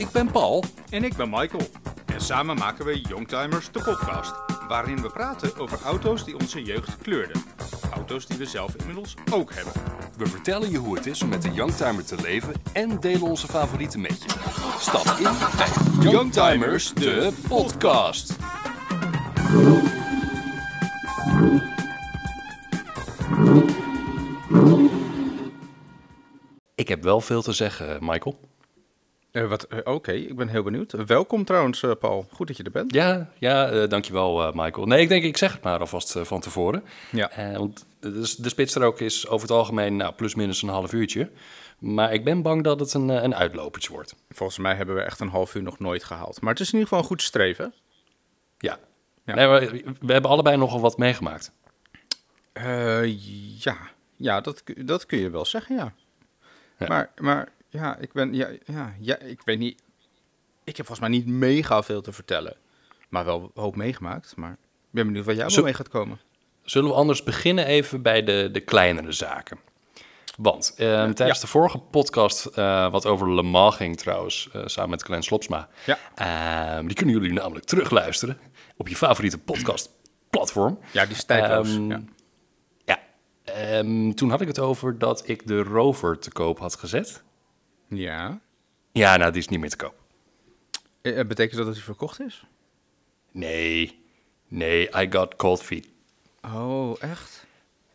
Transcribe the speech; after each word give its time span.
ik 0.00 0.10
ben 0.10 0.30
Paul. 0.30 0.64
En 0.90 1.04
ik 1.04 1.16
ben 1.16 1.30
Michael. 1.30 1.68
En 2.06 2.20
samen 2.20 2.56
maken 2.56 2.84
we 2.84 3.00
Youngtimers, 3.00 3.72
de 3.72 3.82
podcast. 3.82 4.32
Waarin 4.68 5.02
we 5.02 5.10
praten 5.10 5.56
over 5.56 5.78
auto's 5.84 6.24
die 6.24 6.38
onze 6.38 6.62
jeugd 6.62 6.96
kleurden. 7.02 7.42
Auto's 7.94 8.26
die 8.26 8.38
we 8.38 8.46
zelf 8.46 8.74
inmiddels 8.74 9.14
ook 9.32 9.54
hebben. 9.54 9.72
We 10.16 10.26
vertellen 10.26 10.70
je 10.70 10.78
hoe 10.78 10.96
het 10.96 11.06
is 11.06 11.22
om 11.22 11.28
met 11.28 11.44
een 11.44 11.54
Youngtimer 11.54 12.04
te 12.04 12.16
leven 12.20 12.54
en 12.72 13.00
delen 13.00 13.22
onze 13.22 13.46
favorieten 13.46 14.00
met 14.00 14.22
je. 14.22 14.28
Stap 14.78 15.06
in 15.06 15.32
bij 15.56 16.10
Youngtimers, 16.10 16.94
de 16.94 17.32
podcast. 17.48 18.36
Ik 26.74 26.88
heb 26.88 27.02
wel 27.02 27.20
veel 27.20 27.42
te 27.42 27.52
zeggen, 27.52 27.98
Michael. 28.00 28.40
Eh, 29.32 29.48
wat? 29.48 29.62
eh, 29.64 29.78
Oké, 29.84 30.12
ik 30.12 30.36
ben 30.36 30.48
heel 30.48 30.62
benieuwd. 30.62 30.92
welkom 30.92 31.44
trouwens, 31.44 31.82
eh, 31.82 31.90
Paul. 32.00 32.26
Goed 32.32 32.46
dat 32.46 32.56
je 32.56 32.62
er 32.62 32.70
bent. 32.70 32.94
Ja, 32.94 33.30
ja 33.38 33.86
dankjewel, 33.86 34.52
Michael. 34.54 34.86
Nee, 34.86 35.00
ik 35.00 35.08
denk, 35.08 35.24
ik 35.24 35.36
zeg 35.36 35.52
het 35.52 35.62
maar 35.62 35.78
alvast 35.80 36.14
van 36.22 36.40
tevoren. 36.40 36.84
Ja. 37.10 37.30
Want 37.56 37.86
de, 38.00 38.34
de 38.38 38.48
spitsstrook 38.48 39.00
is 39.00 39.28
over 39.28 39.48
het 39.48 39.56
algemeen 39.56 39.96
nou, 39.96 40.12
plus 40.14 40.34
minus 40.34 40.62
een 40.62 40.68
half 40.68 40.92
uurtje. 40.92 41.30
Maar 41.78 42.12
ik 42.12 42.24
ben 42.24 42.42
bang 42.42 42.62
dat 42.64 42.80
het 42.80 42.94
een, 42.94 43.08
een 43.08 43.34
uitlopertje 43.34 43.92
wordt. 43.92 44.14
Volgens 44.30 44.58
mij 44.58 44.74
hebben 44.74 44.94
we 44.94 45.00
echt 45.02 45.20
een 45.20 45.28
half 45.28 45.54
uur 45.54 45.62
nog 45.62 45.78
nooit 45.78 46.04
gehaald. 46.04 46.40
Maar 46.40 46.50
het 46.52 46.60
is 46.60 46.66
in 46.66 46.72
ieder 46.72 46.88
geval 46.88 47.02
een 47.02 47.10
goed 47.10 47.22
streven. 47.22 47.74
Ja. 48.58 48.78
Ja. 49.24 49.34
Nee, 49.34 49.46
we 50.00 50.12
hebben 50.12 50.30
allebei 50.30 50.56
nogal 50.56 50.80
wat 50.80 50.98
meegemaakt. 50.98 51.52
Ja, 53.58 53.76
ja 54.16 54.40
dat, 54.40 54.64
kun- 54.64 54.86
dat 54.86 55.06
kun 55.06 55.18
je 55.18 55.30
wel 55.30 55.44
zeggen, 55.44 55.76
ja. 55.76 55.92
Ja. 56.78 56.86
Maar, 56.88 57.10
maar 57.20 57.48
ja, 57.70 57.96
ik 57.96 58.12
ben, 58.12 58.34
ja, 58.34 58.48
ja, 58.64 58.94
ja, 59.00 59.18
ik 59.18 59.40
weet 59.44 59.58
niet. 59.58 59.82
Ik 60.64 60.76
heb 60.76 60.86
volgens 60.86 61.08
mij 61.08 61.18
niet 61.18 61.26
mega 61.26 61.82
veel 61.82 62.00
te 62.02 62.12
vertellen. 62.12 62.56
Maar 63.08 63.24
wel 63.24 63.40
een 63.54 63.62
hoop 63.62 63.76
meegemaakt. 63.76 64.36
Maar 64.36 64.50
ik 64.52 64.56
ben 64.90 65.06
benieuwd 65.06 65.24
wat 65.24 65.36
jou 65.36 65.48
Zo- 65.48 65.54
wel 65.56 65.64
mee 65.64 65.74
gaat 65.74 65.88
komen. 65.88 66.20
Zullen 66.64 66.88
we 66.90 66.94
anders 66.96 67.22
beginnen 67.22 67.66
even 67.66 68.02
bij 68.02 68.22
de, 68.24 68.48
de 68.52 68.60
kleinere 68.60 69.12
zaken? 69.12 69.58
Want 70.36 70.74
eh, 70.76 71.08
tijdens 71.10 71.40
de 71.40 71.46
vorige 71.46 71.78
podcast, 71.78 72.44
eh, 72.46 72.90
wat 72.90 73.06
over 73.06 73.34
Le 73.34 73.42
Mans 73.42 73.76
ging 73.76 73.96
trouwens, 73.96 74.48
eh, 74.52 74.62
samen 74.64 74.90
met 74.90 75.02
Glenn 75.02 75.22
Slopsma, 75.22 75.68
Ja. 75.86 75.98
eh, 76.14 76.86
die 76.86 76.94
kunnen 76.96 77.14
jullie 77.14 77.32
namelijk 77.32 77.64
terugluisteren 77.66 78.38
op 78.76 78.88
je 78.88 78.96
favoriete 78.96 79.38
podcastplatform. 79.38 80.78
Ja, 80.92 81.04
die 81.06 81.14
is 81.14 81.24
tijdloos. 81.24 81.68
Ehm, 81.74 81.90
ja. 81.90 82.02
Ja, 82.84 82.98
ehm, 83.44 84.12
toen 84.12 84.30
had 84.30 84.40
ik 84.40 84.46
het 84.48 84.58
over 84.58 84.98
dat 84.98 85.28
ik 85.28 85.46
de 85.46 85.62
Rover 85.62 86.18
te 86.18 86.30
koop 86.32 86.58
had 86.58 86.76
gezet. 86.76 87.22
Ja. 87.90 88.40
Ja, 88.92 89.16
nou, 89.16 89.32
die 89.32 89.40
is 89.40 89.48
niet 89.48 89.60
meer 89.60 89.70
te 89.70 89.76
koop. 89.76 89.94
Eh, 91.02 91.20
eh, 91.20 91.26
betekent 91.26 91.56
dat 91.56 91.66
dat 91.66 91.74
hij 91.74 91.84
verkocht 91.84 92.20
is? 92.20 92.44
Nee, 93.32 93.98
nee, 94.48 94.88
I 94.96 95.06
got 95.10 95.36
cold 95.36 95.62
feet. 95.62 95.88
Oh, 96.42 96.96
echt? 97.00 97.46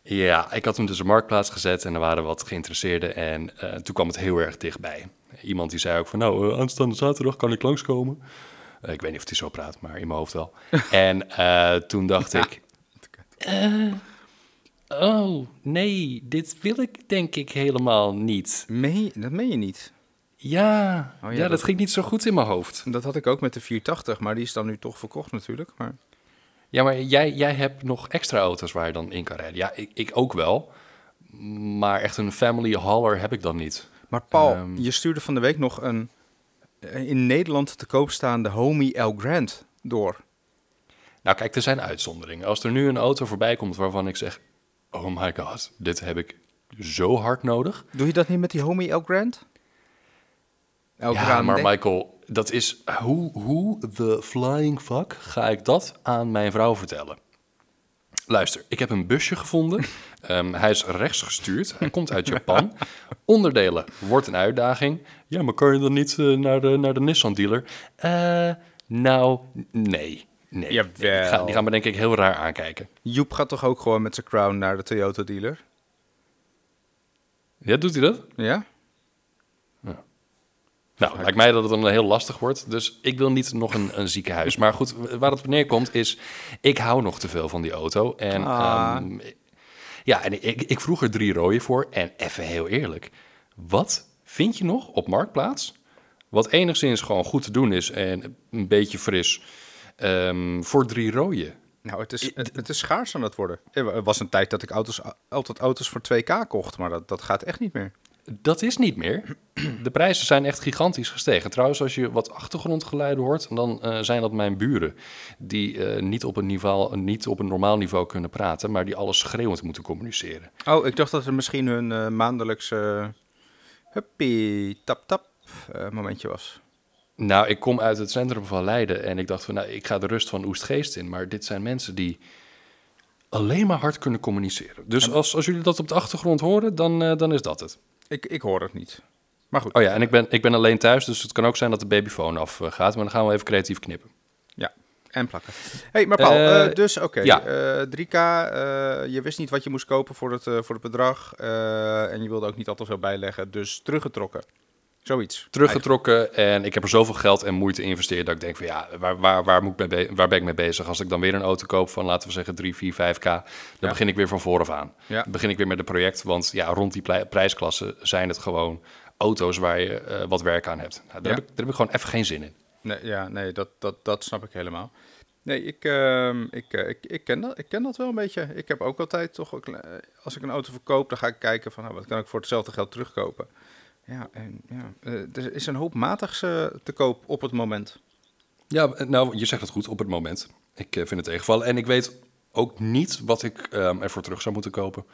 Ja, 0.08 0.52
ik 0.52 0.64
had 0.64 0.76
hem 0.76 0.86
dus 0.86 1.00
op 1.00 1.06
marktplaats 1.06 1.50
gezet 1.50 1.84
en 1.84 1.94
er 1.94 2.00
waren 2.00 2.24
wat 2.24 2.46
geïnteresseerden 2.46 3.16
en 3.16 3.58
eh, 3.58 3.74
toen 3.74 3.94
kwam 3.94 4.06
het 4.06 4.18
heel 4.18 4.38
erg 4.38 4.56
dichtbij. 4.56 5.08
Iemand 5.42 5.70
die 5.70 5.78
zei 5.78 5.98
ook 5.98 6.06
van, 6.06 6.18
nou, 6.18 6.52
eh, 6.52 6.58
aanstaande 6.58 6.94
zaterdag 6.94 7.36
kan 7.36 7.52
ik 7.52 7.62
langskomen. 7.62 8.22
Eh, 8.80 8.92
ik 8.92 9.00
weet 9.00 9.10
niet 9.10 9.20
of 9.20 9.28
hij 9.28 9.36
zo 9.36 9.48
praat, 9.48 9.80
maar 9.80 9.98
in 9.98 10.06
mijn 10.06 10.18
hoofd 10.18 10.32
wel. 10.32 10.52
en 10.90 11.26
toen 11.86 12.06
dacht 12.06 12.32
ik, 12.34 12.60
oh 14.88 15.46
nee, 15.62 16.20
dit 16.24 16.56
wil 16.60 16.80
ik 16.80 17.08
denk 17.08 17.36
ik 17.36 17.50
helemaal 17.50 18.14
niet. 18.14 18.64
Meen, 18.68 19.12
dat 19.14 19.30
meen 19.30 19.48
je 19.48 19.56
niet. 19.56 19.92
Ja, 20.36 21.14
Oh 21.22 21.30
ja, 21.30 21.36
ja, 21.36 21.40
dat, 21.42 21.50
dat- 21.50 21.62
ging 21.62 21.78
niet 21.78 21.90
zo 21.90 22.02
goed 22.02 22.26
in 22.26 22.34
mijn 22.34 22.46
hoofd. 22.46 22.82
Dat 22.92 23.04
had 23.04 23.16
ik 23.16 23.26
ook 23.26 23.40
met 23.40 23.52
de 23.52 23.60
480, 23.60 24.20
maar 24.20 24.34
die 24.34 24.44
is 24.44 24.52
dan 24.52 24.66
nu 24.66 24.78
toch 24.78 24.98
verkocht 24.98 25.32
natuurlijk. 25.32 25.70
Maar... 25.76 25.94
Ja, 26.68 26.82
maar 26.82 27.00
jij, 27.00 27.32
jij 27.32 27.52
hebt 27.54 27.82
nog 27.82 28.08
extra 28.08 28.38
auto's 28.38 28.72
waar 28.72 28.86
je 28.86 28.92
dan 28.92 29.12
in 29.12 29.24
kan 29.24 29.36
rijden. 29.36 29.56
Ja, 29.56 29.72
ik, 29.74 29.90
ik 29.94 30.10
ook 30.12 30.32
wel. 30.32 30.72
Maar 31.78 32.00
echt 32.00 32.16
een 32.16 32.32
family 32.32 32.72
hauler 32.74 33.20
heb 33.20 33.32
ik 33.32 33.42
dan 33.42 33.56
niet. 33.56 33.88
Maar 34.08 34.22
Paul, 34.22 34.54
Ehm. 34.54 34.76
je 34.76 34.90
stuurde 34.90 35.20
van 35.20 35.34
de 35.34 35.40
week 35.40 35.58
nog 35.58 35.82
een 35.82 36.10
eh, 36.80 37.08
in 37.08 37.26
Nederland 37.26 37.78
te 37.78 37.86
koop 37.86 38.10
staande 38.10 38.48
Homey 38.48 38.92
El 38.94 39.14
Grant 39.18 39.64
door. 39.82 40.16
Nou, 41.22 41.36
kijk, 41.36 41.54
er 41.56 41.62
zijn 41.62 41.80
uitzonderingen. 41.80 42.46
Als 42.46 42.64
er 42.64 42.70
nu 42.70 42.88
een 42.88 42.96
auto 42.96 43.26
voorbij 43.26 43.56
komt 43.56 43.76
waarvan 43.76 44.08
ik 44.08 44.16
zeg: 44.16 44.40
Oh 44.96 45.22
my 45.22 45.32
god, 45.36 45.72
dit 45.78 46.00
heb 46.00 46.16
ik 46.16 46.36
zo 46.80 47.16
hard 47.16 47.42
nodig. 47.42 47.84
Doe 47.92 48.06
je 48.06 48.12
dat 48.12 48.28
niet 48.28 48.38
met 48.38 48.50
die 48.50 48.60
Homey 48.60 48.90
El 48.90 49.00
Grant? 49.00 49.46
El 50.96 51.12
ja, 51.12 51.24
Grande? 51.24 51.42
maar 51.42 51.62
Michael, 51.62 52.18
dat 52.26 52.52
is 52.52 52.82
hoe, 53.02 53.32
hoe 53.32 53.78
the 53.94 54.20
flying 54.22 54.80
fuck 54.80 55.16
ga 55.20 55.48
ik 55.48 55.64
dat 55.64 55.98
aan 56.02 56.30
mijn 56.30 56.52
vrouw 56.52 56.76
vertellen? 56.76 57.18
Luister, 58.26 58.64
ik 58.68 58.78
heb 58.78 58.90
een 58.90 59.06
busje 59.06 59.36
gevonden. 59.36 59.84
Ehm, 60.20 60.52
hij 60.52 60.70
is 60.70 60.84
rechts 60.84 61.22
gestuurd. 61.22 61.78
Hij 61.78 61.90
komt 61.90 62.12
uit 62.12 62.28
Japan. 62.28 62.72
Onderdelen 63.24 63.84
wordt 63.98 64.26
een 64.26 64.36
uitdaging. 64.36 65.06
Ja, 65.26 65.42
maar 65.42 65.54
kan 65.54 65.72
je 65.72 65.80
dan 65.80 65.92
niet 65.92 66.18
eh, 66.18 66.26
naar, 66.26 66.60
de, 66.60 66.76
naar 66.76 66.94
de 66.94 67.00
Nissan 67.00 67.32
dealer? 67.32 67.64
Eh, 67.96 68.50
nou, 68.86 69.40
nee. 69.70 70.26
Nee. 70.48 70.72
Jawel. 70.72 70.92
Die 70.92 71.28
gaan, 71.28 71.44
die 71.44 71.54
gaan 71.54 71.64
me 71.64 71.70
denk 71.70 71.84
ik 71.84 71.96
heel 71.96 72.14
raar 72.14 72.34
aankijken. 72.34 72.88
Joep 73.02 73.32
gaat 73.32 73.48
toch 73.48 73.64
ook 73.64 73.80
gewoon 73.80 74.02
met 74.02 74.14
zijn 74.14 74.26
crown 74.26 74.58
naar 74.58 74.76
de 74.76 74.82
Toyota 74.82 75.22
dealer? 75.22 75.64
Ja, 77.58 77.76
doet 77.76 77.92
hij 77.92 78.02
dat? 78.02 78.20
Ja? 78.36 78.64
Nou, 80.98 81.16
lijkt 81.20 81.36
mij 81.36 81.52
dat 81.52 81.62
het 81.62 81.70
dan 81.70 81.88
heel 81.88 82.04
lastig 82.04 82.38
wordt. 82.38 82.70
Dus 82.70 82.98
ik 83.02 83.18
wil 83.18 83.30
niet 83.32 83.52
nog 83.52 83.74
een, 83.74 84.00
een 84.00 84.08
ziekenhuis. 84.08 84.56
Maar 84.56 84.72
goed, 84.72 84.92
waar 85.18 85.30
het 85.30 85.38
op 85.40 85.46
neerkomt 85.46 85.94
is... 85.94 86.18
Ik 86.60 86.78
hou 86.78 87.02
nog 87.02 87.18
te 87.18 87.28
veel 87.28 87.48
van 87.48 87.62
die 87.62 87.70
auto. 87.72 88.14
En 88.16 88.44
Ah. 88.44 88.96
ehm, 88.96 89.18
ja, 90.04 90.22
en 90.22 90.42
ik, 90.42 90.62
ik 90.62 90.80
vroeg 90.80 91.02
er 91.02 91.10
drie 91.10 91.32
rode 91.32 91.60
voor. 91.60 91.86
En 91.90 92.12
even 92.16 92.44
heel 92.44 92.68
eerlijk. 92.68 93.10
Wat 93.54 94.08
vind 94.24 94.58
je 94.58 94.64
nog 94.64 94.88
op 94.88 95.08
Marktplaats... 95.08 95.74
wat 96.28 96.48
enigszins 96.50 97.00
gewoon 97.00 97.24
goed 97.24 97.42
te 97.42 97.50
doen 97.50 97.72
is 97.72 97.90
en 97.90 98.36
een 98.50 98.68
beetje 98.68 98.98
fris... 98.98 99.42
ehm, 99.96 100.62
voor 100.62 100.86
drie 100.86 101.10
rode? 101.10 101.54
Nou, 101.82 102.00
het 102.00 102.12
is, 102.12 102.30
het, 102.34 102.50
het 102.54 102.68
is 102.68 102.78
schaars 102.78 103.14
aan 103.14 103.22
het 103.22 103.34
worden. 103.34 103.60
Er 103.72 104.02
was 104.02 104.20
een 104.20 104.28
tijd 104.28 104.50
dat 104.50 104.62
ik 104.62 104.70
auto's, 104.70 105.00
altijd 105.28 105.58
auto's 105.58 105.88
voor 105.88 106.00
2K 106.00 106.48
kocht, 106.48 106.78
maar 106.78 106.90
dat, 106.90 107.08
dat 107.08 107.22
gaat 107.22 107.42
echt 107.42 107.60
niet 107.60 107.72
meer. 107.72 107.92
Dat 108.32 108.62
is 108.62 108.76
niet 108.76 108.96
meer. 108.96 109.36
De 109.82 109.90
prijzen 109.90 110.26
zijn 110.26 110.44
echt 110.44 110.60
gigantisch 110.60 111.08
gestegen. 111.08 111.50
Trouwens, 111.50 111.82
als 111.82 111.94
je 111.94 112.10
wat 112.10 112.30
achtergrondgeluiden 112.30 113.24
hoort, 113.24 113.56
dan 113.56 113.82
eh, 113.82 113.98
zijn 114.00 114.20
dat 114.20 114.32
mijn 114.32 114.56
buren. 114.56 114.96
Die 115.38 115.84
eh, 115.84 116.02
niet, 116.02 116.24
op 116.24 116.36
een 116.36 116.46
niveau, 116.46 116.96
niet 116.96 117.26
op 117.26 117.40
een 117.40 117.46
normaal 117.46 117.76
niveau 117.76 118.06
kunnen 118.06 118.30
praten, 118.30 118.70
maar 118.70 118.84
die 118.84 118.96
alles 118.96 119.18
schreeuwend 119.18 119.62
moeten 119.62 119.82
communiceren. 119.82 120.50
Oh, 120.68 120.86
ik 120.86 120.96
dacht 120.96 121.10
dat 121.10 121.26
er 121.26 121.34
misschien 121.34 121.66
hun 121.66 121.92
eh, 121.92 122.08
maandelijkse 122.08 123.12
huppie 123.90 124.80
tap 124.84 125.02
tap 125.06 125.28
momentje 125.90 126.28
was. 126.28 126.60
Nou, 127.16 127.46
ik 127.48 127.60
kom 127.60 127.80
uit 127.80 127.98
het 127.98 128.10
centrum 128.10 128.44
van 128.44 128.64
Leiden 128.64 129.02
en 129.04 129.18
ik 129.18 129.26
dacht 129.26 129.44
van, 129.44 129.54
nou, 129.54 129.68
ik 129.68 129.86
ga 129.86 129.98
de 129.98 130.06
rust 130.06 130.28
van 130.28 130.44
Oestgeest 130.44 130.96
in. 130.96 131.08
Maar 131.08 131.28
dit 131.28 131.44
zijn 131.44 131.62
mensen 131.62 131.94
die 131.94 132.18
alleen 133.28 133.66
maar 133.66 133.78
hard 133.78 133.98
kunnen 133.98 134.20
communiceren. 134.20 134.84
Dus 134.86 135.10
als, 135.10 135.34
als 135.34 135.44
jullie 135.46 135.62
dat 135.62 135.78
op 135.78 135.88
de 135.88 135.94
achtergrond 135.94 136.40
horen, 136.40 136.74
dan, 136.74 137.02
eh, 137.02 137.16
dan 137.16 137.32
is 137.32 137.42
dat 137.42 137.60
het. 137.60 137.78
Ik, 138.08 138.26
ik 138.26 138.42
hoor 138.42 138.60
het 138.60 138.72
niet. 138.72 139.00
Maar 139.48 139.60
goed. 139.60 139.74
Oh 139.74 139.82
ja, 139.82 139.92
en 139.92 140.02
ik 140.02 140.10
ben, 140.10 140.26
ik 140.28 140.42
ben 140.42 140.54
alleen 140.54 140.78
thuis, 140.78 141.04
dus 141.04 141.22
het 141.22 141.32
kan 141.32 141.46
ook 141.46 141.56
zijn 141.56 141.70
dat 141.70 141.80
de 141.80 141.86
babyfoon 141.86 142.36
afgaat. 142.36 142.94
Maar 142.94 143.04
dan 143.04 143.10
gaan 143.10 143.26
we 143.26 143.32
even 143.32 143.44
creatief 143.44 143.78
knippen. 143.78 144.10
Ja, 144.54 144.72
en 145.10 145.26
plakken. 145.26 145.52
hey, 145.92 146.06
maar 146.06 146.16
Paul, 146.16 146.30
Eh, 146.32 146.64
eh, 146.64 146.72
dus 146.74 146.96
oké. 146.96 147.20
ja. 147.20 147.40
eh, 147.44 147.86
3K, 147.90 148.12
eh, 148.14 149.12
je 149.12 149.20
wist 149.22 149.38
niet 149.38 149.50
wat 149.50 149.64
je 149.64 149.70
moest 149.70 149.84
kopen 149.84 150.14
voor 150.14 150.32
het, 150.32 150.46
eh, 150.46 150.58
voor 150.62 150.74
het 150.74 150.84
bedrag. 150.84 151.32
eh, 151.36 152.12
en 152.12 152.22
je 152.22 152.28
wilde 152.28 152.46
ook 152.46 152.56
niet 152.56 152.68
al 152.68 152.74
te 152.74 152.84
veel 152.84 152.98
bijleggen, 152.98 153.50
dus 153.50 153.80
teruggetrokken. 153.84 154.42
Zoiets. 155.06 155.46
teruggetrokken 155.50 156.34
en 156.34 156.64
ik 156.64 156.74
heb 156.74 156.82
er 156.82 156.88
zoveel 156.88 157.14
geld 157.14 157.42
en 157.42 157.54
moeite 157.54 157.78
in 157.80 157.84
geïnvesteerd 157.86 158.26
dat 158.26 158.34
ik 158.34 158.40
denk 158.40 158.56
van 158.56 158.66
ja, 158.66 158.88
waar, 158.98 159.18
waar, 159.18 159.44
waar, 159.44 159.62
moet 159.62 159.80
ik 159.80 159.90
mee 159.90 160.08
waar 160.14 160.28
ben 160.28 160.38
ik 160.38 160.44
mee 160.44 160.54
bezig? 160.54 160.86
Als 160.88 161.00
ik 161.00 161.08
dan 161.08 161.20
weer 161.20 161.34
een 161.34 161.42
auto 161.42 161.66
koop 161.66 161.88
van 161.88 162.04
laten 162.04 162.28
we 162.28 162.34
zeggen 162.34 162.54
3, 162.54 162.76
4, 162.76 162.92
5k, 162.92 163.22
dan 163.22 163.42
Ja. 163.80 163.88
begin 163.88 164.08
ik 164.08 164.14
weer 164.16 164.28
van 164.28 164.40
vooraf 164.40 164.70
aan. 164.70 164.94
Ja. 165.06 165.22
Dan 165.22 165.32
begin 165.32 165.50
ik 165.50 165.56
weer 165.56 165.66
met 165.66 165.78
een 165.78 165.84
project, 165.84 166.22
want 166.22 166.50
ja, 166.52 166.66
rond 166.66 166.92
die 166.92 167.02
plei- 167.02 167.24
prijsklasse 167.24 167.94
zijn 168.02 168.28
het 168.28 168.38
gewoon 168.38 168.82
auto's 169.16 169.58
waar 169.58 169.80
je 169.80 169.94
eh, 170.00 170.24
wat 170.28 170.42
werk 170.42 170.66
aan 170.66 170.78
hebt. 170.78 171.02
Nou, 171.08 171.22
daar, 171.22 171.32
Ja. 171.32 171.38
heb 171.38 171.38
ik, 171.38 171.46
daar 171.48 171.56
heb 171.56 171.68
ik 171.68 171.74
gewoon 171.74 171.92
even 171.94 172.08
geen 172.08 172.24
zin 172.24 172.42
in. 172.42 172.54
Nee, 172.80 172.98
ja, 173.02 173.28
nee, 173.28 173.52
dat, 173.52 173.68
dat, 173.78 174.04
dat 174.04 174.24
snap 174.24 174.44
ik 174.44 174.52
helemaal. 174.52 174.92
Nee, 175.42 175.62
ik, 175.64 175.84
ehm, 175.84 176.42
ik, 176.50 176.72
eh, 176.72 176.88
ik, 176.88 176.98
ik, 177.06 177.24
ken 177.24 177.40
dat, 177.40 177.58
ik 177.58 177.68
ken 177.68 177.82
dat 177.82 177.96
wel 177.96 178.08
een 178.08 178.14
beetje. 178.14 178.48
Ik 178.54 178.68
heb 178.68 178.80
ook 178.80 179.00
altijd 179.00 179.34
toch, 179.34 179.52
als 180.22 180.36
ik 180.36 180.42
een 180.42 180.50
auto 180.50 180.72
verkoop, 180.72 181.08
dan 181.08 181.18
ga 181.18 181.26
ik 181.26 181.36
kijken 181.38 181.72
van, 181.72 181.82
nou, 181.82 181.94
wat 181.94 182.06
kan 182.06 182.18
ik 182.18 182.26
voor 182.26 182.40
hetzelfde 182.40 182.72
geld 182.72 182.90
terugkopen. 182.90 183.46
Ja, 184.06 184.28
en 184.32 184.60
ja, 184.68 184.92
eh, 185.00 185.12
er 185.12 185.52
is 185.52 185.66
een 185.66 185.74
hoop 185.74 185.94
matigs 185.94 186.42
eh, 186.42 186.66
te 186.82 186.92
koop 186.92 187.24
op 187.26 187.40
het 187.40 187.52
moment. 187.52 188.00
Ja, 188.68 189.04
nou, 189.08 189.36
je 189.36 189.44
zegt 189.46 189.60
het 189.62 189.70
goed 189.70 189.88
op 189.88 189.98
het 189.98 190.08
moment. 190.08 190.50
Ik 190.74 190.96
eh, 190.96 191.06
vind 191.06 191.10
het 191.20 191.24
tegenvallen 191.24 191.66
en 191.66 191.76
ik 191.76 191.86
weet 191.86 192.18
ook 192.52 192.78
niet 192.78 193.20
wat 193.24 193.42
ik 193.42 193.58
ehm, 193.58 194.02
ervoor 194.02 194.22
terug 194.22 194.42
zou 194.42 194.54
moeten 194.54 194.72
kopen. 194.72 195.04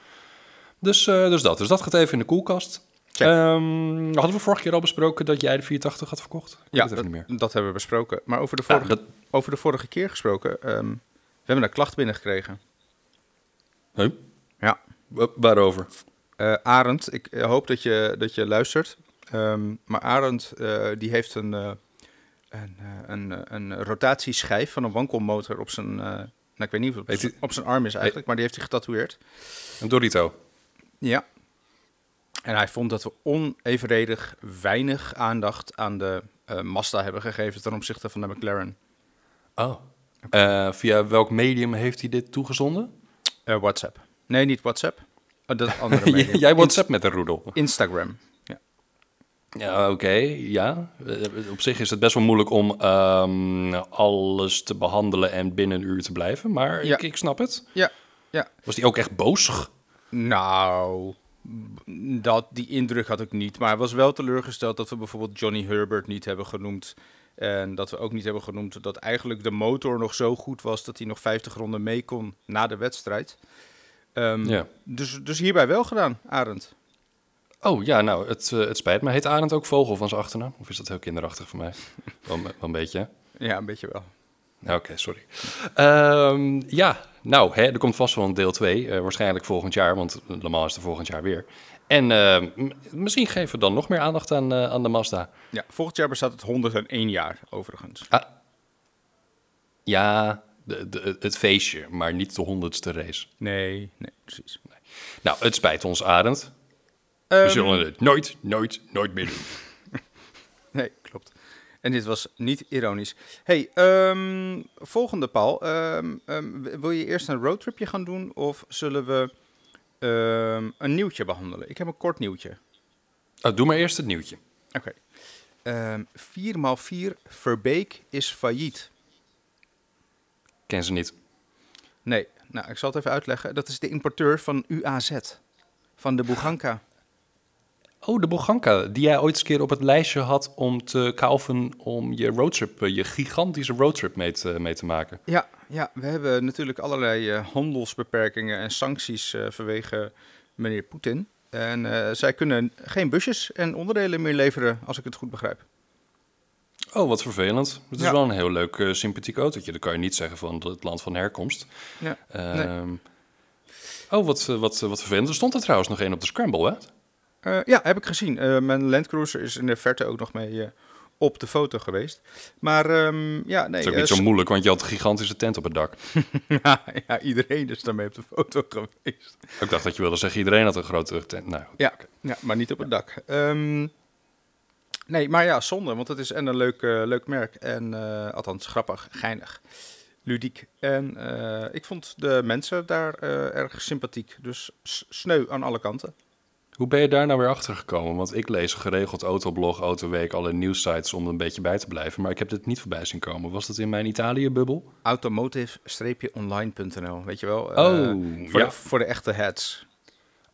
Dus, 0.78 1.06
eh, 1.06 1.28
dus 1.28 1.42
dat. 1.42 1.58
Dus 1.58 1.68
dat 1.68 1.82
gaat 1.82 1.94
even 1.94 2.12
in 2.12 2.18
de 2.18 2.24
koelkast. 2.24 2.86
Ehm, 3.12 4.04
hadden 4.14 4.32
we 4.32 4.38
vorige 4.38 4.62
keer 4.62 4.72
al 4.72 4.80
besproken 4.80 5.24
dat 5.24 5.40
jij 5.40 5.56
de 5.56 5.62
480 5.62 6.08
had 6.10 6.20
verkocht? 6.20 6.52
Ik 6.52 6.58
weet 6.58 6.68
Ja, 6.70 6.82
het 6.82 6.92
even 6.92 7.04
dat, 7.04 7.12
niet 7.12 7.28
meer. 7.28 7.38
dat 7.38 7.52
hebben 7.52 7.70
we 7.70 7.76
besproken. 7.76 8.20
Maar 8.24 8.40
over 8.40 8.56
de 8.56 8.62
vorige, 8.62 8.86
dat, 8.88 9.00
over 9.30 9.50
de 9.50 9.56
vorige 9.56 9.86
keer 9.86 10.10
gesproken, 10.10 10.62
ehm, 10.62 10.88
we 10.90 10.98
hebben 11.44 11.64
een 11.64 11.70
klacht 11.70 11.96
binnengekregen. 11.96 12.60
Huh? 13.94 14.10
Ja. 14.58 14.80
Wa- 15.08 15.28
waarover? 15.36 15.86
Eh 16.42 16.54
Arend, 16.62 17.12
ik 17.12 17.26
eh, 17.26 17.44
hoop 17.44 17.66
dat 17.66 17.82
je, 17.82 18.14
dat 18.18 18.34
je 18.34 18.46
luistert. 18.46 18.96
Ehm, 19.30 19.74
maar 19.84 20.00
Arend, 20.00 20.52
eh, 20.58 20.88
die 20.98 21.10
heeft 21.10 21.34
een, 21.34 21.52
een, 21.52 21.76
een, 23.06 23.54
een 23.54 23.82
rotatieschijf 23.84 24.72
van 24.72 24.84
een 24.84 24.92
wankelmotor 24.92 25.58
op 25.58 25.70
zijn... 25.70 25.94
nou, 25.94 26.26
ik 26.56 26.70
weet 26.70 26.80
niet 26.80 26.90
of 26.90 26.96
het 26.96 27.08
op 27.14 27.20
zijn- 27.20 27.32
die- 27.32 27.42
op 27.42 27.52
zijn 27.52 27.66
arm 27.66 27.86
is 27.86 27.94
eigenlijk, 27.94 28.26
maar 28.26 28.36
die 28.36 28.44
heeft 28.44 28.56
hij 28.56 28.64
getatoeëerd. 28.64 29.18
Een 29.80 29.88
Dorito. 29.88 30.34
Ja. 30.98 31.24
En 32.42 32.56
hij 32.56 32.68
vond 32.68 32.90
dat 32.90 33.02
we 33.02 33.12
onevenredig 33.22 34.36
weinig 34.60 35.14
aandacht 35.14 35.76
aan 35.76 35.98
de 35.98 36.22
Mazda 36.62 37.02
hebben 37.02 37.20
gegeven 37.22 37.62
ten 37.62 37.72
opzichte 37.72 38.08
van 38.08 38.20
de 38.20 38.26
McLaren. 38.26 38.76
Oh. 39.54 39.74
Via 40.74 41.06
welk 41.06 41.30
medium 41.30 41.72
heeft 41.72 42.00
hij 42.00 42.08
dit 42.08 42.32
toegezonden? 42.32 43.00
WhatsApp. 43.44 44.00
Nee, 44.26 44.44
niet 44.44 44.60
WhatsApp. 44.60 45.00
Eh, 45.46 45.56
dat 45.56 45.80
andere 45.80 46.10
medium. 46.10 46.36
jij 46.36 46.54
WhatsApp 46.54 46.88
met 46.88 47.04
een 47.04 47.10
roedel. 47.10 47.42
Inst- 47.44 47.56
Instagram. 47.56 48.16
Ja, 49.58 49.90
oké, 49.90 50.10
ja. 50.36 50.90
Eh, 51.06 51.50
Op 51.50 51.60
zich 51.60 51.80
is 51.80 51.90
het 51.90 51.98
best 51.98 52.14
wel 52.14 52.22
moeilijk 52.22 52.50
om 52.50 52.74
ehm, 52.80 53.74
alles 53.74 54.62
te 54.62 54.74
behandelen 54.74 55.32
en 55.32 55.54
binnen 55.54 55.80
een 55.80 55.86
uur 55.86 56.02
te 56.02 56.12
blijven. 56.12 56.52
Maar 56.52 56.86
Ja. 56.86 56.94
ik, 56.96 57.02
ik 57.02 57.16
snap 57.16 57.38
het. 57.38 57.66
Ja, 57.72 57.90
ja. 58.30 58.48
Was 58.64 58.76
hij 58.76 58.84
ook 58.84 58.96
echt 58.96 59.16
boos? 59.16 59.68
Nou, 60.10 61.14
dat, 62.20 62.46
die 62.50 62.68
indruk 62.68 63.06
had 63.06 63.20
ik 63.20 63.32
niet. 63.32 63.58
Maar 63.58 63.68
hij 63.68 63.76
was 63.78 63.92
wel 63.92 64.12
teleurgesteld 64.12 64.76
dat 64.76 64.90
we 64.90 64.96
bijvoorbeeld 64.96 65.38
Johnny 65.38 65.64
Herbert 65.64 66.06
niet 66.06 66.24
hebben 66.24 66.46
genoemd. 66.46 66.94
En 67.34 67.74
dat 67.74 67.90
we 67.90 67.98
ook 67.98 68.12
niet 68.12 68.24
hebben 68.24 68.42
genoemd 68.42 68.82
dat 68.82 68.96
eigenlijk 68.96 69.42
de 69.42 69.50
motor 69.50 69.98
nog 69.98 70.14
zo 70.14 70.36
goed 70.36 70.62
was 70.62 70.84
dat 70.84 70.98
hij 70.98 71.06
nog 71.06 71.20
50 71.20 71.54
ronden 71.54 71.82
mee 71.82 72.02
kon 72.04 72.34
na 72.46 72.66
de 72.66 72.76
wedstrijd. 72.76 73.38
Ehm, 74.12 74.48
Ja. 74.48 74.66
dus, 74.84 75.18
dus 75.22 75.38
hierbij 75.38 75.66
wel 75.66 75.84
gedaan, 75.84 76.18
Arend. 76.28 76.74
Oh 77.60 77.84
ja, 77.84 78.00
nou, 78.00 78.28
het, 78.28 78.50
eh, 78.52 78.58
het 78.58 78.76
spijt 78.76 79.02
me. 79.02 79.10
Heet 79.10 79.26
Arend 79.26 79.52
ook 79.52 79.66
Vogel 79.66 79.96
van 79.96 80.08
zijn 80.08 80.20
achternaam? 80.20 80.54
Of 80.58 80.68
is 80.68 80.76
dat 80.76 80.88
heel 80.88 80.98
kinderachtig 80.98 81.48
voor 81.48 81.58
mij? 81.58 81.72
wel, 82.26 82.42
wel 82.42 82.52
een 82.60 82.72
beetje? 82.72 83.08
Ja, 83.38 83.56
een 83.56 83.64
beetje 83.64 83.88
wel. 83.92 84.02
Nou, 84.58 84.78
Oké, 84.78 84.96
sorry. 84.96 85.22
Ehm, 85.74 86.60
ja, 86.66 87.00
nou, 87.22 87.54
hè, 87.54 87.62
er 87.62 87.78
komt 87.78 87.96
vast 87.96 88.14
wel 88.14 88.24
een 88.24 88.34
deel 88.34 88.52
2. 88.52 89.00
waarschijnlijk 89.00 89.44
volgend 89.44 89.74
jaar, 89.74 89.94
want 89.94 90.20
Le 90.26 90.48
Mans 90.48 90.70
is 90.70 90.76
er 90.76 90.82
volgend 90.82 91.06
jaar 91.06 91.22
weer. 91.22 91.44
En 91.86 92.10
eh, 92.10 92.40
m- 92.56 92.70
misschien 92.90 93.26
geven 93.26 93.54
we 93.54 93.58
dan 93.60 93.74
nog 93.74 93.88
meer 93.88 93.98
aandacht 93.98 94.32
aan, 94.32 94.52
eh, 94.52 94.70
aan 94.70 94.82
de 94.82 94.88
Mazda. 94.88 95.30
Ja, 95.50 95.64
volgend 95.68 95.96
jaar 95.96 96.08
bestaat 96.08 96.32
het 96.32 96.40
101 96.42 97.10
jaar, 97.10 97.38
overigens. 97.50 98.08
Ja, 99.84 100.42
de, 100.64 100.88
de, 100.88 101.16
het 101.20 101.36
feestje, 101.38 101.86
maar 101.90 102.14
niet 102.14 102.34
de 102.36 102.42
honderdste 102.42 102.92
race. 102.92 103.26
Nee, 103.36 103.90
nee, 103.96 104.10
precies. 104.24 104.60
Nou, 105.22 105.36
het 105.40 105.54
spijt 105.54 105.84
ons, 105.84 106.02
Arend. 106.02 106.52
We 107.28 107.36
Ehm, 107.36 107.48
zullen 107.48 107.84
het 107.84 108.00
nooit, 108.00 108.36
nooit, 108.40 108.80
nooit 108.90 109.14
meer 109.14 109.26
doen. 109.26 110.00
Nee, 110.70 110.90
klopt. 111.02 111.32
En 111.80 111.92
dit 111.92 112.04
was 112.04 112.28
niet 112.36 112.64
ironisch. 112.68 113.14
hey, 113.44 113.70
ehm, 113.74 114.62
volgende 114.76 115.28
Paul. 115.28 115.60
Ehm, 115.62 116.16
wil 116.80 116.90
je 116.90 117.06
eerst 117.06 117.28
een 117.28 117.42
roadtripje 117.42 117.86
gaan 117.86 118.04
doen 118.04 118.34
of 118.34 118.64
zullen 118.68 119.06
we 119.06 119.30
een 120.78 120.94
nieuwtje 120.94 121.24
behandelen? 121.24 121.68
Ik 121.70 121.78
heb 121.78 121.86
een 121.86 121.96
kort 121.96 122.18
nieuwtje. 122.18 122.56
Oh, 123.42 123.56
doe 123.56 123.66
maar 123.66 123.76
eerst 123.76 123.96
het 123.96 124.06
nieuwtje. 124.06 124.36
Oké. 124.72 124.92
Ehm 125.62 126.02
4x4 126.16 127.16
Verbeek 127.24 128.02
is 128.10 128.30
failliet. 128.30 128.90
Ken 130.72 130.84
ze 130.84 130.92
niet. 130.92 131.12
Nee, 132.02 132.26
nou, 132.46 132.70
ik 132.70 132.78
zal 132.78 132.88
het 132.88 132.98
even 132.98 133.10
uitleggen. 133.10 133.54
Dat 133.54 133.68
is 133.68 133.78
de 133.78 133.88
importeur 133.88 134.40
van 134.40 134.64
UAZ. 134.68 135.10
Van 135.94 136.16
de 136.16 136.22
Buganka. 136.22 136.82
Oh, 138.00 138.20
de 138.20 138.26
Boganka, 138.26 138.86
die 138.86 139.02
jij 139.02 139.18
ooit 139.18 139.32
eens 139.32 139.40
een 139.40 139.46
keer 139.46 139.60
op 139.60 139.70
het 139.70 139.82
lijstje 139.82 140.20
had 140.20 140.52
om 140.54 140.84
te 140.84 141.12
kaufen 141.14 141.70
om 141.78 142.12
je 142.12 142.26
roadtrip, 142.26 142.82
eh, 142.82 142.94
je 142.94 143.04
gigantische 143.04 143.72
roadtrip 143.72 144.16
mee 144.16 144.32
te, 144.32 144.60
mee 144.60 144.74
te 144.74 144.84
maken. 144.84 145.18
Ja, 145.24 145.48
ja, 145.68 145.90
we 145.94 146.06
hebben 146.06 146.44
natuurlijk 146.44 146.78
allerlei 146.78 147.30
eh, 147.30 147.46
handelsbeperkingen 147.52 148.58
en 148.58 148.70
sancties 148.70 149.34
eh, 149.34 149.50
vanwege 149.50 150.12
meneer 150.54 150.82
Poetin. 150.82 151.28
En 151.50 152.16
zij 152.16 152.32
kunnen 152.32 152.72
geen 152.76 153.10
busjes 153.10 153.52
en 153.52 153.74
onderdelen 153.74 154.22
meer 154.22 154.34
leveren, 154.34 154.78
als 154.84 154.98
ik 154.98 155.04
het 155.04 155.14
goed 155.14 155.30
begrijp. 155.30 155.64
Oh, 156.92 157.08
wat 157.08 157.22
vervelend. 157.22 157.80
Het 157.90 157.98
is 157.98 158.04
Ja. 158.06 158.12
wel 158.12 158.22
een 158.22 158.30
heel 158.30 158.50
leuk, 158.50 158.76
eh, 158.76 158.92
sympathiek 158.92 159.36
autootje. 159.36 159.72
Dat 159.72 159.80
kan 159.80 159.92
je 159.92 159.98
niet 159.98 160.14
zeggen 160.14 160.38
van 160.38 160.62
het 160.66 160.84
land 160.84 161.02
van 161.02 161.14
herkomst. 161.14 161.66
Ja, 161.98 162.18
Ehm, 162.28 162.88
Oh, 164.10 164.26
wat, 164.26 164.46
eh, 164.48 164.56
wat, 164.56 164.82
eh, 164.82 164.88
wat 164.88 165.00
vervelend. 165.00 165.28
Er 165.28 165.34
stond 165.34 165.54
er 165.54 165.60
trouwens 165.60 165.88
nog 165.88 166.00
één 166.00 166.12
op 166.12 166.20
de 166.20 166.26
Scramble, 166.26 166.78
hè? 167.40 167.60
Ja, 167.64 167.80
heb 167.82 167.96
ik 167.96 168.06
gezien. 168.06 168.34
Mijn 168.66 168.90
Land 168.90 169.06
Cruiser 169.06 169.40
is 169.40 169.56
in 169.56 169.66
de 169.66 169.76
verte 169.76 170.04
ook 170.04 170.18
nog 170.18 170.32
mee 170.32 170.70
op 171.18 171.38
de 171.38 171.46
foto 171.46 171.78
geweest. 171.78 172.20
Maar 172.58 172.86
ehm, 172.90 173.48
ja, 173.48 173.68
nee. 173.68 173.80
Het 173.80 173.86
is 173.86 173.86
ook 173.92 173.98
niet 173.98 174.08
zo 174.08 174.22
moeilijk, 174.22 174.48
want 174.48 174.62
je 174.62 174.68
had 174.68 174.80
een 174.82 174.86
gigantische 174.86 175.36
tent 175.36 175.56
op 175.56 175.64
het 175.64 175.74
dak. 175.74 175.92
ja, 176.62 176.82
ja, 177.06 177.20
iedereen 177.20 177.68
is 177.70 177.82
daarmee 177.82 178.06
op 178.06 178.14
de 178.14 178.22
foto 178.22 178.62
geweest. 178.68 179.36
Ik 179.60 179.70
dacht 179.70 179.84
dat 179.84 179.96
je 179.96 180.02
wilde 180.02 180.16
zeggen, 180.16 180.38
iedereen 180.38 180.64
had 180.64 180.76
een 180.76 180.82
grote 180.82 181.26
tent. 181.26 181.46
Nou, 181.46 181.64
Ja, 181.76 181.92
ja 182.20 182.36
maar 182.40 182.56
niet 182.56 182.72
op 182.72 182.78
het 182.78 182.90
dak. 182.90 183.22
Ehm, 183.26 183.86
nee, 185.12 185.28
maar 185.28 185.44
ja, 185.44 185.60
zonde, 185.60 185.94
want 185.94 186.08
het 186.08 186.18
is 186.18 186.32
en 186.32 186.46
een 186.46 186.56
leuk, 186.56 186.82
eh, 186.82 187.02
leuk 187.04 187.26
merk. 187.26 187.54
En 187.54 187.94
eh, 187.94 188.30
althans, 188.30 188.66
grappig, 188.66 189.08
geinig, 189.10 189.60
ludiek. 190.22 190.66
En 190.78 191.16
eh, 191.16 191.74
ik 191.74 191.84
vond 191.84 192.14
de 192.16 192.40
mensen 192.44 192.86
daar 192.86 193.14
erg 193.54 193.82
sympathiek. 193.82 194.36
Dus 194.40 194.70
sneu 195.08 195.44
aan 195.48 195.62
alle 195.62 195.80
kanten. 195.80 196.14
Hoe 196.72 196.86
ben 196.86 197.00
je 197.00 197.08
daar 197.08 197.26
nou 197.26 197.38
weer 197.38 197.48
achter 197.48 197.76
gekomen? 197.76 198.16
Want 198.16 198.36
ik 198.36 198.48
lees 198.48 198.74
geregeld 198.74 199.22
Autoblog, 199.22 199.80
Autoweek, 199.80 200.32
alle 200.32 200.52
nieuwsites 200.52 201.12
om 201.12 201.24
er 201.24 201.30
een 201.30 201.36
beetje 201.36 201.60
bij 201.60 201.78
te 201.78 201.86
blijven. 201.86 202.22
Maar 202.22 202.30
ik 202.30 202.38
heb 202.38 202.48
dit 202.48 202.66
niet 202.66 202.80
voorbij 202.80 203.04
zien 203.04 203.20
komen. 203.20 203.50
Was 203.50 203.66
dat 203.66 203.78
in 203.78 203.88
mijn 203.88 204.06
Italië-bubbel? 204.06 204.92
Automotive-online.nl, 205.02 207.24
weet 207.24 207.40
je 207.40 207.46
wel? 207.46 207.62
Oh, 207.62 207.76
voor, 208.48 208.60
ja. 208.60 208.66
de, 208.66 208.70
voor 208.70 208.98
de 208.98 209.04
echte 209.04 209.32
heads. 209.32 209.86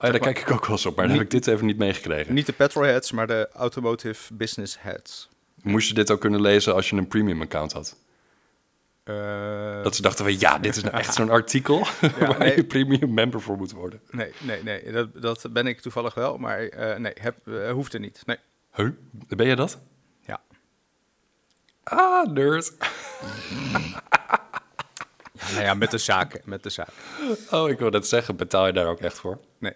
Oh, 0.01 0.07
ja, 0.07 0.11
daar 0.11 0.21
kijk 0.21 0.39
ik 0.39 0.51
ook 0.51 0.67
wel 0.67 0.71
eens 0.77 0.87
op, 0.87 0.97
maar 0.97 1.07
dan 1.07 1.15
heb 1.17 1.25
ik 1.25 1.31
dit 1.31 1.47
even 1.47 1.67
niet 1.67 1.79
meegekregen. 1.79 2.35
Niet 2.35 2.47
de 2.47 2.53
petrolheads, 2.53 3.13
maar 3.13 3.27
de 3.27 3.49
automotive 3.53 4.35
business 4.35 4.77
heads. 4.81 5.29
Moest 5.63 5.89
je 5.89 5.95
dit 5.95 6.11
ook 6.11 6.21
kunnen 6.21 6.41
lezen 6.41 6.75
als 6.75 6.91
je 6.91 6.97
een 6.97 7.09
premium 7.09 7.41
account 7.43 7.73
had? 7.73 7.97
Eh, 9.05 9.83
Dat 9.83 9.97
ze 9.97 10.03
dachten 10.03 10.25
van, 10.25 10.39
ja, 10.39 10.59
dit 10.59 10.77
is 10.77 10.83
nou 10.83 10.97
echt 10.97 11.15
zo'n 11.19 11.31
artikel 11.31 11.79
waar 12.19 12.39
nee. 12.39 12.57
je 12.57 12.65
premium 12.65 13.15
member 13.15 13.41
voor 13.41 13.57
moet 13.57 13.73
worden. 13.73 14.01
Nee, 14.11 14.33
nee, 14.41 14.63
nee. 14.63 14.93
Dat, 14.93 15.09
dat 15.23 15.53
ben 15.53 15.67
ik 15.67 15.81
toevallig 15.81 16.15
wel, 16.15 16.39
maar 16.39 16.59
eh, 16.61 16.97
nee, 16.99 17.13
heb, 17.21 17.49
eh, 17.49 17.71
hoeft 17.71 17.95
er 17.95 18.01
niet. 18.01 18.23
Nee. 18.27 18.37
Huh? 18.75 18.89
Ben 19.29 19.47
je 19.47 19.57
dat? 19.57 19.79
Ja. 20.21 20.41
Ah, 21.83 22.27
nerd. 22.33 22.73
Nou 25.53 25.63
ja, 25.63 25.75
met 25.75 25.91
de 25.91 25.99
zaken, 25.99 26.41
met 26.45 26.63
de 26.63 26.71
zaken. 26.71 26.93
Oh, 27.51 27.69
ik 27.71 27.79
wil 27.79 27.91
net 27.91 28.07
zeggen, 28.07 28.37
betaal 28.37 28.67
je 28.67 28.73
daar 28.73 28.87
ook 28.87 29.01
echt 29.01 29.19
voor? 29.19 29.39
Nee, 29.59 29.73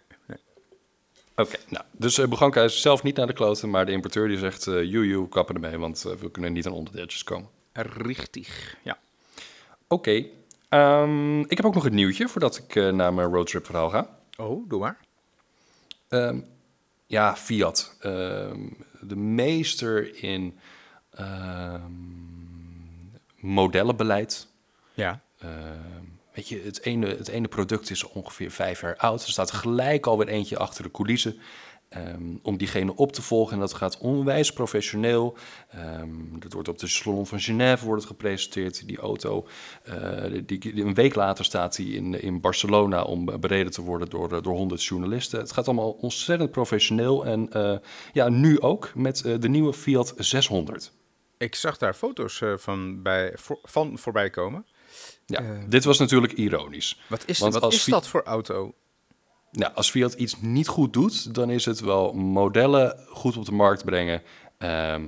Oké, 1.37 1.57
nou, 1.69 1.85
dus 1.91 2.19
uh, 2.19 2.27
Boganka 2.27 2.63
is 2.63 2.81
zelf 2.81 3.03
niet 3.03 3.17
naar 3.17 3.27
de 3.27 3.33
kloten, 3.33 3.71
maar 3.71 3.87
de 3.87 3.93
importeur 3.93 4.29
die 4.29 4.39
zegt, 4.39 4.67
uh, 4.67 4.85
joe, 4.85 5.29
kappen 5.29 5.55
ermee, 5.55 5.79
want 5.79 6.05
uh, 6.07 6.13
we 6.13 6.31
kunnen 6.31 6.53
niet 6.53 6.67
aan 6.67 6.73
onderdeeltjes 6.73 7.25
komen. 7.25 7.49
Richtig, 7.73 8.77
ja. 8.83 8.99
Oké, 9.89 10.31
okay. 10.69 11.03
um, 11.03 11.41
ik 11.41 11.57
heb 11.57 11.67
ook 11.67 11.75
nog 11.75 11.85
een 11.85 11.95
nieuwtje 11.95 12.29
voordat 12.29 12.57
ik 12.57 12.75
uh, 12.75 12.93
naar 12.93 13.15
mijn 13.15 13.29
roadtrip 13.29 13.67
verhaal 13.67 13.91
ga. 13.91 14.19
Oh, 14.37 14.69
doe 14.69 14.81
maar. 14.81 14.99
Um, 16.09 16.45
ja, 17.07 17.37
Fiat. 17.37 17.97
Um, 18.05 18.77
de 19.01 19.17
meester 19.17 20.23
in 20.23 20.59
modellenbeleid. 23.37 24.49
Ja. 24.95 25.23
Weet 26.33 26.49
je, 26.49 26.61
het 26.65 26.85
ene, 26.85 27.07
het 27.07 27.29
ene 27.29 27.49
product 27.49 27.91
is 27.91 28.05
ongeveer 28.05 28.51
vijf 28.51 28.81
jaar 28.81 28.97
oud. 28.97 29.23
Er 29.23 29.31
staat 29.31 29.51
gelijk 29.51 30.07
alweer 30.07 30.29
eentje 30.29 30.59
achter 30.59 30.83
de 30.83 30.91
coulissen. 30.91 31.39
Um, 31.97 32.39
om 32.43 32.57
diegene 32.57 32.97
op 32.97 33.13
te 33.13 33.23
volgen. 33.23 33.55
En 33.55 33.61
dat 33.61 33.75
gaat 33.75 33.99
onwijs 33.99 34.53
professioneel. 34.53 35.37
Um, 36.01 36.41
dat 36.41 36.53
wordt 36.53 36.69
op 36.69 36.79
de 36.79 36.87
Salon 36.87 37.27
van 37.27 37.41
Genève 37.41 37.85
wordt 37.85 38.05
gepresenteerd, 38.05 38.87
die 38.87 38.99
auto. 38.99 39.47
Uh, 39.89 40.43
die, 40.47 40.85
een 40.85 40.95
week 40.95 41.15
later 41.15 41.45
staat 41.45 41.77
hij 41.77 41.87
in, 41.87 42.23
in 42.23 42.41
Barcelona 42.41 43.03
om 43.03 43.41
bereden 43.41 43.73
te 43.73 43.83
worden 43.83 44.11
door, 44.11 44.43
door 44.43 44.55
100 44.55 44.85
journalisten. 44.85 45.39
Het 45.41 45.53
gaat 45.53 45.67
allemaal 45.67 45.91
ontzettend 45.91 46.51
professioneel. 46.51 47.27
En 47.27 47.49
uh, 47.57 47.77
ja, 48.13 48.29
nu 48.29 48.61
ook 48.61 48.93
met 48.95 49.23
de 49.41 49.49
nieuwe 49.49 49.73
Fiat 49.73 50.15
600. 50.17 50.93
Ik 51.37 51.55
zag 51.55 51.79
daar 51.79 51.95
foto's 51.95 52.43
van, 52.57 53.03
bij, 53.03 53.35
van 53.63 53.99
voorbij 53.99 54.31
komen. 54.31 54.67
Ja, 55.33 55.65
dit 55.69 55.85
was 55.85 55.99
natuurlijk 55.99 56.33
ironisch. 56.33 57.01
Wat 57.09 57.23
is, 57.27 57.39
wat 57.39 57.73
is 57.73 57.85
dat 57.85 58.09
voor 58.09 58.23
auto? 58.23 58.75
Nou, 59.51 59.75
als 59.75 59.91
Fiat 59.91 60.13
iets 60.13 60.41
niet 60.41 60.69
goed 60.69 60.93
doet, 60.93 61.35
dan 61.35 61.51
is 61.51 61.65
het 61.65 61.81
wel 61.81 62.13
modellen 62.13 62.99
goed 63.09 63.37
op 63.37 63.45
de 63.45 63.53
markt 63.53 63.85
brengen. 63.85 64.23
Ehm, 64.59 65.07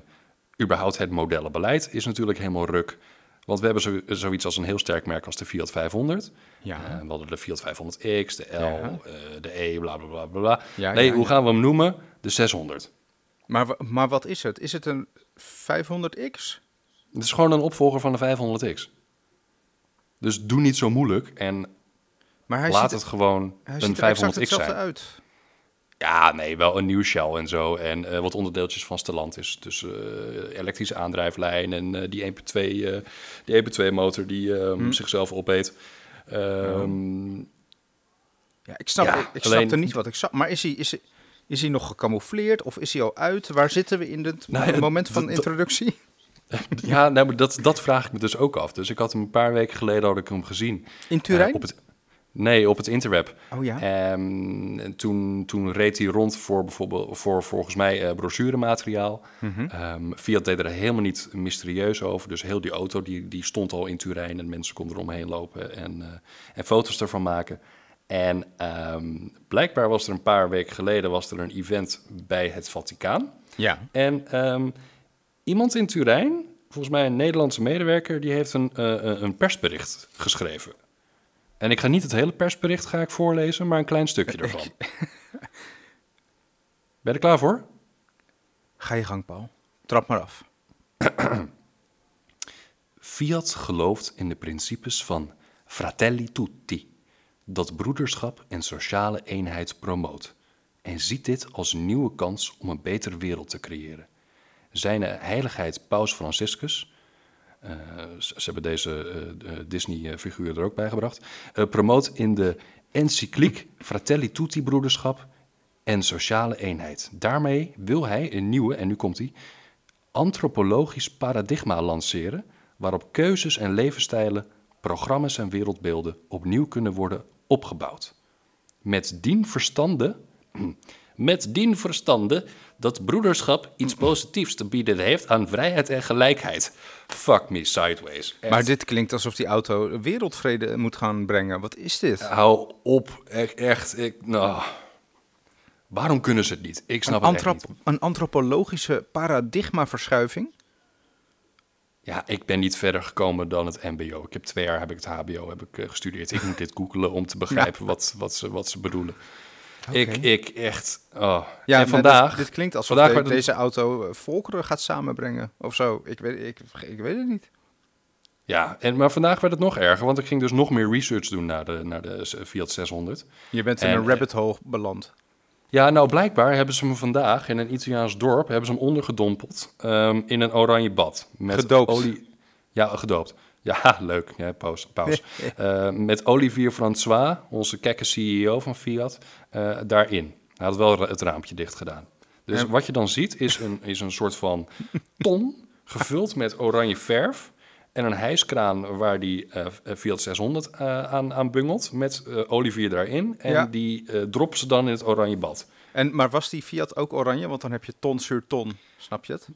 überhaupt 0.63 0.99
het 0.99 1.11
modellenbeleid 1.11 1.89
is 1.93 2.05
natuurlijk 2.05 2.39
helemaal 2.39 2.67
ruk. 2.67 2.99
Want 3.45 3.59
we 3.59 3.65
hebben 3.65 3.83
zo, 3.83 4.01
zoiets 4.07 4.45
als 4.45 4.57
een 4.57 4.65
heel 4.65 4.79
sterk 4.79 5.07
merk 5.07 5.27
als 5.27 5.37
de 5.37 5.45
Fiat 5.45 5.71
500. 5.71 6.31
Ja. 6.63 6.77
Eh, 6.85 7.01
we 7.01 7.07
hadden 7.09 7.27
de 7.27 7.37
Fiat 7.37 7.61
500X, 7.61 8.37
de 8.37 8.47
L, 8.51 8.59
Ja. 8.59 8.99
eh, 9.05 9.13
de 9.41 9.61
E, 9.63 9.79
bla 9.79 9.97
bla 9.97 10.07
bla 10.07 10.27
bla. 10.27 10.61
Ja, 10.77 10.93
nee, 10.93 11.13
hoe 11.13 11.27
gaan 11.27 11.43
we 11.45 11.51
hem 11.51 11.61
noemen? 11.61 11.95
De 12.21 12.29
600. 12.29 12.93
Maar, 13.47 13.67
maar 13.79 14.09
wat 14.09 14.27
is 14.27 14.43
het? 14.43 14.59
Is 14.59 14.73
het 14.73 14.87
een 14.87 15.09
500X? 15.37 16.61
Het 17.13 17.23
is 17.23 17.33
gewoon 17.33 17.53
een 17.53 17.61
opvolger 17.61 18.01
van 18.01 18.13
de 18.13 18.19
500X. 18.19 18.91
Dus 20.25 20.43
doe 20.45 20.61
niet 20.61 20.77
zo 20.77 20.91
moeilijk 20.91 21.29
en 21.35 21.67
Maar 22.47 22.59
hij 22.59 22.71
laat 22.71 22.91
ziet, 22.91 23.01
het 23.01 23.09
gewoon 23.09 23.57
hij 23.65 23.75
een 23.75 23.81
ziet 23.81 23.99
er 23.99 24.05
exact 24.09 24.35
500X 24.35 24.39
hetzelfde 24.41 24.65
zijn. 24.67 24.77
uit. 24.77 25.23
Ja, 25.99 26.33
nee, 26.33 26.57
wel 26.57 26.79
een 26.79 26.87
nieuw 26.87 27.03
shell 27.03 27.31
en 27.35 27.49
zo. 27.49 27.77
En 27.77 28.05
eh, 28.13 28.21
wat 28.21 28.35
onderdeeltjes 28.35 28.85
van 28.85 28.99
Stellantis. 28.99 29.59
Dus 29.61 29.85
eh, 29.85 30.59
elektrische 30.59 30.95
aandrijflijn 30.95 31.73
en 31.73 31.95
eh, 31.95 32.11
die 32.11 32.23
1.2 32.23 32.33
eh, 32.55 32.97
die 33.45 33.63
1.2 33.89 33.93
motor 33.93 34.27
die 34.27 34.55
Hm. 34.55 34.91
zichzelf 34.93 35.33
opeet. 35.33 35.77
Ehm, 36.27 37.37
Ja, 38.67 38.75
ik 38.79 38.89
snap, 38.89 39.07
Ja, 39.07 39.15
ik, 39.15 39.29
ik 39.33 39.45
alleen- 39.45 39.59
snapte 39.59 39.77
niet 39.77 39.93
wat 39.93 40.07
ik 40.07 40.15
zag. 40.15 40.31
Maar 40.33 40.49
is 40.51 40.63
hij, 40.63 40.71
is, 40.73 40.91
hij, 40.91 41.01
is 41.47 41.61
hij 41.61 41.71
nog 41.71 41.87
gecamoufleerd 41.87 42.63
of 42.63 42.79
is 42.79 42.93
hij 42.93 43.03
al 43.03 43.17
uit? 43.17 43.49
Waar 43.49 43.71
zitten 43.71 43.99
we 43.99 44.11
in 44.11 44.25
het 44.25 44.49
Nou 44.49 44.79
moment 44.79 45.09
van 45.09 45.31
introductie? 45.31 45.97
Ja, 46.87 47.09
nou, 47.09 47.27
maar 47.27 47.37
dat, 47.37 47.59
dat 47.63 47.81
vraag 47.81 48.07
ik 48.07 48.13
me 48.13 48.19
dus 48.19 48.37
ook 48.37 48.57
af. 48.57 48.73
Dus 48.73 48.91
ik 48.91 48.99
had 48.99 49.13
hem 49.13 49.23
een 49.23 49.31
paar 49.31 49.53
weken 49.53 49.77
geleden 49.77 50.09
had 50.09 50.17
ik 50.17 50.29
hem 50.29 50.45
gezien. 50.45 50.87
In 51.09 51.21
Turijn? 51.21 51.49
Eh, 51.49 51.55
op 51.55 51.63
het, 51.63 51.77
nee, 52.33 52.69
op 52.69 52.77
het 52.77 52.87
interweb. 52.87 53.35
oh 53.53 53.65
ja? 53.65 53.81
Ehm, 53.81 54.79
en 54.79 54.97
toen, 54.97 55.43
toen 55.47 55.73
reed 55.73 55.99
hij 55.99 56.07
rond 56.07 56.37
voor 56.37 56.65
bijvoorbeeld 56.65 57.19
voor 57.19 57.43
volgens 57.43 57.75
mij 57.75 58.09
eh 58.09 58.15
brochuremateriaal. 58.15 59.21
Mhm. 59.39 59.67
Ehm, 59.67 60.13
Fiat 60.17 60.45
deed 60.45 60.59
er 60.59 60.67
helemaal 60.67 61.03
niet 61.03 61.29
mysterieus 61.33 62.03
over. 62.03 62.29
Dus 62.29 62.43
heel 62.43 62.61
die 62.61 62.71
auto 62.71 63.03
die, 63.03 63.29
die 63.29 63.45
stond 63.45 63.73
al 63.73 63.87
in 63.87 63.97
Turijn 63.97 64.39
en 64.39 64.49
mensen 64.49 64.75
konden 64.75 64.97
eromheen 64.97 65.29
lopen 65.29 65.77
en, 65.77 66.03
eh, 66.03 66.09
en 66.55 66.65
foto's 66.65 67.01
ervan 67.01 67.23
maken. 67.23 67.61
En 68.07 68.45
ehm, 68.57 69.29
blijkbaar 69.49 69.89
was 69.89 70.07
er 70.07 70.13
een 70.13 70.23
paar 70.23 70.49
weken 70.49 70.75
geleden 70.75 71.11
was 71.11 71.31
er 71.31 71.41
een 71.41 71.51
event 71.51 72.07
bij 72.27 72.49
het 72.49 72.69
Vaticaan. 72.69 73.33
Ja. 73.57 73.79
En 73.93 74.27
ehm, 74.31 74.71
iemand 75.45 75.75
in 75.75 75.87
Turijn, 75.87 76.47
volgens 76.69 76.89
mij 76.95 77.07
een 77.07 77.17
Nederlandse 77.17 77.63
medewerker, 77.63 78.21
die 78.21 78.33
heeft 78.33 78.53
een, 78.53 78.71
eh, 78.75 78.85
een- 78.85 79.23
een 79.25 79.37
persbericht 79.37 80.09
geschreven. 80.13 80.73
En 81.59 81.71
ik 81.71 81.81
ga 81.81 81.89
niet 81.89 82.03
het 82.03 82.13
hele 82.13 82.33
persbericht 82.33 82.87
ga 82.87 83.01
ik 83.01 83.11
voorlezen, 83.11 83.69
maar 83.69 83.79
een 83.79 83.85
klein 83.85 84.09
stukje 84.09 84.39
ervan. 84.43 84.61
Ben 87.01 87.13
je 87.13 87.13
er 87.13 87.19
klaar 87.19 87.39
voor? 87.39 87.65
Ga 88.77 88.95
je 88.95 89.05
gang, 89.05 89.25
Paul. 89.25 89.49
Trap 89.87 90.07
maar 90.09 90.21
af. 90.21 90.45
Fiat 92.99 93.51
gelooft 93.51 94.13
in 94.17 94.29
de 94.29 94.35
principes 94.35 95.05
van 95.05 95.33
Fratelli 95.67 96.33
Tutti, 96.33 96.95
dat 97.45 97.77
broederschap 97.77 98.45
en 98.49 98.63
sociale 98.63 99.21
eenheid 99.25 99.79
promoot, 99.79 100.35
en 100.83 101.01
ziet 101.01 101.25
dit 101.25 101.53
als 101.53 101.73
een 101.73 101.87
nieuwe 101.87 102.15
kans 102.15 102.57
om 102.59 102.69
een 102.69 102.83
betere 102.83 103.17
wereld 103.17 103.49
te 103.51 103.61
creëren. 103.61 104.09
Zijn 104.75 105.03
heiligheid 105.03 105.89
Paus 105.89 106.15
Franciscus, 106.15 106.93
eh, 107.61 107.71
ze 108.19 108.43
hebben 108.45 108.63
deze 108.63 109.07
eh, 109.47 109.53
Disney-figuur 109.67 110.59
er 110.59 110.65
ook 110.65 110.75
bij 110.75 110.89
gebracht, 110.89 111.21
eh, 111.53 111.65
promoot 111.65 112.11
in 112.15 112.35
de 112.35 112.57
encycliek 112.91 113.67
Fratelli 113.79 114.33
Tutti 114.33 114.63
broederschap 114.63 115.27
en 115.85 116.03
sociale 116.03 116.57
eenheid. 116.59 117.11
Daarmee 117.13 117.73
wil 117.77 118.07
hij 118.07 118.35
een 118.35 118.49
nieuwe, 118.49 118.75
en 118.75 118.89
nu 118.89 118.95
komt 118.95 119.19
hij, 119.19 119.33
antropologisch 120.11 121.11
paradigma 121.11 121.83
lanceren 121.83 122.45
waarop 122.77 123.13
keuzes 123.13 123.57
en 123.57 123.75
levensstijlen, 123.75 124.47
programma's 124.81 125.39
en 125.39 125.49
wereldbeelden 125.49 126.17
opnieuw 126.29 126.67
kunnen 126.67 126.93
worden 126.93 127.25
opgebouwd. 127.47 128.15
Met 128.79 129.19
dien 129.21 129.47
verstande, 129.47 130.17
met 131.17 131.55
dien 131.55 131.77
verstande 131.77 132.47
dat 132.77 133.05
broederschap 133.05 133.73
iets 133.77 133.95
positiefs 133.95 134.55
te 134.55 134.65
bieden 134.65 134.99
heeft 134.99 135.29
aan 135.29 135.49
vrijheid 135.49 135.89
en 135.89 136.03
gelijkheid. 136.03 136.77
Fuck 137.07 137.51
me 137.51 137.65
sideways. 137.65 138.37
Echt. 138.41 138.53
Maar 138.53 138.65
dit 138.65 138.85
klinkt 138.85 139.13
alsof 139.13 139.35
die 139.35 139.47
auto 139.47 140.01
wereldvrede 140.01 140.77
moet 140.77 140.97
gaan 140.97 141.27
brengen. 141.27 141.61
Wat 141.61 141.77
is 141.77 141.99
dit? 141.99 142.21
Hou 142.21 142.73
op, 142.83 143.23
echt, 143.57 143.99
ik, 143.99 144.27
nou, 144.27 144.63
waarom 145.87 146.21
kunnen 146.21 146.45
ze 146.45 146.53
het 146.53 146.63
niet? 146.63 146.85
Ik 146.87 147.05
snap 147.05 147.23
Een, 147.23 147.35
het 147.35 147.45
niet. 147.45 147.67
een 147.85 147.99
antropologische 147.99 149.07
paradigmaverschuiving? 149.13 150.55
Ja, 152.05 152.27
ik 152.27 152.47
ben 152.47 152.61
niet 152.61 152.77
verder 152.77 153.03
gekomen 153.03 153.49
dan 153.49 153.67
het 153.67 153.83
mbo. 153.83 154.23
Ik 154.23 154.33
heb 154.33 154.45
twee 154.45 154.65
jaar 154.65 154.79
heb 154.79 154.91
ik 154.91 154.97
het 154.97 155.05
hbo 155.05 155.49
heb 155.49 155.63
ik, 155.63 155.79
eh, 155.79 155.89
gestudeerd. 155.89 156.33
Ik 156.33 156.43
moet 156.43 156.59
dit 156.59 156.71
googelen 156.75 157.11
om 157.11 157.27
te 157.27 157.39
begrijpen 157.39 157.87
wat, 157.87 158.15
wat, 158.17 158.35
ze, 158.35 158.51
wat 158.51 158.69
ze 158.69 158.79
bedoelen. 158.79 159.15
Ik, 159.91 160.17
ik 160.17 160.49
echt... 160.49 161.01
Oh. 161.17 161.47
Ja, 161.67 161.81
en 161.81 161.89
vandaag... 161.89 162.29
Dit, 162.29 162.39
dit 162.45 162.55
klinkt 162.55 162.77
alsof 162.77 162.97
vandaag 162.97 163.23
de- 163.23 163.29
deze 163.29 163.53
auto 163.53 164.05
eh, 164.09 164.15
volkeren 164.15 164.65
gaat 164.65 164.81
samenbrengen 164.81 165.53
of 165.59 165.75
zo. 165.75 166.03
Ik 166.05 166.19
weet, 166.19 166.41
ik, 166.41 166.61
ik 166.89 167.01
weet 167.01 167.17
het 167.17 167.29
niet. 167.29 167.51
Ja, 168.45 168.77
en, 168.81 168.97
maar 168.97 169.11
vandaag 169.11 169.41
werd 169.41 169.53
het 169.53 169.63
nog 169.63 169.77
erger, 169.79 170.07
want 170.07 170.19
ik 170.19 170.27
ging 170.27 170.41
dus 170.41 170.53
nog 170.53 170.71
meer 170.71 170.91
research 170.91 171.29
doen 171.29 171.47
naar 171.47 171.65
de, 171.65 171.81
naar 171.83 172.03
de 172.03 172.25
s- 172.25 172.37
Fiat 172.45 172.71
600. 172.71 173.25
Je 173.51 173.63
bent 173.63 173.83
in 173.83 173.89
En, 173.89 173.97
een 173.97 174.09
rabbit 174.09 174.33
hole 174.33 174.57
beland. 174.63 175.13
Ja, 175.69 175.91
nou 175.91 176.09
blijkbaar 176.09 176.55
hebben 176.55 176.75
ze 176.75 176.85
hem 176.87 176.97
vandaag 176.97 177.49
in 177.49 177.59
een 177.59 177.73
Italiaans 177.73 178.17
dorp 178.17 178.49
hebben 178.49 178.67
ze 178.67 178.73
hem 178.73 178.81
ondergedompeld 178.81 179.75
ehm, 179.79 180.21
in 180.27 180.41
een 180.41 180.53
oranje 180.55 180.91
bad. 180.91 181.29
Met 181.37 181.61
Gedoopt. 181.61 181.91
Olie... 181.91 182.29
Ja, 182.73 182.87
gedoopt. 182.97 183.35
Ja, 183.73 183.97
leuk. 184.01 184.31
Ja, 184.37 184.53
paus. 184.53 184.87
paus. 184.87 185.23
Eh, 185.57 185.91
met 185.91 186.27
Olivier 186.27 186.71
François, 186.73 187.37
onze 187.51 187.79
kekke 187.81 188.05
CEO 188.05 188.61
van 188.61 188.75
Fiat, 188.75 189.19
eh, 189.51 189.79
daarin. 189.87 190.35
Hij 190.57 190.67
had 190.67 190.77
wel 190.77 190.99
het 191.01 191.21
raampje 191.23 191.55
dicht 191.55 191.75
gedaan. 191.75 192.07
Dus 192.45 192.61
En- 192.61 192.69
wat 192.69 192.87
je 192.87 192.93
dan 192.93 193.09
ziet 193.09 193.41
is 193.41 193.59
een, 193.59 193.81
is 193.83 194.01
een 194.01 194.13
soort 194.13 194.37
van 194.37 194.69
ton 195.19 195.67
gevuld 195.85 196.37
met 196.37 196.61
oranje 196.61 196.97
verf. 196.97 197.53
En 197.93 198.05
een 198.05 198.15
hijskraan 198.15 198.97
waar 198.97 199.21
die 199.21 199.47
eh, 199.47 199.67
Fiat 199.97 200.21
600 200.23 200.71
eh, 200.71 201.03
aan, 201.03 201.35
aan 201.35 201.51
bungelt 201.51 201.93
met 201.93 202.25
Olivier 202.49 202.91
daarin. 202.91 203.35
En 203.39 203.53
Ja. 203.53 203.67
die 203.67 204.29
droppen 204.31 204.59
ze 204.59 204.67
dan 204.67 204.85
in 204.85 204.91
het 204.93 205.07
oranje 205.07 205.37
bad. 205.37 205.67
En, 205.93 206.15
maar 206.17 206.31
was 206.31 206.49
die 206.51 206.63
Fiat 206.63 206.97
ook 206.97 207.13
oranje? 207.13 207.49
Want 207.49 207.61
dan 207.61 207.73
heb 207.73 207.85
je 207.85 207.93
ton 207.99 208.19
sur 208.19 208.45
ton. 208.47 208.77
Snap 208.97 209.25
je 209.25 209.33
het? 209.33 209.49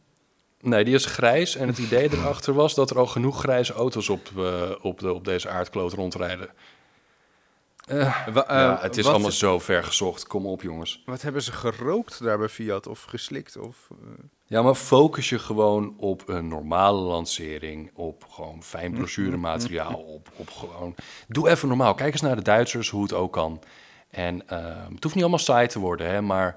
Nee, 0.61 0.85
die 0.85 0.95
is 0.95 1.05
grijs. 1.05 1.57
En 1.57 1.67
het 1.69 1.79
idee 1.79 2.13
erachter 2.13 2.55
was 2.55 2.75
dat 2.75 2.91
er 2.91 2.99
al 2.99 3.07
genoeg 3.07 3.39
grijze 3.41 3.73
auto's 3.73 4.09
op, 4.09 4.29
eh, 4.37 4.71
op, 4.83 4.99
de, 5.01 5.13
op 5.13 5.25
deze 5.25 5.49
aardkloot 5.49 5.93
rondrijden. 5.93 6.49
Wa- 7.87 7.95
eh, 8.47 8.57
ja, 8.57 8.79
het 8.81 8.97
is 8.97 9.05
wat, 9.05 9.13
allemaal 9.15 9.31
zo 9.31 9.59
ver 9.59 9.85
gezocht. 9.85 10.27
Kom 10.27 10.47
op, 10.47 10.63
jongens. 10.63 11.03
Wat 11.07 11.23
hebben 11.23 11.43
ze 11.43 11.53
gerookt 11.53 12.23
daar 12.23 12.39
bij 12.39 12.49
Fiat 12.49 12.87
of 12.87 13.03
geslikt? 13.03 13.57
Of, 13.57 13.77
eh, 13.91 13.97
Ja, 14.47 14.63
maar 14.63 14.75
focus 14.75 15.29
je 15.29 15.39
gewoon 15.39 15.95
op 15.99 16.29
een 16.29 16.49
normale 16.49 17.01
lancering. 17.01 17.91
Op 17.95 18.25
gewoon 18.31 18.63
fijn 18.63 18.93
brochuremateriaal. 18.93 19.95
Op, 19.95 20.29
op 20.37 20.51
gewoon... 20.51 20.95
Doe 21.29 21.49
even 21.49 21.69
normaal. 21.69 21.95
Kijk 21.95 22.13
eens 22.13 22.23
naar 22.23 22.37
de 22.37 22.43
Duitsers, 22.43 22.89
hoe 22.91 23.03
het 23.03 23.13
ook 23.13 23.33
kan. 23.33 23.61
En 24.11 24.49
ehm, 24.49 24.93
het 24.95 25.03
hoeft 25.03 25.15
niet 25.15 25.25
allemaal 25.25 25.39
saai 25.39 25.67
te 25.67 25.79
worden, 25.79 26.07
hè. 26.11 26.21
Maar 26.23 26.57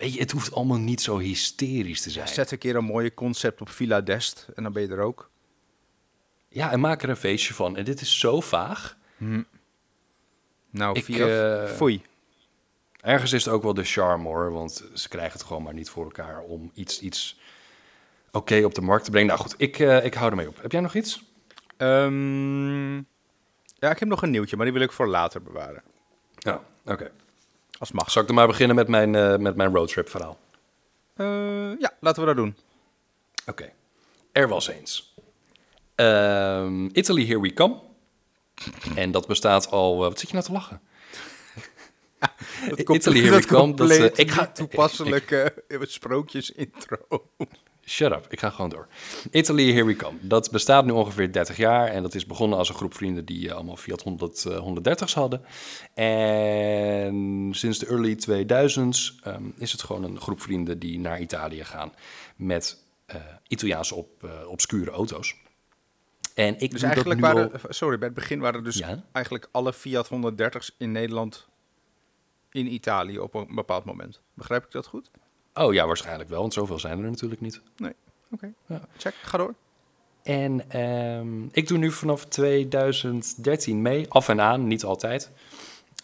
weet 0.00 0.14
je, 0.14 0.20
het 0.20 0.30
hoeft 0.30 0.54
allemaal 0.54 0.78
niet 0.78 1.00
zo 1.00 1.18
hysterisch 1.18 2.00
te 2.00 2.10
zijn. 2.10 2.28
Zet 2.28 2.50
een 2.50 2.58
keer 2.58 2.76
een 2.76 2.84
mooie 2.84 3.14
concept 3.14 3.60
op 3.60 3.68
Villa 3.68 4.00
d'Est 4.00 4.46
en 4.54 4.62
dan 4.62 4.72
ben 4.72 4.82
je 4.82 4.88
er 4.88 5.00
ook. 5.00 5.30
Ja, 6.48 6.70
en 6.70 6.80
maak 6.80 7.02
er 7.02 7.08
een 7.08 7.16
feestje 7.16 7.54
van. 7.54 7.76
En 7.76 7.84
dit 7.84 8.00
is 8.00 8.18
zo 8.18 8.40
vaag. 8.40 8.96
Nou, 10.70 10.98
Ik, 10.98 11.04
Fiat, 11.04 11.28
eh, 11.28 11.74
foei. 11.76 12.02
Ergens 13.00 13.32
is 13.32 13.44
het 13.44 13.54
ook 13.54 13.62
wel 13.62 13.74
de 13.74 13.84
charme 13.84 14.24
hoor, 14.28 14.52
want 14.52 14.84
ze 14.94 15.08
krijgen 15.08 15.32
het 15.32 15.42
gewoon 15.42 15.62
maar 15.62 15.74
niet 15.74 15.90
voor 15.90 16.04
elkaar 16.04 16.40
om 16.40 16.70
iets, 16.74 17.00
iets 17.00 17.38
oké 18.30 18.64
op 18.64 18.74
de 18.74 18.80
markt 18.80 19.04
te 19.04 19.10
brengen. 19.10 19.28
Nou 19.28 19.40
goed, 19.40 19.54
ik, 19.56 19.78
eh, 19.78 20.04
ik 20.04 20.14
hou 20.14 20.30
ermee 20.30 20.48
op. 20.48 20.62
Heb 20.62 20.72
jij 20.72 20.80
nog 20.80 20.94
iets? 20.94 21.24
Ehm, 21.76 22.96
ja, 23.78 23.90
ik 23.90 23.98
heb 23.98 24.08
nog 24.08 24.22
een 24.22 24.30
nieuwtje, 24.30 24.56
maar 24.56 24.64
die 24.64 24.74
wil 24.74 24.84
ik 24.84 24.92
voor 24.92 25.08
later 25.08 25.42
bewaren. 25.42 25.82
Ja, 26.38 26.62
oké. 26.84 27.10
Als 27.80 27.92
mag. 27.92 28.10
Zal 28.10 28.22
ik 28.22 28.28
dan 28.28 28.36
maar 28.36 28.46
beginnen 28.46 28.76
met 28.76 28.88
mijn, 28.88 29.14
eh, 29.14 29.36
met 29.36 29.56
mijn 29.56 29.74
roadtrip 29.74 30.08
verhaal? 30.08 30.38
Eh, 31.14 31.78
ja, 31.78 31.92
laten 32.00 32.20
we 32.20 32.26
dat 32.26 32.36
doen. 32.36 32.56
Oké. 33.46 33.72
Er 34.32 34.48
was 34.48 34.68
eens. 34.68 35.14
Ehm, 35.94 36.84
Italy, 36.92 37.26
here 37.26 37.40
we 37.40 37.52
come. 37.52 37.80
En 38.94 39.10
dat 39.10 39.26
bestaat 39.26 39.70
al... 39.70 39.94
eh, 39.94 39.98
wat 39.98 40.18
zit 40.18 40.28
je 40.28 40.34
nou 40.34 40.46
te 40.46 40.52
lachen? 40.52 40.80
Dat 42.68 42.78
Italy, 42.78 43.20
here 43.20 43.36
we 43.36 43.46
come. 43.46 43.74
Dat, 43.74 44.18
ik 44.18 44.30
ga, 44.30 44.46
toepasselijke 44.46 45.64
sprookjes 45.80 46.50
intro. 46.50 47.30
Shut 47.84 48.12
up, 48.12 48.26
ik 48.28 48.40
ga 48.40 48.50
gewoon 48.50 48.70
door. 48.70 48.86
Italy, 49.30 49.72
here 49.72 49.84
we 49.84 49.96
come. 49.96 50.18
Dat 50.20 50.50
bestaat 50.50 50.84
nu 50.84 50.90
ongeveer 50.90 51.32
30 51.32 51.56
jaar 51.56 51.86
en 51.86 52.02
dat 52.02 52.14
is 52.14 52.26
begonnen 52.26 52.58
als 52.58 52.68
een 52.68 52.74
groep 52.74 52.94
vrienden 52.94 53.24
die 53.24 53.46
uh, 53.46 53.52
allemaal 53.52 53.76
Fiat 53.76 54.02
100, 54.02 54.44
uh, 54.44 54.66
130's 54.66 55.14
hadden. 55.14 55.42
En 55.94 57.48
sinds 57.50 57.78
de 57.78 57.86
early 57.86 58.14
2000s 58.14 59.26
um, 59.26 59.54
is 59.58 59.72
het 59.72 59.82
gewoon 59.82 60.04
een 60.04 60.20
groep 60.20 60.40
vrienden 60.40 60.78
die 60.78 60.98
naar 60.98 61.20
Italië 61.20 61.64
gaan 61.64 61.92
met 62.36 62.84
uh, 63.14 63.16
Italiaanse 63.48 63.94
op, 63.94 64.24
uh, 64.24 64.30
obscure 64.48 64.90
auto's. 64.90 65.34
En 66.34 66.58
ik 66.58 66.70
dus 66.70 66.82
eigenlijk 66.82 67.20
waren, 67.20 67.50
sorry, 67.68 67.98
bij 67.98 68.06
het 68.06 68.16
begin 68.16 68.40
waren 68.40 68.64
dus 68.64 68.78
Ja? 68.78 69.04
eigenlijk 69.12 69.48
alle 69.50 69.72
Fiat 69.72 70.08
130's 70.08 70.74
in 70.78 70.92
Nederland 70.92 71.48
in 72.50 72.72
Italië 72.72 73.18
op 73.18 73.34
een 73.34 73.54
bepaald 73.54 73.84
moment. 73.84 74.20
Begrijp 74.34 74.64
ik 74.64 74.70
dat 74.70 74.86
goed? 74.86 75.10
Oh 75.54 75.72
ja, 75.72 75.86
waarschijnlijk 75.86 76.28
wel, 76.28 76.40
want 76.40 76.52
zoveel 76.52 76.78
zijn 76.78 76.98
er 76.98 77.10
natuurlijk 77.10 77.40
niet. 77.40 77.60
Nee. 77.76 77.92
Oké. 78.30 78.52
Ja. 78.66 78.80
Check, 78.96 79.14
ga 79.22 79.38
door. 79.38 79.54
En 80.22 80.70
ehm, 80.70 81.44
ik 81.52 81.68
doe 81.68 81.78
nu 81.78 81.90
vanaf 81.90 82.24
2013 82.24 83.82
mee, 83.82 84.06
af 84.08 84.28
en 84.28 84.40
aan, 84.40 84.66
niet 84.66 84.84
altijd. 84.84 85.30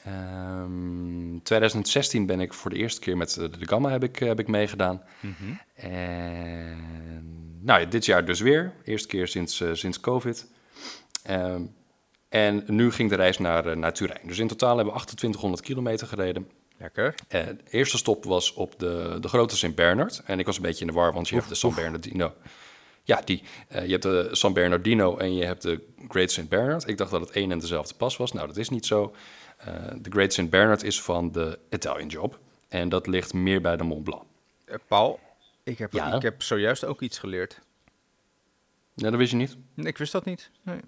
Ehm 0.04 1.38
2016 1.42 2.26
ben 2.26 2.40
ik 2.40 2.54
voor 2.54 2.70
de 2.70 2.76
eerste 2.76 3.00
keer 3.00 3.16
met 3.16 3.34
de, 3.34 3.48
de 3.48 3.68
Gamma 3.68 3.90
heb 3.90 4.02
ik, 4.02 4.18
heb 4.18 4.38
ik 4.38 4.48
meegedaan. 4.48 5.02
En 5.74 7.58
nou 7.60 7.80
ja, 7.80 7.86
dit 7.86 8.04
jaar 8.04 8.24
dus 8.24 8.40
weer. 8.40 8.72
Eerste 8.84 9.08
keer 9.08 9.28
sinds, 9.28 9.60
eh, 9.60 9.68
sinds 9.72 10.00
COVID. 10.00 10.46
Ehm, 11.22 11.62
en 12.28 12.64
nu 12.66 12.92
ging 12.92 13.10
de 13.10 13.16
reis 13.16 13.38
naar, 13.38 13.66
eh, 13.66 13.76
naar 13.76 13.92
Turijn. 13.92 14.26
Dus 14.26 14.38
in 14.38 14.48
totaal 14.48 14.76
hebben 14.76 14.94
we 14.94 15.00
2800 15.00 15.62
kilometer 15.62 16.06
gereden. 16.06 16.48
Lekker. 16.78 17.14
De 17.28 17.56
eerste 17.70 17.96
stop 17.96 18.24
was 18.24 18.52
op 18.52 18.78
de, 18.78 19.18
de 19.20 19.28
grote 19.28 19.56
Sint 19.56 19.74
Bernard. 19.74 20.22
En 20.24 20.38
ik 20.38 20.46
was 20.46 20.56
een 20.56 20.62
beetje 20.62 20.80
in 20.80 20.86
de 20.86 20.92
war, 20.92 21.12
want 21.12 21.28
je 21.28 21.34
hebt 21.34 21.48
de 21.48 21.54
San 21.54 21.74
Bernardino. 21.74 22.34
Ja, 23.02 23.20
die. 23.24 23.42
Eh, 23.68 23.84
je 23.84 23.90
hebt 23.90 24.02
de 24.02 24.28
San 24.32 24.52
Bernardino 24.52 25.16
en 25.16 25.34
je 25.34 25.44
hebt 25.44 25.62
de 25.62 25.84
Great 26.08 26.30
St. 26.30 26.48
Bernard. 26.48 26.88
Ik 26.88 26.96
dacht 26.98 27.10
dat 27.10 27.20
het 27.20 27.30
één 27.30 27.50
en 27.52 27.58
dezelfde 27.58 27.94
pas 27.94 28.16
was. 28.16 28.32
Nou, 28.32 28.46
dat 28.46 28.56
is 28.56 28.68
niet 28.68 28.86
zo. 28.86 29.14
Eh, 29.56 29.74
de 29.98 30.10
Great 30.10 30.32
St. 30.32 30.50
Bernard 30.50 30.82
is 30.82 31.02
van 31.02 31.32
de 31.32 31.58
Italian 31.70 32.08
Job. 32.08 32.38
En 32.68 32.88
dat 32.88 33.06
ligt 33.06 33.32
meer 33.32 33.60
bij 33.60 33.76
de 33.76 33.84
Mont 33.84 34.04
Blanc. 34.04 34.22
Eh, 34.64 34.76
Paul, 34.88 35.20
ik 35.62 35.78
heb, 35.78 35.92
Ja? 35.92 36.14
ik 36.14 36.22
heb 36.22 36.42
zojuist 36.42 36.84
ook 36.84 37.00
iets 37.00 37.18
geleerd. 37.18 37.60
Ja, 38.94 39.10
dat 39.10 39.18
wist 39.18 39.30
je 39.30 39.36
niet? 39.36 39.56
Ik 39.74 39.98
wist 39.98 40.12
dat 40.12 40.24
niet. 40.24 40.50
Nee. 40.62 40.80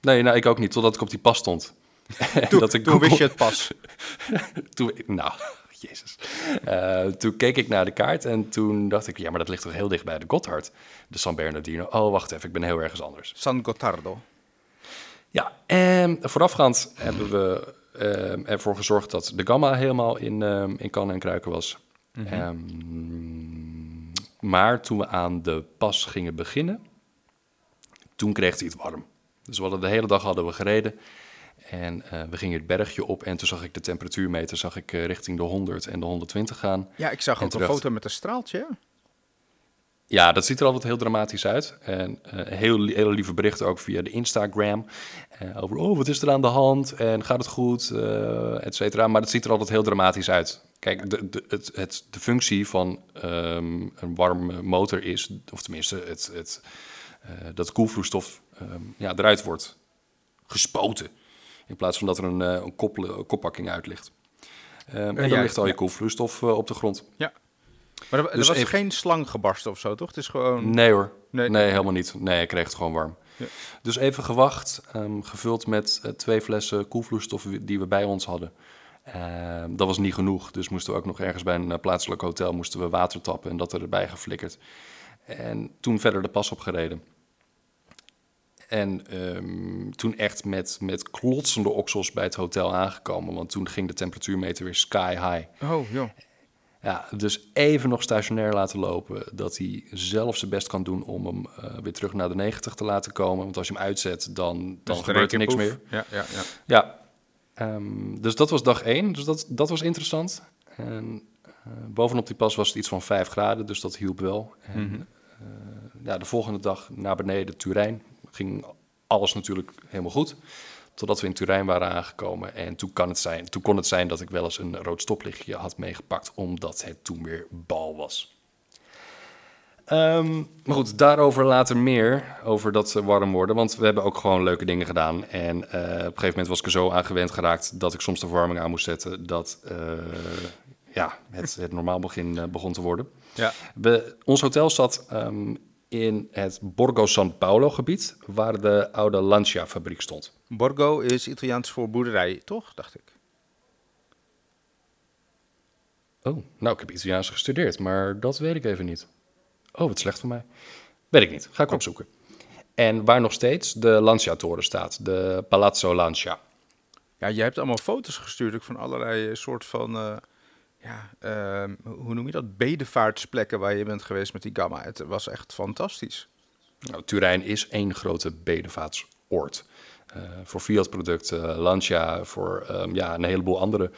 Nee, 0.00 0.22
nou, 0.22 0.36
ik 0.36 0.46
ook 0.46 0.58
niet, 0.58 0.70
totdat 0.70 0.94
ik 0.94 1.00
op 1.00 1.10
die 1.10 1.18
pas 1.18 1.38
stond. 1.38 1.74
Toen, 2.48 2.60
dat 2.60 2.74
ik 2.74 2.84
toen 2.84 2.98
wist 2.98 3.16
je 3.16 3.24
het 3.24 3.36
pas. 3.36 3.70
Toen, 4.74 4.92
nou, 5.06 5.32
jezus. 5.80 6.18
Eh, 6.64 7.06
toen 7.06 7.36
keek 7.36 7.56
ik 7.56 7.68
naar 7.68 7.84
de 7.84 7.90
kaart 7.90 8.24
en 8.24 8.48
toen 8.48 8.88
dacht 8.88 9.06
ik... 9.06 9.18
ja, 9.18 9.30
maar 9.30 9.38
dat 9.38 9.48
ligt 9.48 9.62
toch 9.62 9.72
heel 9.72 9.88
dicht 9.88 10.04
bij 10.04 10.18
de 10.18 10.24
Gotthard, 10.28 10.70
de 11.08 11.18
San 11.18 11.34
Bernardino. 11.34 11.84
Oh, 11.84 12.10
wacht 12.10 12.32
even, 12.32 12.46
ik 12.46 12.52
ben 12.52 12.62
heel 12.62 12.82
ergens 12.82 13.02
anders. 13.02 13.32
San 13.36 13.64
Gottardo. 13.64 14.18
Ja, 15.30 15.52
en 15.66 16.18
voorafgaand 16.20 16.92
hebben 16.94 17.30
we 17.30 17.74
ehm, 17.98 18.44
ervoor 18.44 18.76
gezorgd 18.76 19.10
dat 19.10 19.32
de 19.34 19.46
gamma 19.46 19.74
helemaal 19.74 20.16
in, 20.16 20.42
ehm, 20.42 20.74
in 20.78 20.90
kannen 20.90 21.14
en 21.14 21.20
kruiken 21.20 21.50
was. 21.50 21.78
Ehm, 22.26 22.56
maar 24.40 24.82
toen 24.82 24.98
we 24.98 25.06
aan 25.06 25.42
de 25.42 25.64
pas 25.78 26.04
gingen 26.04 26.34
beginnen, 26.34 26.86
toen 28.16 28.32
kreeg 28.32 28.58
hij 28.58 28.68
het 28.68 28.76
warm. 28.76 29.06
Dus 29.44 29.56
we 29.56 29.62
hadden 29.62 29.80
de 29.80 29.88
hele 29.88 30.06
dag 30.06 30.22
hadden 30.22 30.46
we 30.46 30.52
gereden 30.52 30.98
en 31.70 32.02
eh, 32.10 32.22
we 32.30 32.36
gingen 32.36 32.58
het 32.58 32.66
bergje 32.66 33.04
op 33.04 33.22
en 33.22 33.36
toen 33.36 33.48
zag 33.48 33.64
ik 33.64 33.74
de 33.74 33.80
temperatuurmeter 33.80 34.56
zag 34.56 34.76
ik, 34.76 34.92
eh, 34.92 35.04
richting 35.04 35.36
de 35.36 35.42
100 35.42 35.86
en 35.86 36.00
de 36.00 36.06
120 36.06 36.58
gaan. 36.58 36.88
Ja, 36.96 37.10
ik 37.10 37.20
zag 37.20 37.42
ook 37.42 37.52
een 37.52 37.58
dacht- 37.58 37.72
foto 37.72 37.90
met 37.90 38.04
een 38.04 38.10
straaltje. 38.10 38.66
Ja, 40.06 40.32
dat 40.32 40.44
ziet 40.46 40.60
er 40.60 40.66
altijd 40.66 40.84
heel 40.84 40.96
dramatisch 40.96 41.46
uit. 41.46 41.76
En 41.80 42.18
eh, 42.22 42.58
heel, 42.58 42.86
hele 42.86 43.10
lieve 43.10 43.34
berichten 43.34 43.66
ook 43.66 43.78
via 43.78 44.02
de 44.02 44.10
Instagram. 44.10 44.86
over, 45.54 45.76
oh, 45.76 45.96
wat 45.96 46.08
is 46.08 46.22
er 46.22 46.30
aan 46.30 46.40
de 46.40 46.46
hand? 46.46 46.92
En 46.92 47.24
gaat 47.24 47.38
het 47.38 47.46
goed? 47.46 47.90
et 48.60 48.74
cetera. 48.74 49.08
Maar 49.08 49.20
het 49.20 49.30
ziet 49.30 49.44
er 49.44 49.50
altijd 49.50 49.68
heel 49.68 49.82
dramatisch 49.82 50.30
uit. 50.30 50.64
Kijk, 50.78 51.10
de, 51.10 51.28
de, 51.28 51.44
het, 51.48 51.70
het, 51.74 52.04
de 52.10 52.20
functie 52.20 52.68
van 52.68 53.02
ehm, 53.12 53.82
een 53.82 54.14
warme 54.14 54.62
motor 54.62 55.04
is... 55.04 55.30
of 55.52 55.62
tenminste, 55.62 56.02
het, 56.06 56.30
het, 56.34 56.60
dat 57.54 57.72
koelvloeistof 57.72 58.40
ehm, 58.58 58.82
ja, 58.96 59.12
eruit 59.16 59.42
wordt 59.42 59.78
gespoten. 60.46 61.08
In 61.68 61.76
plaats 61.76 61.98
van 61.98 62.06
dat 62.06 62.18
er 62.18 62.24
een, 62.24 62.42
eh, 62.42 62.52
een, 62.52 62.72
een 63.18 63.26
koppakking 63.26 63.70
uit 63.70 63.86
ligt. 63.86 64.12
Ehm, 64.86 64.96
en 64.98 65.14
dan 65.14 65.28
ja, 65.28 65.40
ligt 65.42 65.58
al 65.58 65.66
je 65.66 65.74
koelvloeistof 65.74 66.42
eh, 66.42 66.56
op 66.56 66.66
de 66.66 66.74
grond. 66.74 67.04
Ja. 67.16 67.32
Maar 68.10 68.20
er, 68.20 68.30
er 68.30 68.36
Dus 68.36 68.48
was 68.48 68.56
even- 68.56 68.68
geen 68.68 68.90
slang 68.90 69.30
gebarsten 69.30 69.70
of 69.70 69.78
zo, 69.78 69.94
toch? 69.94 70.08
Het 70.08 70.16
is 70.16 70.28
gewoon... 70.28 70.70
Nee 70.70 70.92
hoor. 70.92 71.12
Nee. 71.30 71.48
Nee, 71.48 71.70
helemaal 71.70 71.92
niet. 71.92 72.14
Nee, 72.18 72.42
ik 72.42 72.48
kreeg 72.48 72.64
het 72.64 72.74
gewoon 72.74 72.92
warm. 72.92 73.16
Ja. 73.36 73.46
Dus 73.82 73.96
even 73.96 74.24
gewacht, 74.24 74.82
ehm, 74.92 75.20
gevuld 75.20 75.66
met 75.66 76.00
eh, 76.02 76.10
twee 76.10 76.40
flessen 76.40 76.88
koelvloeistof 76.88 77.46
die 77.60 77.78
we 77.78 77.86
bij 77.86 78.04
ons 78.04 78.24
hadden. 78.24 78.52
Ehm, 79.04 79.76
dat 79.76 79.86
was 79.86 79.98
niet 79.98 80.14
genoeg, 80.14 80.50
dus 80.50 80.68
moesten 80.68 80.92
we 80.92 80.98
ook 80.98 81.06
nog 81.06 81.20
ergens 81.20 81.42
bij 81.42 81.54
een 81.54 81.72
eh, 81.72 81.78
plaatselijk 81.78 82.20
hotel 82.20 82.52
moesten 82.52 82.80
we 82.80 82.88
water 82.88 83.20
tappen 83.20 83.50
en 83.50 83.56
dat 83.56 83.72
erbij 83.72 84.08
geflikkerd. 84.08 84.58
En 85.24 85.70
toen 85.80 86.00
verder 86.00 86.22
de 86.22 86.28
pas 86.28 86.50
opgereden. 86.50 87.02
En 88.68 89.06
ehm, 89.06 89.90
toen 89.90 90.16
echt 90.16 90.44
met, 90.44 90.78
met 90.80 91.10
klotsende 91.10 91.68
oksels 91.68 92.12
bij 92.12 92.24
het 92.24 92.34
hotel 92.34 92.74
aangekomen, 92.74 93.34
want 93.34 93.50
toen 93.50 93.68
ging 93.68 93.88
de 93.88 93.94
temperatuurmeter 93.94 94.64
weer 94.64 94.74
sky 94.74 95.10
high. 95.14 95.72
Oh, 95.72 95.90
joh. 95.90 96.08
Ja, 96.82 97.08
dus 97.16 97.50
even 97.52 97.88
nog 97.88 98.02
stationair 98.02 98.52
laten 98.52 98.78
lopen. 98.78 99.24
Dat 99.32 99.56
hij 99.56 99.84
zelf 99.90 100.36
zijn 100.36 100.50
best 100.50 100.66
kan 100.66 100.82
doen 100.82 101.02
om 101.04 101.26
hem 101.26 101.46
eh, 101.56 101.78
weer 101.82 101.92
terug 101.92 102.12
naar 102.12 102.28
de 102.28 102.34
90 102.34 102.74
te 102.74 102.84
laten 102.84 103.12
komen. 103.12 103.44
Want 103.44 103.56
als 103.56 103.68
je 103.68 103.72
hem 103.74 103.82
uitzet, 103.82 104.36
dan, 104.36 104.58
dan 104.58 104.96
Dus 104.96 105.00
gebeurt 105.04 105.32
er 105.32 105.38
niks 105.38 105.54
meer. 105.54 105.80
Ja, 105.90 106.04
ja, 106.10 106.24
ja. 106.32 106.42
Ja, 106.66 106.98
ehm, 107.54 108.20
dus 108.20 108.34
dat 108.34 108.50
was 108.50 108.62
dag 108.62 108.82
één. 108.82 109.12
Dus 109.12 109.24
dat, 109.24 109.46
dat 109.48 109.68
was 109.68 109.82
interessant. 109.82 110.42
En 110.76 111.22
eh, 111.42 111.52
bovenop 111.88 112.26
die 112.26 112.36
pas 112.36 112.54
was 112.54 112.68
het 112.68 112.76
iets 112.76 112.88
van 112.88 113.02
5 113.02 113.28
graden, 113.28 113.66
dus 113.66 113.80
dat 113.80 113.96
hielp 113.96 114.20
wel. 114.20 114.54
En, 114.60 114.80
Mhm. 114.90 114.94
eh, 115.40 115.46
ja, 116.04 116.18
de 116.18 116.24
volgende 116.24 116.58
dag 116.60 116.88
naar 116.94 117.16
beneden, 117.16 117.56
Turijn, 117.56 118.02
ging 118.30 118.64
alles 119.06 119.34
natuurlijk 119.34 119.70
helemaal 119.86 120.10
goed. 120.10 120.36
Totdat 120.94 121.20
we 121.20 121.26
in 121.26 121.32
Turijn 121.32 121.66
waren 121.66 121.88
aangekomen. 121.88 122.54
En 122.54 122.76
toen, 122.76 122.92
kan 122.92 123.08
het 123.08 123.18
zijn, 123.18 123.48
toen 123.48 123.62
kon 123.62 123.76
het 123.76 123.86
zijn 123.86 124.08
dat 124.08 124.20
ik 124.20 124.30
wel 124.30 124.44
eens 124.44 124.58
een 124.58 124.76
rood 124.76 125.02
stoplichtje 125.02 125.56
had 125.56 125.76
meegepakt, 125.76 126.32
omdat 126.34 126.84
het 126.84 127.04
toen 127.04 127.22
weer 127.22 127.46
bal 127.50 127.96
was. 127.96 128.36
Ehm, 129.88 130.36
maar 130.36 130.76
goed, 130.76 130.98
daarover 130.98 131.44
later 131.44 131.76
meer, 131.76 132.24
over 132.44 132.72
dat 132.72 132.92
warm 132.92 133.32
worden. 133.32 133.56
Want 133.56 133.76
we 133.76 133.84
hebben 133.84 134.04
ook 134.04 134.16
gewoon 134.16 134.42
leuke 134.42 134.64
dingen 134.64 134.86
gedaan. 134.86 135.24
En 135.24 135.70
eh, 135.70 135.80
op 135.82 135.90
een 135.90 135.98
gegeven 135.98 136.28
moment 136.28 136.48
was 136.48 136.58
ik 136.58 136.64
er 136.64 136.70
zo 136.70 136.90
aan 136.90 137.04
gewend 137.04 137.30
geraakt 137.30 137.80
dat 137.80 137.94
ik 137.94 138.00
soms 138.00 138.20
de 138.20 138.26
verwarming 138.26 138.60
aan 138.60 138.70
moest 138.70 138.84
zetten. 138.84 139.26
Dat 139.26 139.60
eh, 139.64 139.76
ja, 140.92 141.18
het, 141.30 141.54
het 141.54 141.72
normaal 141.72 141.98
begin, 141.98 142.38
eh, 142.38 142.44
begon 142.44 142.72
te 142.72 142.80
worden. 142.80 143.08
Ja. 143.34 143.52
We, 143.74 144.16
ons 144.24 144.40
hotel 144.40 144.70
zat 144.70 145.06
ehm, 145.08 145.54
in 145.88 146.28
het 146.30 146.58
Borgo 146.62 147.06
San 147.06 147.38
Paolo 147.38 147.70
gebied, 147.70 148.16
waar 148.26 148.60
de 148.60 148.92
oude 148.92 149.20
Lancia 149.20 149.66
fabriek 149.66 150.00
stond. 150.00 150.32
Borgo 150.48 151.00
is 151.00 151.28
Italiaans 151.28 151.70
voor 151.70 151.90
boerderij, 151.90 152.40
toch? 152.44 152.74
Dacht 152.74 152.94
ik. 152.94 153.16
Oh, 156.22 156.42
nou, 156.58 156.74
ik 156.74 156.80
heb 156.80 156.90
Italiaans 156.90 157.30
gestudeerd, 157.30 157.78
maar 157.78 158.20
dat 158.20 158.38
weet 158.38 158.54
ik 158.54 158.64
even 158.64 158.84
niet. 158.84 159.06
Oh, 159.72 159.88
wat 159.88 159.98
slecht 159.98 160.18
van 160.18 160.28
mij. 160.28 160.44
Weet 161.08 161.22
ik 161.22 161.30
niet, 161.30 161.48
ga 161.52 161.62
ik 161.62 161.70
opzoeken. 161.70 162.06
En 162.74 163.04
waar 163.04 163.20
nog 163.20 163.32
steeds 163.32 163.72
de 163.72 163.88
Lancia-toren 163.88 164.64
staat, 164.64 165.04
de 165.04 165.44
Palazzo 165.48 165.94
Lancia. 165.94 166.40
Ja, 167.18 167.26
je 167.26 167.42
hebt 167.42 167.58
allemaal 167.58 167.76
foto's 167.76 168.16
gestuurd 168.16 168.54
ook 168.54 168.62
van 168.62 168.76
allerlei 168.76 169.28
eh, 169.28 169.34
soort 169.34 169.64
van... 169.64 169.96
eh, 169.96 170.16
ja, 170.80 171.10
ehm, 171.18 171.74
hoe 171.84 172.14
noem 172.14 172.26
je 172.26 172.32
dat? 172.32 172.56
Bedevaartsplekken 172.56 173.58
waar 173.58 173.76
je 173.76 173.84
bent 173.84 174.02
geweest 174.02 174.32
met 174.32 174.42
die 174.42 174.52
gamma. 174.54 174.82
Het 174.82 174.98
was 174.98 175.28
echt 175.28 175.54
fantastisch. 175.54 176.28
Nou, 176.80 177.02
Turijn 177.04 177.42
is 177.42 177.68
één 177.68 177.94
grote 177.94 178.32
bedevaartsoord. 178.32 179.64
Eh, 180.06 180.22
voor 180.44 180.60
Fiat-producten, 180.60 181.56
Lancia, 181.56 182.24
voor 182.24 182.64
ehm, 182.68 182.94
ja, 182.94 183.14
een 183.14 183.24
heleboel 183.24 183.60
andere 183.60 183.90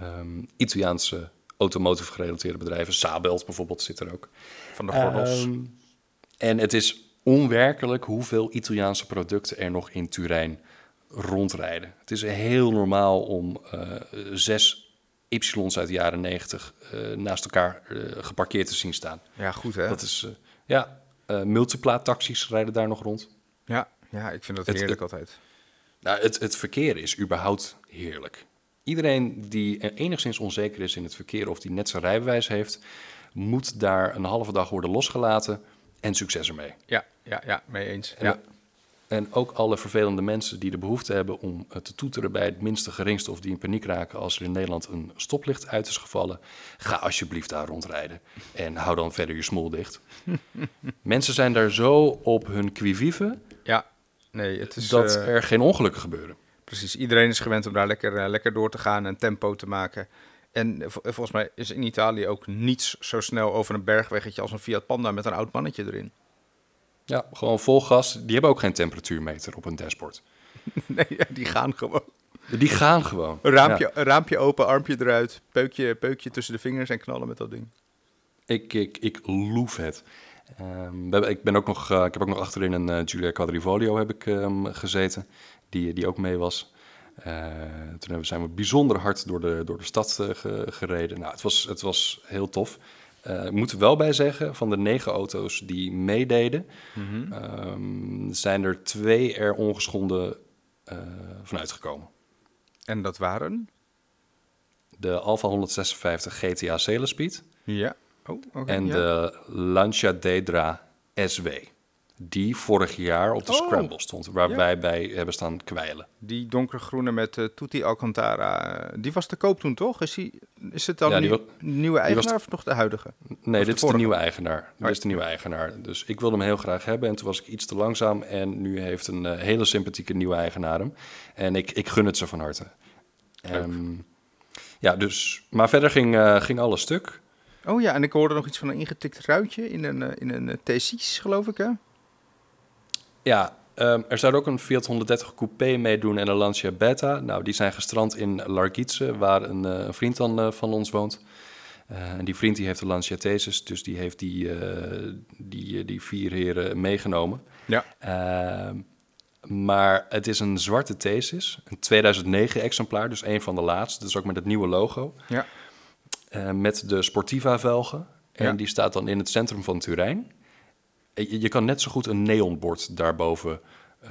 ehm, 0.00 0.42
Italiaanse 0.56 1.30
automotive 1.56 2.12
gerelateerde 2.12 2.58
bedrijven. 2.58 2.94
Sabelt 2.94 3.46
bijvoorbeeld 3.46 3.82
zit 3.82 4.00
er 4.00 4.12
ook. 4.12 4.28
Van 4.72 4.86
de 4.86 4.92
gordels. 4.92 5.48
En 6.36 6.58
het 6.58 6.72
is 6.72 7.04
onwerkelijk 7.22 8.04
hoeveel 8.04 8.48
Italiaanse 8.54 9.06
producten 9.06 9.58
er 9.58 9.70
nog 9.70 9.90
in 9.90 10.08
Turijn 10.08 10.60
rondrijden. 11.08 11.94
Het 11.98 12.10
is 12.10 12.22
heel 12.22 12.70
normaal 12.70 13.22
om 13.22 13.60
eh, 13.70 13.80
zes 14.32 14.83
Y's 15.28 15.76
uit 15.78 15.86
de 15.86 15.92
jaren 15.92 16.20
90 16.20 16.74
eh, 16.92 17.00
naast 17.16 17.44
elkaar 17.44 17.82
eh, 17.88 17.96
geparkeerd 18.24 18.66
te 18.66 18.74
zien 18.74 18.94
staan. 18.94 19.20
ja, 19.34 19.52
goed 19.52 19.74
hè? 19.74 19.88
Dat 19.88 20.02
is, 20.02 20.22
eh, 20.28 20.30
ja, 20.66 21.00
eh 21.26 21.42
multiplaat 21.42 22.04
taxis 22.04 22.48
rijden 22.48 22.72
daar 22.72 22.88
nog 22.88 23.02
rond. 23.02 23.28
Ja, 23.64 23.88
ja, 24.10 24.30
ik 24.30 24.44
vind 24.44 24.56
dat 24.56 24.66
Het- 24.66 24.76
heerlijk 24.78 25.00
altijd. 25.00 25.38
Nou, 26.00 26.20
het, 26.20 26.38
het 26.40 26.56
verkeer 26.56 26.96
is 26.96 27.18
überhaupt 27.18 27.76
heerlijk. 27.88 28.46
Iedereen 28.82 29.48
die 29.48 29.78
er 29.78 29.94
enigszins 29.94 30.38
onzeker 30.38 30.80
is 30.82 30.96
in 30.96 31.02
het 31.04 31.14
verkeer 31.14 31.48
of 31.48 31.60
die 31.60 31.70
net 31.70 31.88
zijn 31.88 32.02
rijbewijs 32.02 32.48
heeft, 32.48 32.78
moet 33.32 33.80
daar 33.80 34.16
een 34.16 34.24
halve 34.24 34.52
dag 34.52 34.68
worden 34.68 34.90
losgelaten 34.90 35.62
En 36.00 36.14
succes 36.14 36.48
ermee. 36.48 36.74
Ja, 36.86 37.04
ja, 37.22 37.42
ja, 37.46 37.62
mee 37.66 37.86
eens. 37.88 38.14
En, 38.14 38.24
Ja. 38.26 38.40
En 39.14 39.32
ook 39.32 39.50
alle 39.50 39.78
vervelende 39.78 40.22
mensen 40.22 40.60
die 40.60 40.70
de 40.70 40.78
behoefte 40.78 41.12
hebben 41.12 41.38
om 41.38 41.66
eh, 41.68 41.80
te 41.80 41.94
toeteren 41.94 42.32
bij 42.32 42.44
het 42.44 42.60
minste 42.60 42.90
geringste 42.90 43.30
of 43.30 43.40
die 43.40 43.50
in 43.50 43.58
paniek 43.58 43.84
raken 43.84 44.18
als 44.18 44.36
er 44.36 44.42
in 44.42 44.52
Nederland 44.52 44.88
een 44.88 45.12
stoplicht 45.16 45.66
uit 45.66 45.86
is 45.86 45.96
gevallen, 45.96 46.40
ga 46.78 46.96
alsjeblieft 46.96 47.48
daar 47.48 47.66
rondrijden 47.66 48.20
en 48.52 48.76
hou 48.76 48.96
dan 48.96 49.12
verder 49.12 49.36
je 49.36 49.42
smoel 49.42 49.70
dicht. 49.70 50.00
mensen 51.02 51.34
zijn 51.34 51.52
daar 51.52 51.70
zo 51.70 52.04
op 52.06 52.46
hun 52.46 52.72
quivive 52.72 53.38
ja, 53.62 53.86
nee, 54.30 54.60
het 54.60 54.76
is... 54.76 54.88
dat 54.88 55.16
eh, 55.16 55.28
er 55.28 55.42
geen 55.42 55.60
ongelukken 55.60 56.00
gebeuren. 56.00 56.36
Precies, 56.64 56.96
iedereen 56.96 57.28
is 57.28 57.40
gewend 57.40 57.66
om 57.66 57.72
daar 57.72 57.86
lekker, 57.86 58.16
eh, 58.16 58.28
lekker 58.28 58.52
door 58.52 58.70
te 58.70 58.78
gaan 58.78 59.06
en 59.06 59.16
tempo 59.16 59.54
te 59.54 59.66
maken. 59.66 60.08
En 60.52 60.82
vol- 60.86 61.02
volgens 61.02 61.30
mij 61.30 61.50
is 61.54 61.70
in 61.70 61.82
Italië 61.82 62.26
ook 62.26 62.46
niets 62.46 62.96
zo 63.00 63.20
snel 63.20 63.54
over 63.54 63.74
een 63.74 63.84
bergweggetje 63.84 64.42
als 64.42 64.52
een 64.52 64.58
Fiat 64.58 64.86
Panda 64.86 65.10
met 65.10 65.24
een 65.24 65.32
oud 65.32 65.52
mannetje 65.52 65.84
erin. 65.84 66.12
Ja, 67.04 67.26
gewoon 67.32 67.58
vol 67.60 67.80
gas. 67.80 68.12
Die 68.22 68.32
hebben 68.32 68.50
ook 68.50 68.60
geen 68.60 68.72
temperatuurmeter 68.72 69.56
op 69.56 69.64
hun 69.64 69.76
dashboard. 69.76 70.22
nee, 70.86 71.06
die 71.28 71.44
gaan 71.44 71.76
gewoon. 71.76 72.02
Die 72.58 72.68
gaan 72.68 73.04
gewoon. 73.04 73.38
Een 73.42 73.52
raampje, 73.52 73.84
Ja. 73.94 74.00
een 74.00 74.04
raampje 74.04 74.38
open, 74.38 74.66
armpje 74.66 74.96
eruit, 75.00 75.40
peukje, 75.52 75.94
peukje 75.94 76.30
tussen 76.30 76.54
de 76.54 76.60
vingers 76.60 76.90
en 76.90 76.98
knallen 76.98 77.28
met 77.28 77.36
dat 77.36 77.50
ding. 77.50 77.66
Ik, 78.46 78.72
ik, 78.72 78.98
ik 78.98 79.20
loef 79.26 79.76
het. 79.76 80.02
Ehm, 80.58 81.14
ik, 81.14 81.42
ben 81.42 81.56
ook 81.56 81.66
nog, 81.66 81.90
eh, 81.90 82.04
ik 82.04 82.12
heb 82.12 82.22
ook 82.22 82.28
nog 82.28 82.38
achterin 82.38 82.72
een 82.72 82.88
eh, 82.88 83.00
Giulia 83.04 83.30
Quadrivolio 83.30 83.96
heb 83.98 84.10
ik, 84.10 84.26
ehm, 84.26 84.64
gezeten, 84.66 85.26
die, 85.68 85.92
die 85.92 86.06
ook 86.06 86.18
mee 86.18 86.36
was. 86.38 86.72
Eh, 87.14 87.46
toen 87.98 88.24
zijn 88.24 88.42
we 88.42 88.48
bijzonder 88.48 88.98
hard 88.98 89.26
door 89.28 89.40
de, 89.40 89.62
door 89.64 89.78
de 89.78 89.84
stad 89.84 90.18
eh, 90.20 90.28
ge- 90.32 90.66
gereden. 90.70 91.18
Nou, 91.18 91.32
het 91.32 91.42
was, 91.42 91.64
het 91.68 91.80
was 91.80 92.20
heel 92.26 92.48
tof. 92.48 92.78
Eh, 93.24 93.44
ik 93.44 93.52
moet 93.52 93.72
er 93.72 93.78
wel 93.78 93.96
bij 93.96 94.12
zeggen, 94.12 94.54
van 94.54 94.70
de 94.70 94.76
negen 94.76 95.12
auto's 95.12 95.60
die 95.60 95.92
meededen, 95.92 96.66
ehm, 97.30 98.32
zijn 98.32 98.64
er 98.64 98.82
twee 98.82 99.34
er 99.34 99.54
ongeschonden 99.54 100.36
vanuit 101.42 101.72
gekomen. 101.72 102.08
En 102.84 103.02
dat 103.02 103.18
waren? 103.18 103.68
De 104.98 105.18
Alfa 105.18 105.48
156 105.48 106.38
GTA 106.38 106.78
Celespeed 106.78 107.44
Ja. 107.64 107.96
Oh, 108.26 108.42
oké. 108.52 108.72
en 108.72 108.86
ja. 108.86 108.92
de 108.92 109.38
Lancia 109.46 110.12
Dedra 110.12 110.88
SW. 111.14 111.48
Die 112.18 112.56
vorig 112.56 112.96
jaar 112.96 113.32
op 113.32 113.46
de 113.46 113.52
Oh. 113.52 113.66
Scramble 113.66 114.00
stond, 114.00 114.26
waar 114.26 114.50
Ja. 114.50 114.56
wij 114.56 114.78
bij 114.78 115.04
hebben 115.14 115.34
staan 115.34 115.64
kwijlen. 115.64 116.06
Die 116.18 116.46
donkergroene 116.46 117.12
met 117.12 117.38
eh 117.38 117.44
Tutti 117.44 117.82
Alcantara, 117.82 118.78
eh, 118.90 118.98
die 119.00 119.12
was 119.12 119.26
te 119.26 119.36
koop 119.36 119.60
toen 119.60 119.74
toch? 119.74 120.00
Is, 120.02 120.14
die, 120.14 120.38
is 120.70 120.86
het 120.86 120.98
dan 120.98 121.10
Ja, 121.10 121.20
die 121.20 121.28
nieuw- 121.28 121.38
wa- 121.38 121.44
nieuwe 121.58 121.98
eigenaar 121.98 122.34
of 122.34 122.50
nog 122.50 122.62
de 122.62 122.74
huidige? 122.74 123.12
Nee, 123.42 123.64
dit 123.64 123.74
is 123.74 123.80
de 123.80 123.96
nieuwe 123.96 124.14
eigenaar. 124.14 124.72
Dit 124.76 124.84
Oh, 124.86 124.90
is 124.92 125.00
de 125.00 125.06
nieuwe 125.06 125.22
eigenaar. 125.22 125.72
Dus 125.82 126.04
ik 126.04 126.20
wilde 126.20 126.36
hem 126.36 126.44
heel 126.44 126.56
graag 126.56 126.84
hebben 126.84 127.08
en 127.08 127.14
toen 127.14 127.26
was 127.26 127.40
ik 127.40 127.46
iets 127.46 127.66
te 127.66 127.74
langzaam. 127.76 128.22
En 128.22 128.60
nu 128.62 128.80
heeft 128.80 129.06
een 129.06 129.26
eh, 129.26 129.38
hele 129.38 129.64
sympathieke 129.64 130.12
nieuwe 130.12 130.34
eigenaar 130.34 130.78
hem. 130.78 130.94
En 131.34 131.56
ik, 131.56 131.70
ik 131.70 131.88
gun 131.88 132.06
het 132.06 132.16
ze 132.16 132.26
van 132.26 132.40
harte. 132.40 132.66
Ehm, 133.42 133.92
ja, 134.80 134.96
dus, 134.96 135.42
maar 135.50 135.68
verder 135.68 135.90
ging, 135.90 136.16
ging 136.42 136.58
alles 136.58 136.80
stuk. 136.80 137.20
Oh 137.66 137.80
ja, 137.80 137.94
en 137.94 138.02
ik 138.02 138.12
hoorde 138.12 138.34
nog 138.34 138.46
iets 138.46 138.58
van 138.58 138.68
een 138.68 138.78
ingetikt 138.78 139.18
ruitje 139.26 139.70
in 139.70 139.84
een, 139.84 140.14
in 140.18 140.30
een 140.30 140.58
T6, 140.58 141.20
geloof 141.20 141.46
ik 141.48 141.56
hè? 141.56 141.68
Ja, 143.24 143.56
ehm, 143.74 144.02
er 144.08 144.18
zou 144.18 144.34
ook 144.34 144.46
een 144.46 144.58
Fiat 144.58 144.86
130 144.86 145.34
Coupé 145.34 145.76
meedoen 145.76 146.18
en 146.18 146.28
een 146.28 146.36
Lancia 146.36 146.70
Beta. 146.70 147.20
Nou, 147.20 147.42
die 147.42 147.54
zijn 147.54 147.72
gestrand 147.72 148.16
in 148.16 148.42
Largice, 148.46 149.16
waar 149.18 149.42
een, 149.42 149.64
eh, 149.64 149.84
een 149.86 149.94
vriend 149.94 150.16
dan 150.16 150.38
eh, 150.40 150.50
van 150.52 150.72
ons 150.72 150.90
woont. 150.90 151.24
Eh, 151.86 152.10
en 152.12 152.24
die 152.24 152.36
vriend 152.36 152.56
die 152.56 152.66
heeft 152.66 152.80
de 152.80 152.86
Lancia 152.86 153.16
Thesis, 153.16 153.64
dus 153.64 153.82
die 153.82 153.96
heeft 153.96 154.18
die, 154.18 154.50
die, 155.38 155.84
die 155.84 156.02
vier 156.02 156.32
heren 156.32 156.80
meegenomen. 156.80 157.42
Ja. 157.64 157.84
Ehm, 157.98 158.76
maar 159.64 160.06
het 160.08 160.26
is 160.26 160.40
een 160.40 160.58
zwarte 160.58 160.96
Thesis, 160.96 161.60
een 161.64 161.78
2009 161.78 162.60
exemplaar, 162.62 163.08
dus 163.08 163.24
een 163.24 163.42
van 163.42 163.54
de 163.54 163.60
laatste. 163.60 164.04
Dus 164.04 164.16
ook 164.16 164.24
met 164.24 164.36
het 164.36 164.44
nieuwe 164.44 164.66
logo. 164.66 165.14
Ja. 165.28 165.46
Met 166.52 166.88
de 166.88 167.02
Sportiva 167.02 167.58
velgen. 167.58 168.06
En 168.32 168.46
Ja. 168.46 168.52
die 168.52 168.66
staat 168.66 168.92
dan 168.92 169.08
in 169.08 169.18
het 169.18 169.28
centrum 169.28 169.62
van 169.62 169.78
Turijn. 169.78 170.32
Eh, 171.14 171.30
Je, 171.30 171.40
je 171.40 171.48
kan 171.48 171.64
net 171.64 171.80
zo 171.80 171.90
goed 171.90 172.06
een 172.06 172.22
neonbord 172.22 172.96
daarboven 172.96 173.60
eh, 174.00 174.10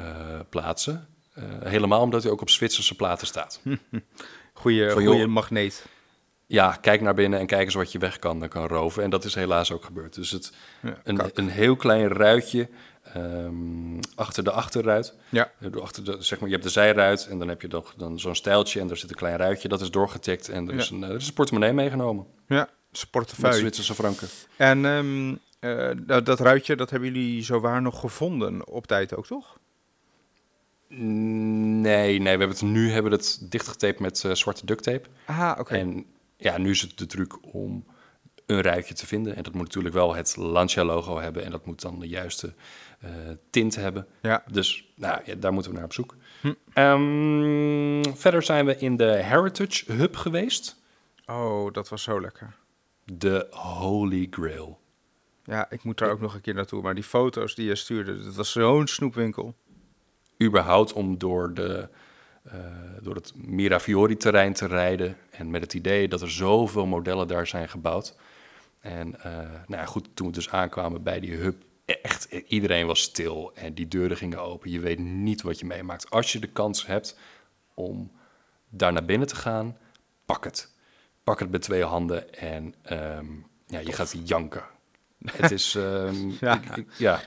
plaatsen. 0.50 1.08
Eh, 1.34 1.44
helemaal 1.64 2.02
omdat 2.02 2.24
hij 2.24 2.32
ook 2.32 2.42
op 2.42 2.50
Zwitserse 2.50 2.96
platen 2.96 3.28
staat. 3.28 3.62
Goeie, 4.54 4.90
Van, 4.92 5.04
goeie 5.04 5.20
joh. 5.20 5.28
magneet. 5.30 5.86
Ja, 6.46 6.78
kijk 6.82 7.02
naar 7.02 7.14
binnen 7.14 7.40
en 7.40 7.46
kijk 7.46 7.66
eens 7.66 7.74
wat 7.74 7.92
je 7.92 7.98
weg 8.00 8.20
kan, 8.20 8.48
kan 8.48 8.68
roven. 8.68 9.04
En 9.04 9.10
dat 9.10 9.24
is 9.26 9.36
helaas 9.36 9.72
ook 9.72 9.86
gebeurd. 9.86 10.16
Dus 10.16 10.32
het, 10.32 10.54
Ja, 10.82 11.00
een, 11.04 11.20
een 11.34 11.50
heel 11.50 11.76
klein 11.76 12.08
ruitje 12.08 12.70
ehm, 13.14 14.00
achter 14.16 14.44
de 14.44 14.52
achterruit. 14.52 15.14
Ja. 15.30 15.52
Achter 15.82 16.04
de, 16.06 16.16
zeg 16.20 16.40
maar, 16.40 16.48
je 16.48 16.54
hebt 16.54 16.68
de 16.68 16.72
zijruit 16.74 17.28
en 17.28 17.40
dan 17.40 17.48
heb 17.48 17.62
je 17.62 17.68
nog 17.68 17.94
dan 17.98 18.20
zo'n 18.20 18.36
stijltje 18.36 18.80
en 18.80 18.88
daar 18.88 18.98
zit 18.98 19.10
een 19.10 19.16
klein 19.16 19.38
ruitje. 19.38 19.68
Dat 19.68 19.82
is 19.82 19.92
doorgetikt 19.92 20.50
en 20.50 20.68
er, 20.70 20.76
is, 20.76 20.90
een, 20.90 21.04
er 21.04 21.16
is 21.16 21.28
een 21.28 21.34
portemonnee 21.34 21.74
meegenomen. 21.74 22.26
Ja, 22.48 22.56
Met 22.58 22.70
sportefeuille. 22.92 23.58
Zwitserse 23.60 23.94
franken. 23.96 24.28
En 24.58 24.86
ehm, 24.86 25.36
eh, 25.64 25.90
dat, 25.98 26.26
dat 26.26 26.40
ruitje, 26.40 26.76
dat 26.76 26.90
hebben 26.90 27.14
jullie 27.14 27.44
zowaar 27.44 27.82
nog 27.82 28.00
gevonden 28.00 28.68
op 28.68 28.88
tijd 28.88 29.16
ook, 29.16 29.26
toch? 29.26 29.60
Nee, 30.88 32.20
nee, 32.20 32.20
we 32.20 32.30
hebben 32.30 32.50
het 32.50 32.62
nu 32.62 32.92
hebben 32.92 33.12
we 33.12 33.18
het 33.18 33.46
dichtgetaped 33.50 34.00
met 34.00 34.24
eh, 34.24 34.32
zwarte 34.32 34.66
duct 34.66 34.84
tape. 34.84 35.10
Ah, 35.26 35.56
oké. 35.60 35.76
En 35.76 36.06
ja, 36.38 36.58
nu 36.58 36.70
is 36.70 36.82
het 36.82 36.98
de 36.98 37.06
truc 37.06 37.54
om 37.54 37.86
een 38.46 38.62
ruitje 38.62 38.94
te 38.94 39.08
vinden. 39.08 39.36
En 39.36 39.44
dat 39.44 39.54
moet 39.54 39.64
natuurlijk 39.64 39.96
wel 39.96 40.16
het 40.16 40.36
Lancia-logo 40.38 41.20
hebben. 41.20 41.44
En 41.44 41.52
dat 41.52 41.66
moet 41.66 41.82
dan 41.82 42.00
de 42.00 42.08
juiste 42.08 42.54
eh, 43.00 43.10
tint 43.50 43.76
hebben. 43.76 44.08
Ja. 44.22 44.44
Dus 44.52 44.94
nou, 44.96 45.22
ja, 45.26 45.36
daar 45.36 45.54
moeten 45.54 45.72
we 45.72 45.78
naar 45.78 45.86
op 45.86 45.94
zoek. 45.94 46.16
Hm. 46.42 46.54
Ehm, 46.74 48.16
verder 48.16 48.44
zijn 48.44 48.66
we 48.66 48.78
in 48.78 48.98
de 48.98 49.12
Heritage 49.12 49.92
Hub 49.92 50.16
geweest. 50.16 50.82
Oh, 51.26 51.74
dat 51.74 51.90
was 51.90 52.04
zo 52.04 52.22
lekker. 52.22 52.56
De 53.06 53.48
Holy 53.52 54.28
Grail. 54.30 54.82
Ja, 55.44 55.70
ik 55.70 55.84
moet 55.84 55.98
daar 55.98 56.12
ook 56.12 56.22
nog 56.22 56.34
een 56.34 56.42
keer 56.42 56.54
naartoe. 56.54 56.82
Maar 56.82 56.96
die 56.96 57.04
foto's 57.04 57.56
die 57.56 57.66
je 57.66 57.76
stuurde, 57.76 58.24
dat 58.24 58.36
was 58.36 58.52
zo'n 58.52 58.88
snoepwinkel. 58.88 59.56
überhaupt 60.42 60.94
om 60.94 61.18
door, 61.18 61.54
de, 61.54 61.90
eh, 62.44 62.56
door 63.02 63.16
het 63.16 63.34
Mirafiori-terrein 63.36 64.54
te 64.54 64.68
rijden. 64.68 65.18
En 65.30 65.50
met 65.52 65.62
het 65.62 65.74
idee 65.74 66.08
dat 66.08 66.22
er 66.22 66.32
zoveel 66.32 66.86
modellen 66.86 67.28
daar 67.28 67.48
zijn 67.48 67.70
gebouwd. 67.70 68.16
En 68.80 69.20
eh, 69.24 69.34
nou 69.68 69.82
ja, 69.82 69.86
goed, 69.86 70.10
toen 70.14 70.28
we 70.28 70.34
dus 70.34 70.50
aankwamen 70.50 71.04
bij 71.04 71.20
die 71.20 71.36
hub, 71.36 71.64
echt, 71.86 72.26
iedereen 72.32 72.88
was 72.88 73.02
stil 73.02 73.52
en 73.56 73.74
die 73.74 73.88
deuren 73.88 74.18
gingen 74.18 74.42
open. 74.42 74.72
Je 74.72 74.80
weet 74.80 75.00
niet 75.00 75.42
wat 75.42 75.60
je 75.60 75.66
meemaakt. 75.66 76.10
Als 76.10 76.32
je 76.32 76.40
de 76.40 76.48
kans 76.48 76.86
hebt 76.86 77.18
om 77.74 78.12
daar 78.70 78.94
naar 78.94 79.06
binnen 79.06 79.28
te 79.28 79.36
gaan, 79.36 79.78
pak 80.26 80.44
het. 80.44 80.72
Pak 81.24 81.40
het 81.40 81.52
met 81.52 81.62
twee 81.62 81.84
handen 81.84 82.34
en 82.34 82.76
ehm, 82.82 83.26
ja, 83.68 83.80
je 83.80 83.92
gaat 83.94 84.16
janken. 84.24 84.64
Het 85.32 85.52
is, 85.52 85.76
ehm, 85.76 86.16
Ja. 86.40 86.54
ik- 86.56 86.78
ik- 86.78 86.88
ja. 86.98 87.22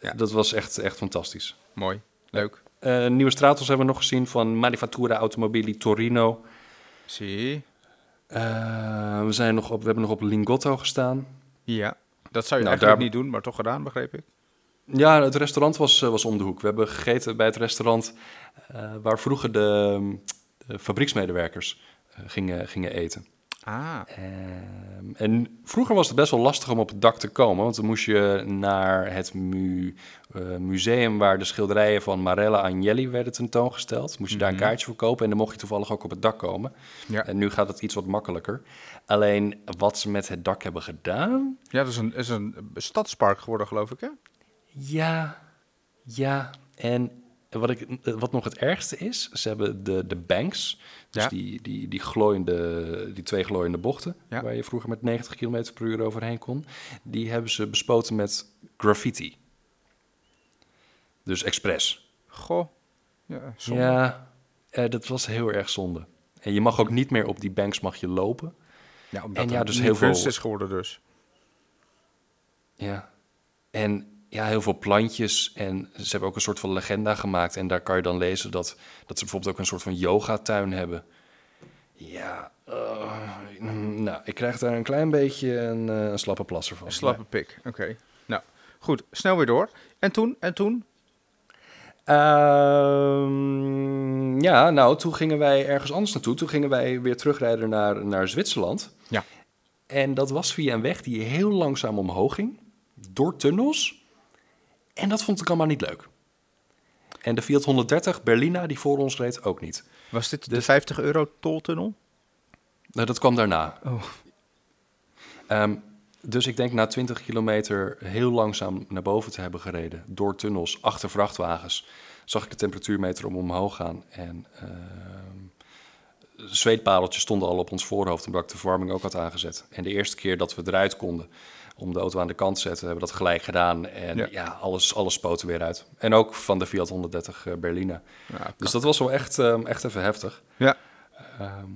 Ja. 0.00 0.12
dat 0.12 0.32
was 0.32 0.52
echt, 0.52 0.78
echt 0.78 0.96
fantastisch. 0.96 1.56
Mooi, 1.72 2.00
leuk. 2.30 2.62
Eh, 2.78 3.06
nieuwe 3.06 3.30
Stratos 3.30 3.68
hebben 3.68 3.86
we 3.86 3.92
nog 3.92 4.00
gezien 4.02 4.26
van 4.26 4.58
Manifattura 4.58 5.16
Automobili 5.16 5.76
Torino. 5.76 6.44
Zie. 7.04 7.62
Eh, 8.26 9.24
we, 9.24 9.32
zijn 9.32 9.54
nog 9.54 9.70
op, 9.70 9.78
we 9.80 9.84
hebben 9.86 10.02
nog 10.04 10.12
op 10.12 10.20
Lingotto 10.22 10.76
gestaan. 10.76 11.26
Ja, 11.64 11.96
dat 12.30 12.46
zou 12.46 12.60
je 12.60 12.66
Nou, 12.66 12.76
eigenlijk 12.78 12.80
daar- 12.80 12.98
niet 12.98 13.12
doen, 13.12 13.30
maar 13.30 13.42
toch 13.42 13.56
gedaan, 13.56 13.82
begreep 13.82 14.14
ik. 14.14 14.22
Ja, 14.84 15.22
het 15.22 15.34
restaurant 15.34 15.76
was, 15.76 16.02
eh, 16.02 16.08
was 16.08 16.24
om 16.24 16.38
de 16.38 16.44
hoek. 16.44 16.60
We 16.60 16.66
hebben 16.66 16.88
gegeten 16.88 17.36
bij 17.36 17.46
het 17.46 17.56
restaurant 17.56 18.14
eh, 18.68 18.92
waar 19.02 19.18
vroeger 19.18 19.52
de, 19.52 19.98
de 20.66 20.78
fabrieksmedewerkers 20.78 21.80
eh, 22.14 22.20
gingen, 22.26 22.68
gingen 22.68 22.92
eten. 22.92 23.26
Ah, 23.68 24.00
Ehm, 24.06 25.12
en 25.16 25.58
vroeger 25.64 25.94
was 25.94 26.06
het 26.06 26.16
best 26.16 26.30
wel 26.30 26.40
lastig 26.40 26.70
om 26.70 26.78
op 26.78 26.88
het 26.88 27.00
dak 27.00 27.18
te 27.18 27.28
komen, 27.28 27.62
want 27.64 27.76
dan 27.76 27.84
moest 27.84 28.04
je 28.04 28.42
naar 28.46 29.12
het 29.12 29.34
mu- 29.34 29.94
eh, 30.34 30.56
museum 30.56 31.18
waar 31.18 31.38
de 31.38 31.44
schilderijen 31.44 32.02
van 32.02 32.22
Marella 32.22 32.60
Agnelli 32.60 33.08
werden 33.08 33.32
tentoongesteld. 33.32 34.18
Moest 34.18 34.32
je 34.32 34.38
daar 34.38 34.48
een 34.48 34.54
Mhm. 34.54 34.64
kaartje 34.64 34.86
voor 34.86 34.94
kopen 34.94 35.22
en 35.24 35.30
dan 35.30 35.38
mocht 35.38 35.52
je 35.52 35.58
toevallig 35.58 35.92
ook 35.92 36.04
op 36.04 36.10
het 36.10 36.22
dak 36.22 36.38
komen. 36.38 36.72
ja. 37.08 37.24
En 37.26 37.36
nu 37.36 37.50
gaat 37.50 37.68
het 37.68 37.82
iets 37.82 37.94
wat 37.94 38.06
makkelijker. 38.06 38.62
Alleen 39.06 39.62
wat 39.78 39.98
ze 39.98 40.10
met 40.10 40.28
het 40.28 40.44
dak 40.44 40.62
hebben 40.62 40.82
gedaan, 40.82 41.58
Ja, 41.68 41.78
dat 41.82 41.88
is 41.92 41.96
een, 41.96 42.14
is 42.14 42.28
een 42.28 42.54
stadspark 42.74 43.38
geworden, 43.38 43.66
geloof 43.66 43.90
ik, 43.90 44.00
hè? 44.00 44.08
ja, 44.72 45.38
ja. 46.02 46.50
En 46.76 47.10
wat, 47.58 47.70
ik, 47.70 47.86
wat 48.02 48.32
nog 48.32 48.44
het 48.44 48.58
ergste 48.58 48.96
is, 48.96 49.28
ze 49.30 49.48
hebben 49.48 49.84
de, 49.84 50.06
de 50.06 50.16
banks, 50.16 50.80
dus 51.10 51.22
Ja. 51.22 51.28
die, 51.28 51.62
die, 51.62 51.88
die, 51.88 52.00
glooiende, 52.00 53.12
die 53.12 53.22
twee 53.22 53.42
glooiende 53.44 53.78
bochten, 53.78 54.16
Ja. 54.28 54.42
waar 54.42 54.54
je 54.54 54.64
vroeger 54.64 54.88
met 54.88 55.02
90 55.02 55.34
km 55.36 55.64
per 55.74 55.86
uur 55.86 56.00
overheen 56.00 56.38
kon, 56.38 56.64
die 57.02 57.30
hebben 57.30 57.50
ze 57.50 57.66
bespoten 57.66 58.14
met 58.16 58.46
graffiti. 58.76 59.36
Dus 61.22 61.42
expres. 61.42 62.10
Goh. 62.26 62.68
Ja, 63.26 63.54
zonde. 63.56 63.82
Ja, 63.82 64.30
eh, 64.70 64.88
dat 64.90 65.06
was 65.06 65.26
heel 65.26 65.52
erg 65.52 65.68
zonde. 65.68 66.06
En 66.40 66.52
je 66.52 66.60
mag 66.60 66.80
ook 66.80 66.90
niet 66.90 67.10
meer 67.10 67.26
op 67.26 67.40
die 67.40 67.50
banks 67.50 67.80
mag 67.80 67.96
je 67.96 68.08
lopen. 68.08 68.54
Ja, 69.08 69.24
omdat 69.24 69.44
En 69.44 69.50
ja, 69.50 69.64
dus 69.64 69.80
heel 69.80 69.94
veel- 69.94 70.06
kunst 70.08 70.26
is 70.26 70.38
geworden 70.38 70.68
dus. 70.68 71.00
Ja. 72.74 73.10
En 73.70 74.15
ja, 74.28 74.46
heel 74.46 74.62
veel 74.62 74.78
plantjes. 74.78 75.52
En 75.54 75.90
ze 75.96 76.10
hebben 76.10 76.28
ook 76.28 76.34
een 76.34 76.40
soort 76.40 76.60
van 76.60 76.72
legenda 76.72 77.14
gemaakt. 77.14 77.56
En 77.56 77.66
daar 77.66 77.80
kan 77.80 77.96
je 77.96 78.02
dan 78.02 78.18
lezen 78.18 78.50
dat, 78.50 78.76
dat 79.06 79.18
ze 79.18 79.24
bijvoorbeeld 79.24 79.52
ook 79.52 79.58
een 79.58 79.66
soort 79.66 79.82
van 79.82 79.94
yogatuin 79.94 80.72
hebben. 80.72 81.04
Ja, 81.92 82.50
eh, 82.64 83.60
nou, 83.96 84.20
ik 84.24 84.34
krijg 84.34 84.58
daar 84.58 84.76
een 84.76 84.82
klein 84.82 85.10
beetje 85.10 85.58
een, 85.58 85.88
eh, 85.88 86.10
een 86.10 86.18
slappe 86.18 86.44
plasser 86.44 86.76
van. 86.76 86.86
Een 86.86 86.92
slappe 86.92 87.24
pik, 87.24 87.60
oké. 87.64 87.96
Nou, 88.26 88.42
goed, 88.78 89.02
snel 89.10 89.36
weer 89.36 89.46
door. 89.46 89.70
En 89.98 90.12
toen, 90.12 90.36
en 90.40 90.54
toen? 90.54 90.84
Ehm, 92.04 93.36
ja, 94.40 94.70
nou, 94.70 94.96
toen 94.96 95.14
gingen 95.14 95.38
wij 95.38 95.66
ergens 95.66 95.92
anders 95.92 96.12
naartoe. 96.12 96.34
Toen 96.34 96.48
gingen 96.48 96.68
wij 96.68 97.00
weer 97.00 97.16
terugrijden 97.16 97.68
naar, 97.68 98.06
naar 98.06 98.28
Zwitserland. 98.28 98.94
Ja. 99.08 99.24
En 99.86 100.14
dat 100.14 100.30
was 100.30 100.54
via 100.54 100.74
een 100.74 100.80
weg 100.82 101.02
die 101.02 101.22
heel 101.22 101.50
langzaam 101.50 101.98
omhoog 101.98 102.34
ging. 102.34 102.60
Door 102.94 103.36
tunnels. 103.36 104.05
En 104.96 105.08
dat 105.08 105.24
vond 105.24 105.40
ik 105.40 105.48
allemaal 105.48 105.66
niet 105.66 105.80
leuk. 105.80 106.08
En 107.20 107.34
de 107.34 107.42
Fiat 107.42 107.64
130 107.64 108.22
Berlina, 108.22 108.66
die 108.66 108.78
voor 108.78 108.98
ons 108.98 109.16
reed, 109.16 109.44
ook 109.44 109.60
niet. 109.60 109.84
Was 110.10 110.28
dit 110.28 110.44
de 110.44 110.50
Dus- 110.50 110.64
50 110.64 110.98
euro 110.98 111.30
toltunnel? 111.40 111.94
Nou, 112.90 113.06
dat 113.06 113.18
kwam 113.18 113.34
daarna. 113.34 113.78
Oh. 113.84 114.02
Ehm, 115.46 115.74
dus 116.20 116.46
ik 116.46 116.56
denk 116.56 116.72
na 116.72 116.86
20 116.86 117.22
kilometer 117.22 117.96
heel 118.04 118.30
langzaam 118.30 118.84
naar 118.88 119.02
boven 119.02 119.32
te 119.32 119.40
hebben 119.40 119.60
gereden. 119.60 120.04
Door 120.06 120.36
tunnels, 120.36 120.82
achter 120.82 121.10
vrachtwagens. 121.10 121.86
Zag 122.24 122.44
ik 122.44 122.50
de 122.50 122.56
temperatuurmeter 122.56 123.26
om 123.26 123.36
omhoog 123.36 123.76
gaan. 123.76 124.04
En 124.08 124.46
zweetpareltjes 126.36 127.22
stonden 127.22 127.48
al 127.48 127.58
op 127.58 127.70
ons 127.72 127.84
voorhoofd. 127.86 128.26
Omdat 128.26 128.42
ik 128.42 128.48
de 128.48 128.56
verwarming 128.58 128.90
ook 128.90 129.02
had 129.02 129.16
aangezet. 129.16 129.64
En 129.70 129.82
de 129.82 129.90
eerste 129.90 130.16
keer 130.16 130.36
dat 130.36 130.54
we 130.54 130.62
eruit 130.66 130.96
konden 130.96 131.28
om 131.78 131.92
de 131.92 131.98
auto 132.00 132.20
aan 132.20 132.26
de 132.26 132.34
kant 132.34 132.54
te 132.54 132.60
zetten... 132.60 132.86
hebben 132.86 133.04
we 133.04 133.10
dat 133.10 133.18
gelijk 133.18 133.42
gedaan. 133.42 133.86
En 133.86 134.16
Ja. 134.16 134.26
ja, 134.30 134.44
alles, 134.60 134.94
alles 134.94 135.14
spoot 135.14 135.40
er 135.40 135.46
weer 135.46 135.62
uit. 135.62 135.86
En 135.98 136.14
ook 136.14 136.34
van 136.34 136.58
de 136.58 136.66
Fiat 136.66 136.88
130 136.88 137.46
Berlina. 137.58 138.02
Ja, 138.26 138.54
Dus 138.56 138.70
dat 138.70 138.82
was 138.82 138.98
wel 138.98 139.12
echt, 139.12 139.38
ehm, 139.38 139.66
echt 139.66 139.84
even 139.84 140.02
heftig. 140.02 140.42
ja. 140.56 140.76
Ehm, 141.38 141.70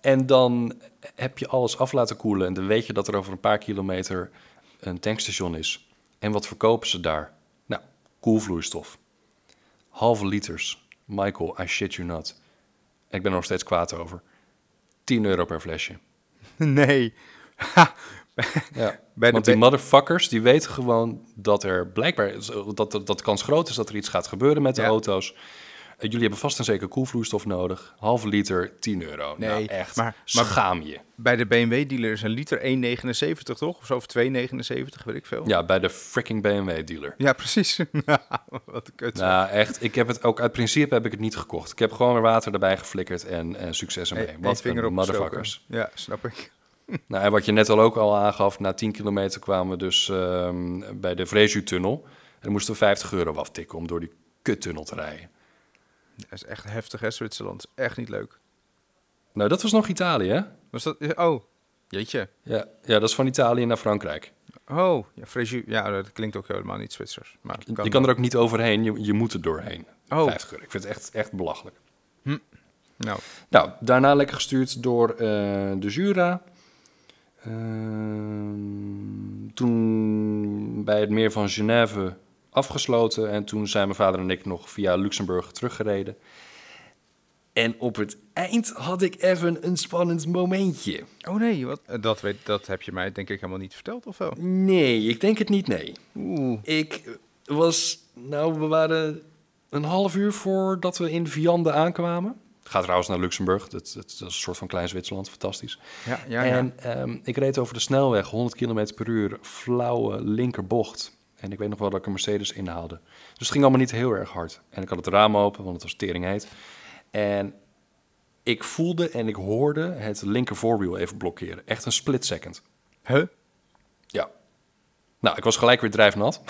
en 0.00 0.26
dan 0.26 0.80
heb 1.14 1.38
je 1.38 1.48
alles 1.48 1.78
af 1.78 1.92
laten 1.92 2.16
koelen. 2.16 2.46
En 2.46 2.54
dan 2.54 2.66
weet 2.66 2.86
je 2.86 2.92
dat 2.92 3.08
er 3.08 3.16
over 3.16 3.32
een 3.32 3.40
paar 3.40 3.58
kilometer 3.58 4.30
een 4.80 5.00
tankstation 5.00 5.56
is. 5.56 5.88
En 6.18 6.32
wat 6.32 6.46
verkopen 6.46 6.88
ze 6.88 7.00
daar? 7.00 7.32
Nou, 7.66 7.82
koelvloeistof. 8.20 8.98
Halve 9.88 10.26
liters. 10.26 10.88
Michael, 11.04 11.56
I 11.60 11.66
shit 11.66 11.94
you 11.94 12.08
not. 12.08 12.40
Ik 13.10 13.22
ben 13.22 13.24
er 13.30 13.36
nog 13.36 13.44
steeds 13.44 13.62
kwaad 13.62 13.92
over. 13.94 14.22
10 15.04 15.24
euro 15.24 15.44
per 15.44 15.60
flesje. 15.60 15.98
Nee. 16.56 17.14
Ha, 17.56 17.94
Ja. 18.74 18.98
Bij 19.14 19.32
Want 19.32 19.44
die 19.44 19.56
motherfuckers 19.56 20.28
die 20.28 20.42
weten 20.42 20.70
gewoon 20.70 21.28
dat 21.34 21.64
er 21.64 21.86
blijkbaar 21.86 22.32
dat, 22.74 22.90
dat, 22.90 23.06
dat 23.06 23.18
de 23.18 23.24
kans 23.24 23.42
groot 23.42 23.68
is 23.68 23.74
dat 23.74 23.88
er 23.88 23.96
iets 23.96 24.08
gaat 24.08 24.26
gebeuren 24.26 24.62
met 24.62 24.74
de 24.74 24.82
Ja. 24.82 24.88
auto's. 24.88 25.34
Eh, 25.34 26.06
Jullie 26.06 26.20
hebben 26.20 26.38
vast 26.38 26.58
en 26.58 26.64
zeker 26.64 26.88
koelvloeistof 26.88 27.46
nodig. 27.46 27.94
Halve 27.98 28.28
liter, 28.28 28.78
10 28.78 29.02
euro. 29.02 29.34
Nee, 29.38 29.48
nou, 29.48 29.64
echt. 29.64 29.96
maar- 29.96 30.04
maar- 30.34 30.44
schaam 30.44 30.82
je. 30.82 30.98
Bij 31.16 31.36
de 31.36 31.46
BMW-dealer 31.46 32.12
is 32.12 32.22
een 32.22 32.30
liter 32.30 32.60
1,79 32.64 33.56
toch? 33.58 33.78
Of 33.78 33.86
zo, 33.86 33.96
of 33.96 34.06
2,79, 34.06 35.04
weet 35.04 35.16
ik 35.16 35.26
veel. 35.26 35.48
Ja, 35.48 35.64
bij 35.64 35.78
de 35.78 35.90
freaking 35.90 36.42
BMW 36.42 36.86
dealer. 36.86 37.14
Ja, 37.18 37.32
precies. 37.32 37.76
Wat 38.66 38.86
een 38.86 38.94
kut. 38.96 39.14
Nou, 39.14 39.48
echt. 39.48 39.82
Ik 39.82 39.94
heb 39.94 40.06
het 40.08 40.22
ook 40.24 40.40
uit 40.40 40.52
principe 40.52 40.94
heb 40.94 41.04
ik 41.04 41.10
het 41.10 41.20
niet 41.20 41.36
gekocht. 41.36 41.72
Ik 41.72 41.78
heb 41.78 41.92
gewoon 41.92 42.12
weer 42.12 42.22
water 42.22 42.52
erbij 42.52 42.76
geflikkerd 42.78 43.24
en 43.26 43.56
eh, 43.56 43.66
succes 43.70 44.10
ermee. 44.10 44.26
Één 44.26 44.40
Wat 44.42 44.60
vinger 44.60 44.84
opgestoken. 44.86 45.12
motherfuckers. 45.14 45.64
Ja, 45.68 45.90
snap 45.94 46.24
ik. 46.26 46.52
Nou, 47.06 47.24
en 47.24 47.30
wat 47.30 47.44
je 47.44 47.52
net 47.52 47.68
al 47.68 47.80
ook 47.80 47.96
al 47.96 48.16
aangaf, 48.16 48.58
na 48.58 48.72
10 48.72 48.92
kilometer 48.92 49.40
kwamen 49.40 49.70
we 49.70 49.76
dus 49.76 50.08
ehm, 50.08 50.82
bij 51.00 51.14
de 51.14 51.26
Vreesu-tunnel. 51.26 52.02
En 52.04 52.40
dan 52.40 52.52
moesten 52.52 52.72
we 52.72 52.78
50 52.78 53.12
euro 53.12 53.34
aftikken 53.34 53.78
om 53.78 53.86
door 53.86 54.00
die 54.00 54.12
kuttunnel 54.42 54.84
te 54.84 54.94
rijden. 54.94 55.30
Dat 56.16 56.32
is 56.32 56.44
echt 56.44 56.64
heftig, 56.64 57.00
hè, 57.00 57.10
Zwitserland. 57.10 57.64
Is 57.64 57.84
Echt 57.84 57.96
niet 57.96 58.08
leuk. 58.08 58.38
Nou, 59.32 59.48
dat 59.48 59.62
was 59.62 59.72
nog 59.72 59.88
Italië, 59.88 60.28
hè? 60.28 60.40
Was 60.70 60.82
dat... 60.82 61.16
Oh, 61.16 61.42
jeetje. 61.88 62.28
Ja, 62.42 62.64
ja 62.84 62.98
dat 62.98 63.08
is 63.08 63.14
van 63.14 63.26
Italië 63.26 63.64
naar 63.64 63.76
Frankrijk. 63.76 64.32
Oh, 64.68 65.06
ja, 65.14 65.26
Fréjus. 65.26 65.62
Ja, 65.66 65.90
dat 65.90 66.12
klinkt 66.12 66.36
ook 66.36 66.48
helemaal 66.48 66.76
niet 66.76 66.92
Zwitsers. 66.92 67.36
Maar 67.40 67.58
je 67.82 67.88
kan 67.88 68.04
er 68.04 68.10
ook 68.10 68.18
niet 68.18 68.36
overheen, 68.36 68.84
je, 68.84 69.04
je 69.04 69.12
moet 69.12 69.32
er 69.32 69.40
doorheen. 69.40 69.86
Oh. 70.08 70.24
50 70.24 70.52
euro. 70.52 70.64
Ik 70.64 70.70
vind 70.70 70.82
het 70.82 70.92
echt, 70.92 71.10
echt 71.10 71.32
belachelijk. 71.32 71.76
Nou, 72.96 73.18
Nou, 73.48 73.70
daarna 73.80 74.14
lekker 74.14 74.34
gestuurd 74.34 74.82
door 74.82 75.10
eh, 75.10 75.16
de 75.76 75.88
Jura. 75.88 76.42
Ehm, 77.44 78.54
toen 79.54 80.84
bij 80.84 81.00
het 81.00 81.10
meer 81.10 81.32
van 81.32 81.48
Genève 81.48 82.16
afgesloten. 82.50 83.30
En 83.30 83.44
toen 83.44 83.68
zijn 83.68 83.84
mijn 83.84 83.96
vader 83.96 84.20
en 84.20 84.30
ik 84.30 84.44
nog 84.44 84.70
via 84.70 84.94
Luxemburg 84.94 85.52
teruggereden. 85.52 86.16
En 87.52 87.74
op 87.78 87.96
het 87.96 88.16
eind 88.32 88.70
had 88.70 89.02
ik 89.02 89.22
even 89.22 89.66
een 89.66 89.76
spannend 89.76 90.26
momentje. 90.26 91.04
oh 91.28 91.36
nee, 91.36 91.66
wat, 91.66 91.80
eh, 91.86 92.02
dat, 92.02 92.20
weet, 92.20 92.36
dat 92.42 92.66
heb 92.66 92.82
je 92.82 92.92
mij 92.92 93.12
denk 93.12 93.30
ik 93.30 93.40
helemaal 93.40 93.60
niet 93.60 93.74
verteld, 93.74 94.06
of 94.06 94.18
wel? 94.18 94.32
Nee, 94.38 95.02
ik 95.06 95.20
denk 95.20 95.38
het 95.38 95.48
niet, 95.48 95.66
nee. 95.66 95.92
Oeh. 96.16 96.58
Ik 96.62 97.18
was, 97.44 97.98
nou, 98.14 98.58
we 98.58 98.66
waren 98.66 99.22
een 99.68 99.84
half 99.84 100.16
uur 100.16 100.32
voordat 100.32 100.98
we 100.98 101.10
in 101.10 101.26
Viande 101.26 101.72
aankwamen. 101.72 102.40
Gaat 102.70 102.82
trouwens 102.82 103.08
naar 103.08 103.18
Luxemburg, 103.18 103.68
dat, 103.68 103.92
dat, 103.94 103.94
dat 103.94 104.10
is 104.10 104.20
een 104.20 104.30
soort 104.30 104.56
van 104.56 104.66
klein 104.66 104.88
Zwitserland, 104.88 105.28
fantastisch. 105.28 105.78
Ja, 106.06 106.20
ja, 106.28 106.42
ja. 106.42 106.56
en 106.56 106.72
ehm, 106.76 107.18
ik 107.22 107.36
reed 107.36 107.58
over 107.58 107.74
de 107.74 107.80
snelweg, 107.80 108.28
100 108.28 108.54
km 108.56 108.94
per 108.94 109.08
uur, 109.08 109.38
flauwe 109.42 110.22
linkerbocht. 110.22 111.16
En 111.36 111.52
ik 111.52 111.58
weet 111.58 111.68
nog 111.68 111.78
wel 111.78 111.90
dat 111.90 111.98
ik 111.98 112.06
een 112.06 112.12
Mercedes 112.12 112.52
inhaalde. 112.52 113.00
Dus 113.04 113.38
het 113.38 113.50
ging 113.50 113.62
allemaal 113.62 113.80
niet 113.80 113.90
heel 113.90 114.10
erg 114.10 114.30
hard. 114.30 114.60
En 114.70 114.82
ik 114.82 114.88
had 114.88 114.98
het 114.98 115.06
raam 115.06 115.36
open, 115.36 115.62
want 115.62 115.74
het 115.74 115.82
was 115.82 115.94
tering 115.94 116.24
heet. 116.24 116.48
En 117.10 117.54
ik 118.42 118.64
voelde 118.64 119.10
en 119.10 119.28
ik 119.28 119.36
hoorde 119.36 119.82
het 119.82 120.22
linker 120.22 120.56
voorwiel 120.56 120.98
even 120.98 121.16
blokkeren. 121.16 121.66
Echt 121.66 121.84
een 121.84 121.92
split 121.92 122.24
second. 122.24 122.62
Huh? 123.04 123.26
Ja. 124.06 124.30
Nou, 125.20 125.36
ik 125.36 125.44
was 125.44 125.56
gelijk 125.56 125.80
weer 125.80 125.90
drijfnat. 125.90 126.42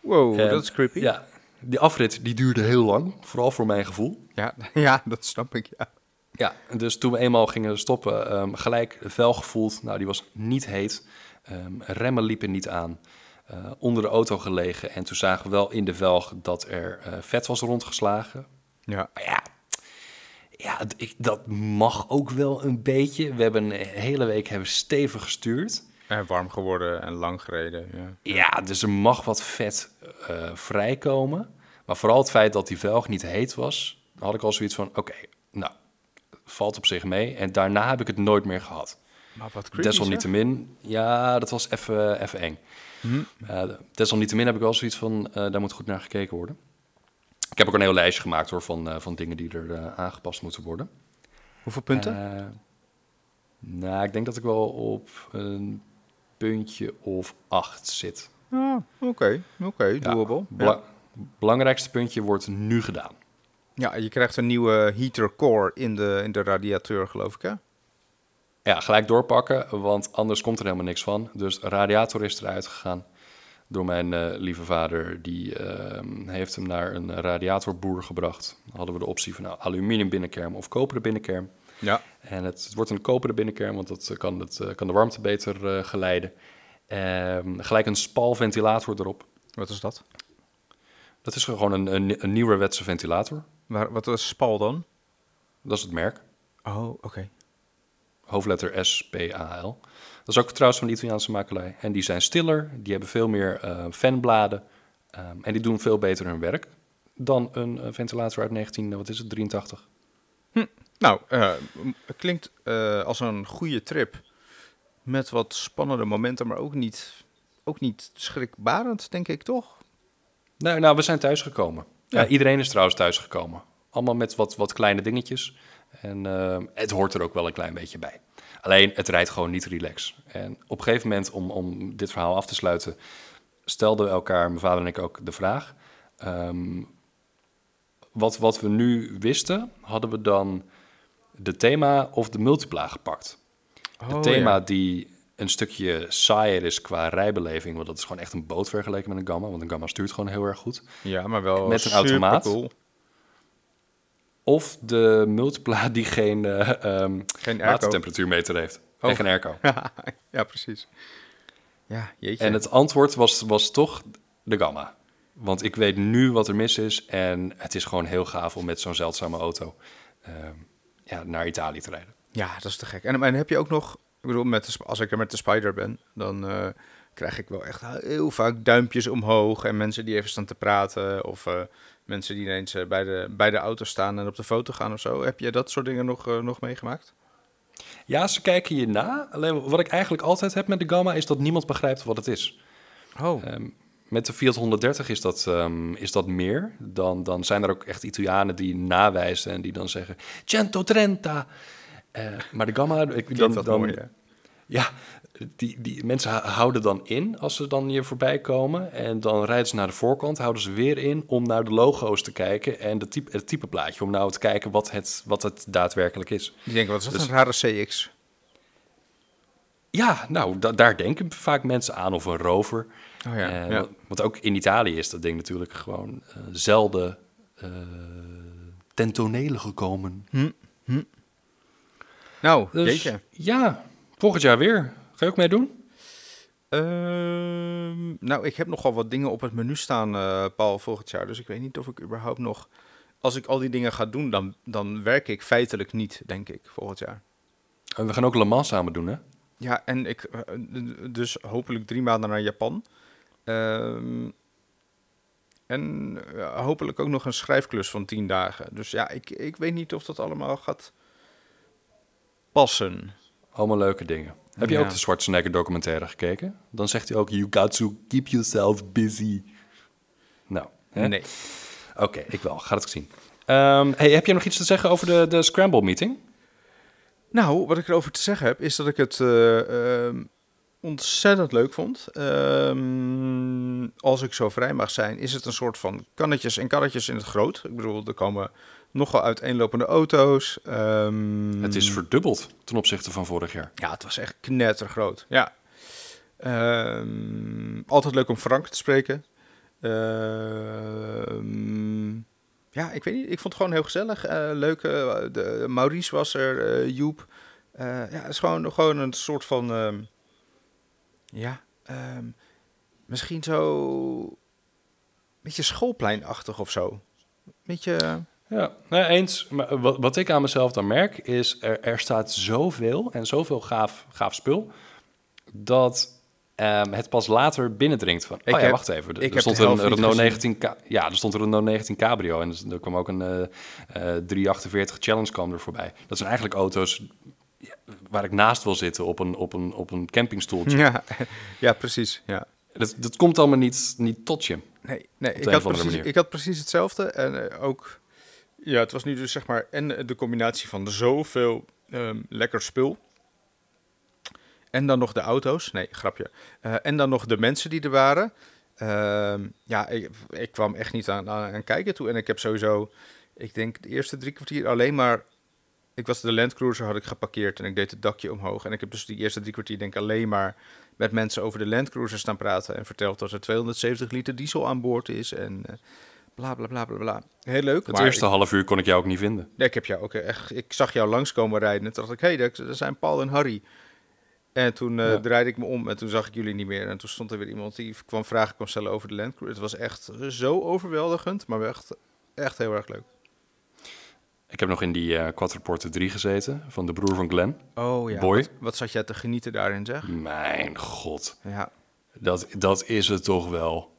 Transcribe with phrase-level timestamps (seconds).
[0.00, 1.00] Wow, dat is creepy.
[1.00, 1.26] Ja,
[1.66, 4.26] die afrit die duurde heel lang, vooral voor mijn gevoel.
[4.34, 5.90] Ja, ja, dat snap ik, ja.
[6.32, 9.82] Ja, dus toen we eenmaal gingen stoppen, ehm, gelijk vel gevoeld.
[9.82, 11.06] Nou, die was niet heet.
[11.42, 12.98] Ehm, remmen liepen niet aan.
[13.46, 14.90] Eh, onder de auto gelegen.
[14.90, 18.46] En toen zagen we wel in de velg dat er eh, vet was rondgeslagen.
[18.80, 19.42] Ja, Maar ja,
[20.50, 23.34] ja ik, dat mag ook wel een beetje.
[23.34, 25.82] We hebben een hele week hebben stevig gestuurd.
[26.08, 28.16] en warm geworden en lang gereden, ja.
[28.22, 29.90] Ja, dus er mag wat vet
[30.28, 31.54] eh, vrijkomen.
[31.86, 34.90] Maar vooral het feit dat die velg niet heet was, had ik al zoiets van:
[34.94, 35.14] oké,
[35.50, 35.72] nou,
[36.44, 37.34] valt op zich mee.
[37.34, 38.98] En daarna heb ik het nooit meer gehad.
[39.32, 42.58] Maar wat creepy, Desalniettemin, ja, dat was even even eng.
[43.00, 43.20] Hm.
[43.46, 46.58] Eh, desalniettemin heb ik wel zoiets van: eh, daar moet goed naar gekeken worden.
[47.50, 50.42] Ik heb ook een heel lijstje gemaakt hoor, van, eh, van dingen die er aangepast
[50.42, 50.90] moeten worden.
[51.62, 52.14] Hoeveel punten?
[53.58, 55.82] Nou, ik denk dat ik wel op een
[56.36, 58.30] puntje of acht zit.
[58.50, 60.44] Ah, Oké, oké, Ja, doable.
[60.48, 60.80] bela-
[61.38, 63.12] Belangrijkste puntje wordt nu gedaan.
[63.74, 67.52] Ja, je krijgt een nieuwe heater core in de, in de radiateur, geloof ik, hè?
[68.62, 71.30] Ja, gelijk doorpakken, want anders komt er helemaal niks van.
[71.32, 73.04] Dus radiator is eruit gegaan
[73.66, 75.22] door mijn eh, lieve vader.
[75.22, 78.60] Die ehm, heeft hem naar een radiatorboer gebracht.
[78.64, 81.50] Dan hadden we de optie van nou, aluminium binnenkerm of koperen binnenkerm.
[81.78, 82.02] Ja.
[82.20, 84.92] En het, het wordt een koperen binnenkerm, want dat eh, kan, het, eh, kan de
[84.92, 86.32] warmte beter geleiden.
[86.86, 89.26] Ehm, gelijk een spalventilator erop.
[89.54, 90.04] Wat is dat?
[91.26, 93.44] Dat is gewoon een, een, een nieuwerwetse ventilator.
[93.66, 94.84] Waar, wat is spal dan?
[95.62, 96.20] Dat is het merk.
[96.62, 97.28] Oh, oké.
[98.24, 99.78] Hoofdletter S-P-A-L.
[100.18, 101.76] Dat is ook trouwens van de Italiaanse makelij.
[101.80, 104.62] En die zijn stiller, die hebben veel meer uh, fanbladen.
[105.18, 106.66] Um, en die doen veel beter hun werk
[107.14, 109.88] dan een uh, ventilator uit 19, wat is het, 83.
[110.52, 110.66] Hm.
[110.98, 111.52] Nou, uh,
[112.16, 112.50] klinkt
[113.04, 114.20] als een goede trip.
[115.02, 117.24] Met wat spannende momenten, maar ook niet,
[117.64, 119.76] ook niet schrikbarend, denk ik toch?
[120.58, 121.84] Nou, nou we zijn thuisgekomen.
[122.08, 122.20] Ja.
[122.20, 122.26] ja.
[122.26, 123.62] iedereen is trouwens thuisgekomen.
[123.90, 125.56] Allemaal met wat, wat kleine dingetjes.
[126.00, 126.24] En
[126.74, 128.20] het hoort er ook wel een klein beetje bij.
[128.60, 130.16] Alleen, het rijdt gewoon niet relax.
[130.26, 132.96] En op een gegeven moment, om, om dit verhaal af te sluiten,
[133.64, 135.74] stelden we elkaar, mijn vader en ik ook, de vraag.
[136.16, 136.82] Ehm,
[138.12, 140.62] wat, wat we nu wisten, hadden we dan
[141.30, 143.38] de thema of de multipla gepakt.
[144.02, 148.32] Oh, het thema die een stukje saaier is qua rijbeleving, want dat is gewoon echt
[148.32, 150.82] een boot vergeleken met een Gamma, want een Gamma stuurt gewoon heel erg goed.
[151.02, 152.42] Ja, maar wel met een automaat.
[152.42, 152.70] Cool.
[154.44, 158.80] Of de multipla die geen, uh, um, geen watertemperatuurmeter heeft.
[159.00, 159.10] Oh.
[159.10, 159.58] En geen airco.
[160.36, 160.88] ja, precies.
[161.86, 162.44] Ja, jeetje.
[162.44, 164.02] En het antwoord was, was toch
[164.42, 164.96] de Gamma.
[165.32, 167.06] Want ik weet nu wat er mis is.
[167.06, 169.74] En het is gewoon heel gaaf om met zo'n zeldzame auto
[170.28, 170.34] uh,
[171.04, 172.14] ja, naar Italië te rijden.
[172.32, 173.04] Ja, dat is te gek.
[173.04, 173.96] En, en heb je ook nog...
[174.26, 176.66] Ik bedoel, met de, als ik er met de Spider ben, dan uh,
[177.14, 179.64] krijg ik wel echt heel vaak duimpjes omhoog.
[179.64, 181.24] En mensen die even staan te praten.
[181.24, 181.60] Of uh,
[182.04, 184.92] mensen die ineens uh, bij, de, bij de auto staan en op de foto gaan
[184.92, 185.22] of zo.
[185.22, 187.14] Heb je dat soort dingen nog, nog meegemaakt?
[188.06, 189.28] Ja, ze kijken je na.
[189.30, 192.28] Alleen wat ik eigenlijk altijd heb met de Gamma is dat niemand begrijpt wat het
[192.28, 192.60] is.
[193.20, 193.44] Oh.
[193.44, 193.74] Um,
[194.08, 196.72] met de Fiat 130 is dat, um, is dat meer.
[196.78, 201.32] Dan, dan zijn er ook echt Italianen die nawijzen en die dan zeggen 130.
[201.32, 201.40] Uh,
[202.52, 203.94] maar de Gamma, ik, dan, dan, mooi,
[204.66, 204.90] ja,
[205.56, 208.92] die, die mensen houden dan in als ze dan hier voorbij komen.
[208.92, 212.22] En dan rijden ze naar de voorkant, houden ze weer in om naar de logo's
[212.22, 212.80] te kijken.
[212.80, 216.30] En de type, het type plaatje, om nou te kijken wat het, wat het daadwerkelijk
[216.30, 216.54] is.
[216.64, 218.10] Die denken, wat is dat dus, een rare CX?
[219.90, 222.12] Ja, nou, daar denken vaak mensen aan.
[222.12, 222.86] Of een rover.
[223.28, 227.18] Oh ja, uh, Want ook in Italië is dat ding natuurlijk gewoon uh, zelden
[227.62, 227.70] uh,
[228.94, 230.26] ten tonele gekomen.
[230.30, 230.50] Hm,
[230.84, 231.02] hm.
[232.42, 233.12] Nou, dus.
[233.30, 233.84] Ja,
[234.16, 234.92] volgend jaar weer.
[235.12, 235.84] Ga je ook mee doen?
[236.68, 241.26] Ehm, nou, ik heb nogal wat dingen op het menu staan, uh, Paul, volgend jaar.
[241.26, 242.68] Dus ik weet niet of ik überhaupt nog...
[243.20, 246.60] Als ik al die dingen ga doen, dan, dan werk ik feitelijk niet, denk ik,
[246.62, 247.22] volgend jaar.
[247.96, 249.16] En we gaan ook Le Mans samen doen, hè?
[249.58, 250.22] Ja, en ik...
[250.22, 250.54] Eh,
[251.10, 252.84] dus hopelijk drie maanden naar Japan.
[253.44, 254.32] Um,
[255.66, 256.18] en
[256.54, 258.66] hopelijk ook nog een schrijfklus van tien dagen.
[258.70, 260.92] Dus ja, ik, ik weet niet of dat allemaal gaat
[262.56, 263.12] passen.
[263.50, 264.34] Allemaal leuke dingen.
[264.54, 266.58] Heb je ook de Schwarzenegger documentaire gekeken?
[266.70, 269.42] Dan zegt hij ook, you got to keep yourself busy.
[270.46, 271.08] Nou, hè?
[271.08, 271.22] nee.
[271.96, 272.58] Oké, ik wel.
[272.58, 273.10] Ga het zien.
[273.46, 276.18] Um, hey, heb je nog iets te zeggen over de, de Scramble meeting?
[277.30, 280.08] Nou, wat ik erover te zeggen heb, is dat ik het uh,
[280.80, 282.06] ontzettend leuk vond.
[282.18, 287.08] Um, als ik zo vrij mag zijn, is het een soort van kannetjes en karretjes
[287.08, 287.62] in het groot.
[287.64, 288.50] Ik bedoel, er komen
[288.96, 290.58] nogal uiteenlopende auto's.
[290.68, 293.70] Um, het is verdubbeld ten opzichte van vorig jaar.
[293.74, 295.26] Ja, het was echt knettergroot.
[295.28, 295.54] Ja.
[296.98, 299.24] Um, altijd leuk om Frank te spreken.
[299.80, 301.46] Um,
[302.70, 303.30] ja, ik weet niet.
[303.30, 304.28] Ik vond het gewoon heel gezellig.
[304.28, 304.82] Uh, leuk.
[304.82, 306.84] Uh, de, Maurice was er.
[306.84, 307.26] Uh, Joep.
[307.78, 310.06] ja, het is gewoon, gewoon een soort van...
[311.24, 311.60] ja,
[313.06, 314.20] misschien zo...
[314.26, 317.00] Een beetje schoolpleinachtig of zo.
[317.64, 318.24] Beetje...
[318.48, 319.48] Ja, nou, eens.
[319.48, 323.60] Maar wat, wat ik aan mezelf dan merk is, er, er staat zoveel en zoveel
[323.60, 324.70] gaaf, gaaf spul,
[325.52, 326.20] dat
[326.56, 329.88] um, het pas later binnendringt van, ik oh ja, wacht even, er, er stond een
[329.88, 333.28] Renault 19, ja, er stond een Renault 19 Cabrio en er kwam ook een uh,
[333.38, 335.92] uh, 348 Challenge kwam er voorbij.
[336.06, 337.02] Dat zijn eigenlijk auto's
[338.10, 340.76] waar ik naast wil zitten op een, op een, op een campingstoeltje.
[340.76, 341.04] Ja,
[341.60, 342.46] ja precies, ja.
[342.72, 344.58] Dat, dat komt allemaal niet, niet tot je.
[344.80, 348.00] Nee, nee ik, had precies, ik had precies hetzelfde en uh, ook
[348.66, 352.98] ja, het was nu dus zeg maar en de combinatie van zoveel um, lekker spul.
[354.70, 355.72] En dan nog de auto's.
[355.72, 356.30] Nee, grapje.
[356.62, 358.32] Uh, en dan nog de mensen die er waren.
[358.78, 362.08] Uh, ja, ik, ik, kwam echt niet aan, kijken toe.
[362.08, 362.90] En ik heb sowieso,
[363.36, 365.24] ik denk de eerste drie kwartier alleen maar...
[365.94, 368.64] Ik was de Land Cruiser, had ik geparkeerd en ik deed het dakje omhoog.
[368.64, 370.56] En ik heb dus die eerste drie kwartier denk ik alleen maar
[370.96, 372.76] met mensen over de Land Cruiser staan praten.
[372.76, 375.32] En verteld dat er 270 liter diesel aan boord is.
[375.32, 375.76] En uh,
[376.36, 377.22] bla bla bla bla bla.
[377.40, 377.86] Heel leuk.
[377.86, 379.48] Het eerste half uur kon ik jou ook niet vinden.
[379.56, 380.56] Nee, ik heb jou ook echt.
[380.56, 381.86] Ik zag jou langskomen rijden.
[381.86, 383.62] En toen dacht ik, hé, hey, dat zijn Paul en Harry.
[384.52, 386.88] En toen uh, draaide ik me om en toen zag ik jullie niet meer.
[386.88, 389.58] En toen stond er weer iemand die kwam vragen kwam stellen over de Land Het
[389.58, 391.96] was echt zo overweldigend, maar echt,
[392.34, 393.02] echt heel erg leuk.
[394.48, 397.56] Ik heb nog in die eh Quattroporte 3 gezeten, van de broer van Glenn.
[397.74, 398.36] Oh ja, Boy.
[398.36, 400.08] Wat, wat zat jij te genieten daarin, zeg?
[400.08, 401.70] Mijn god, Ja,
[402.14, 403.95] dat, dat is het toch wel.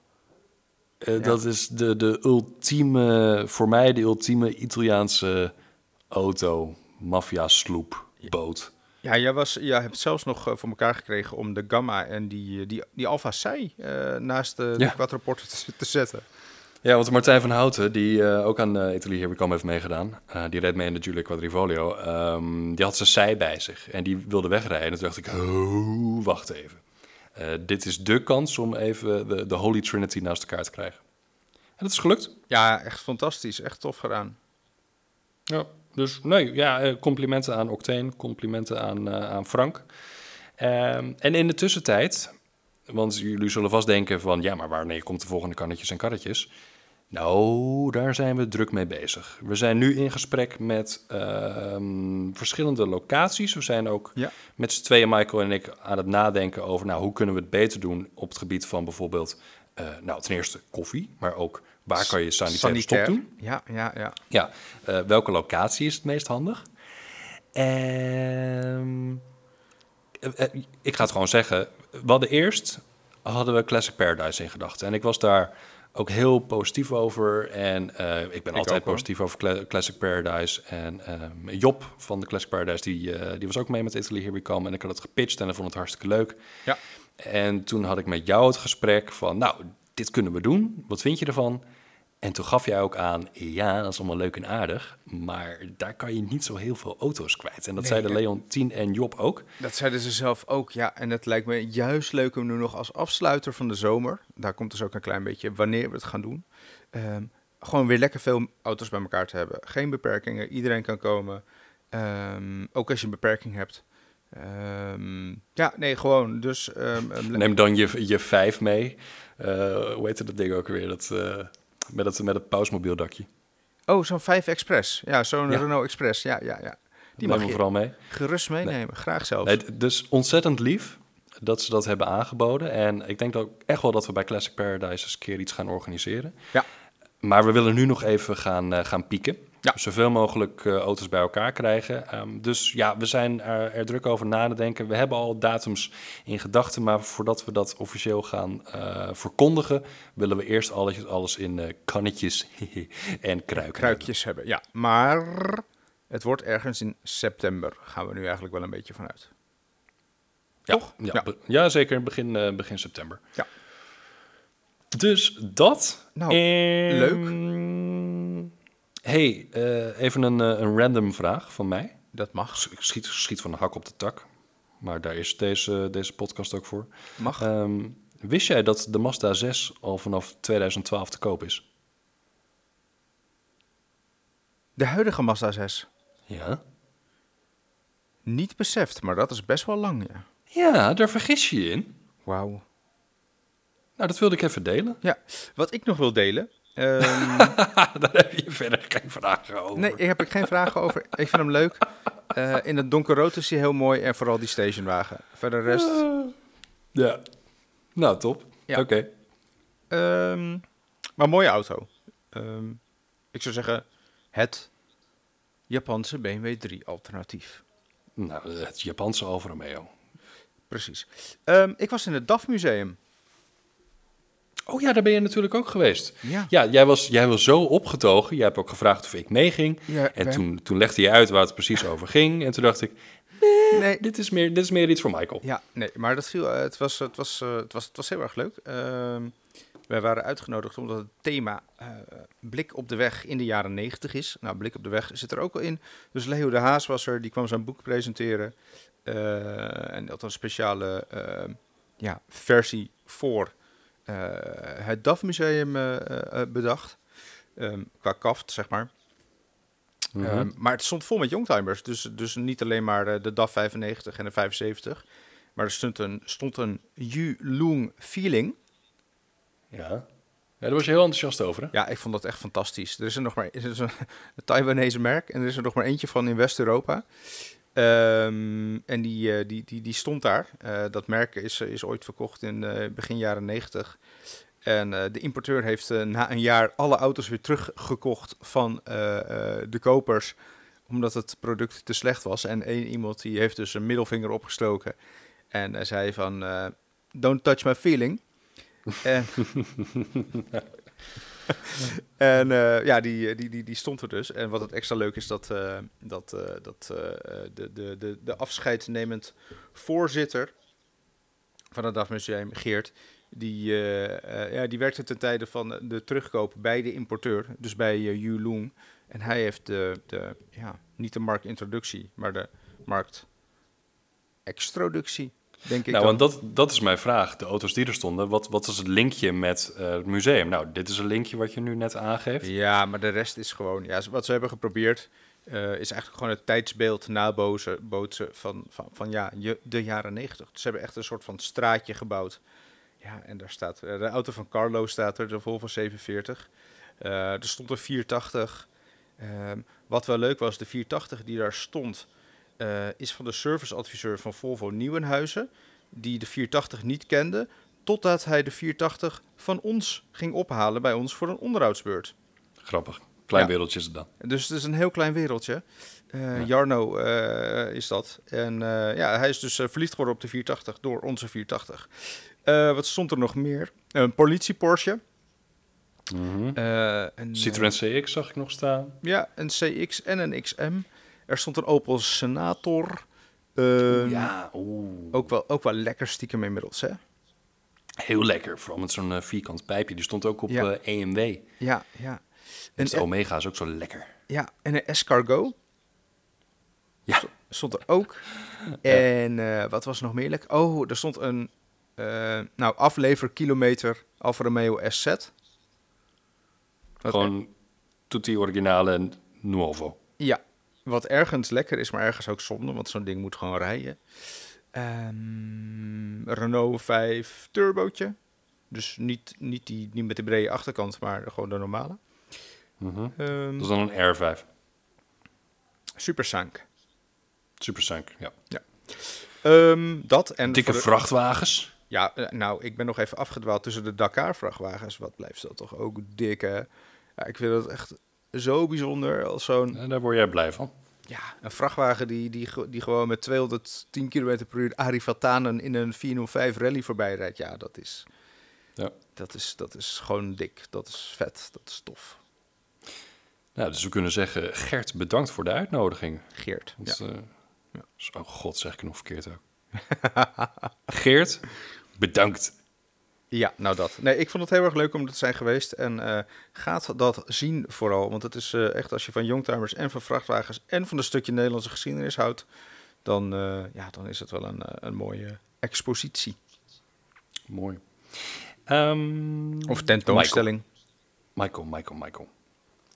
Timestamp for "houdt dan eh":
472.15-473.63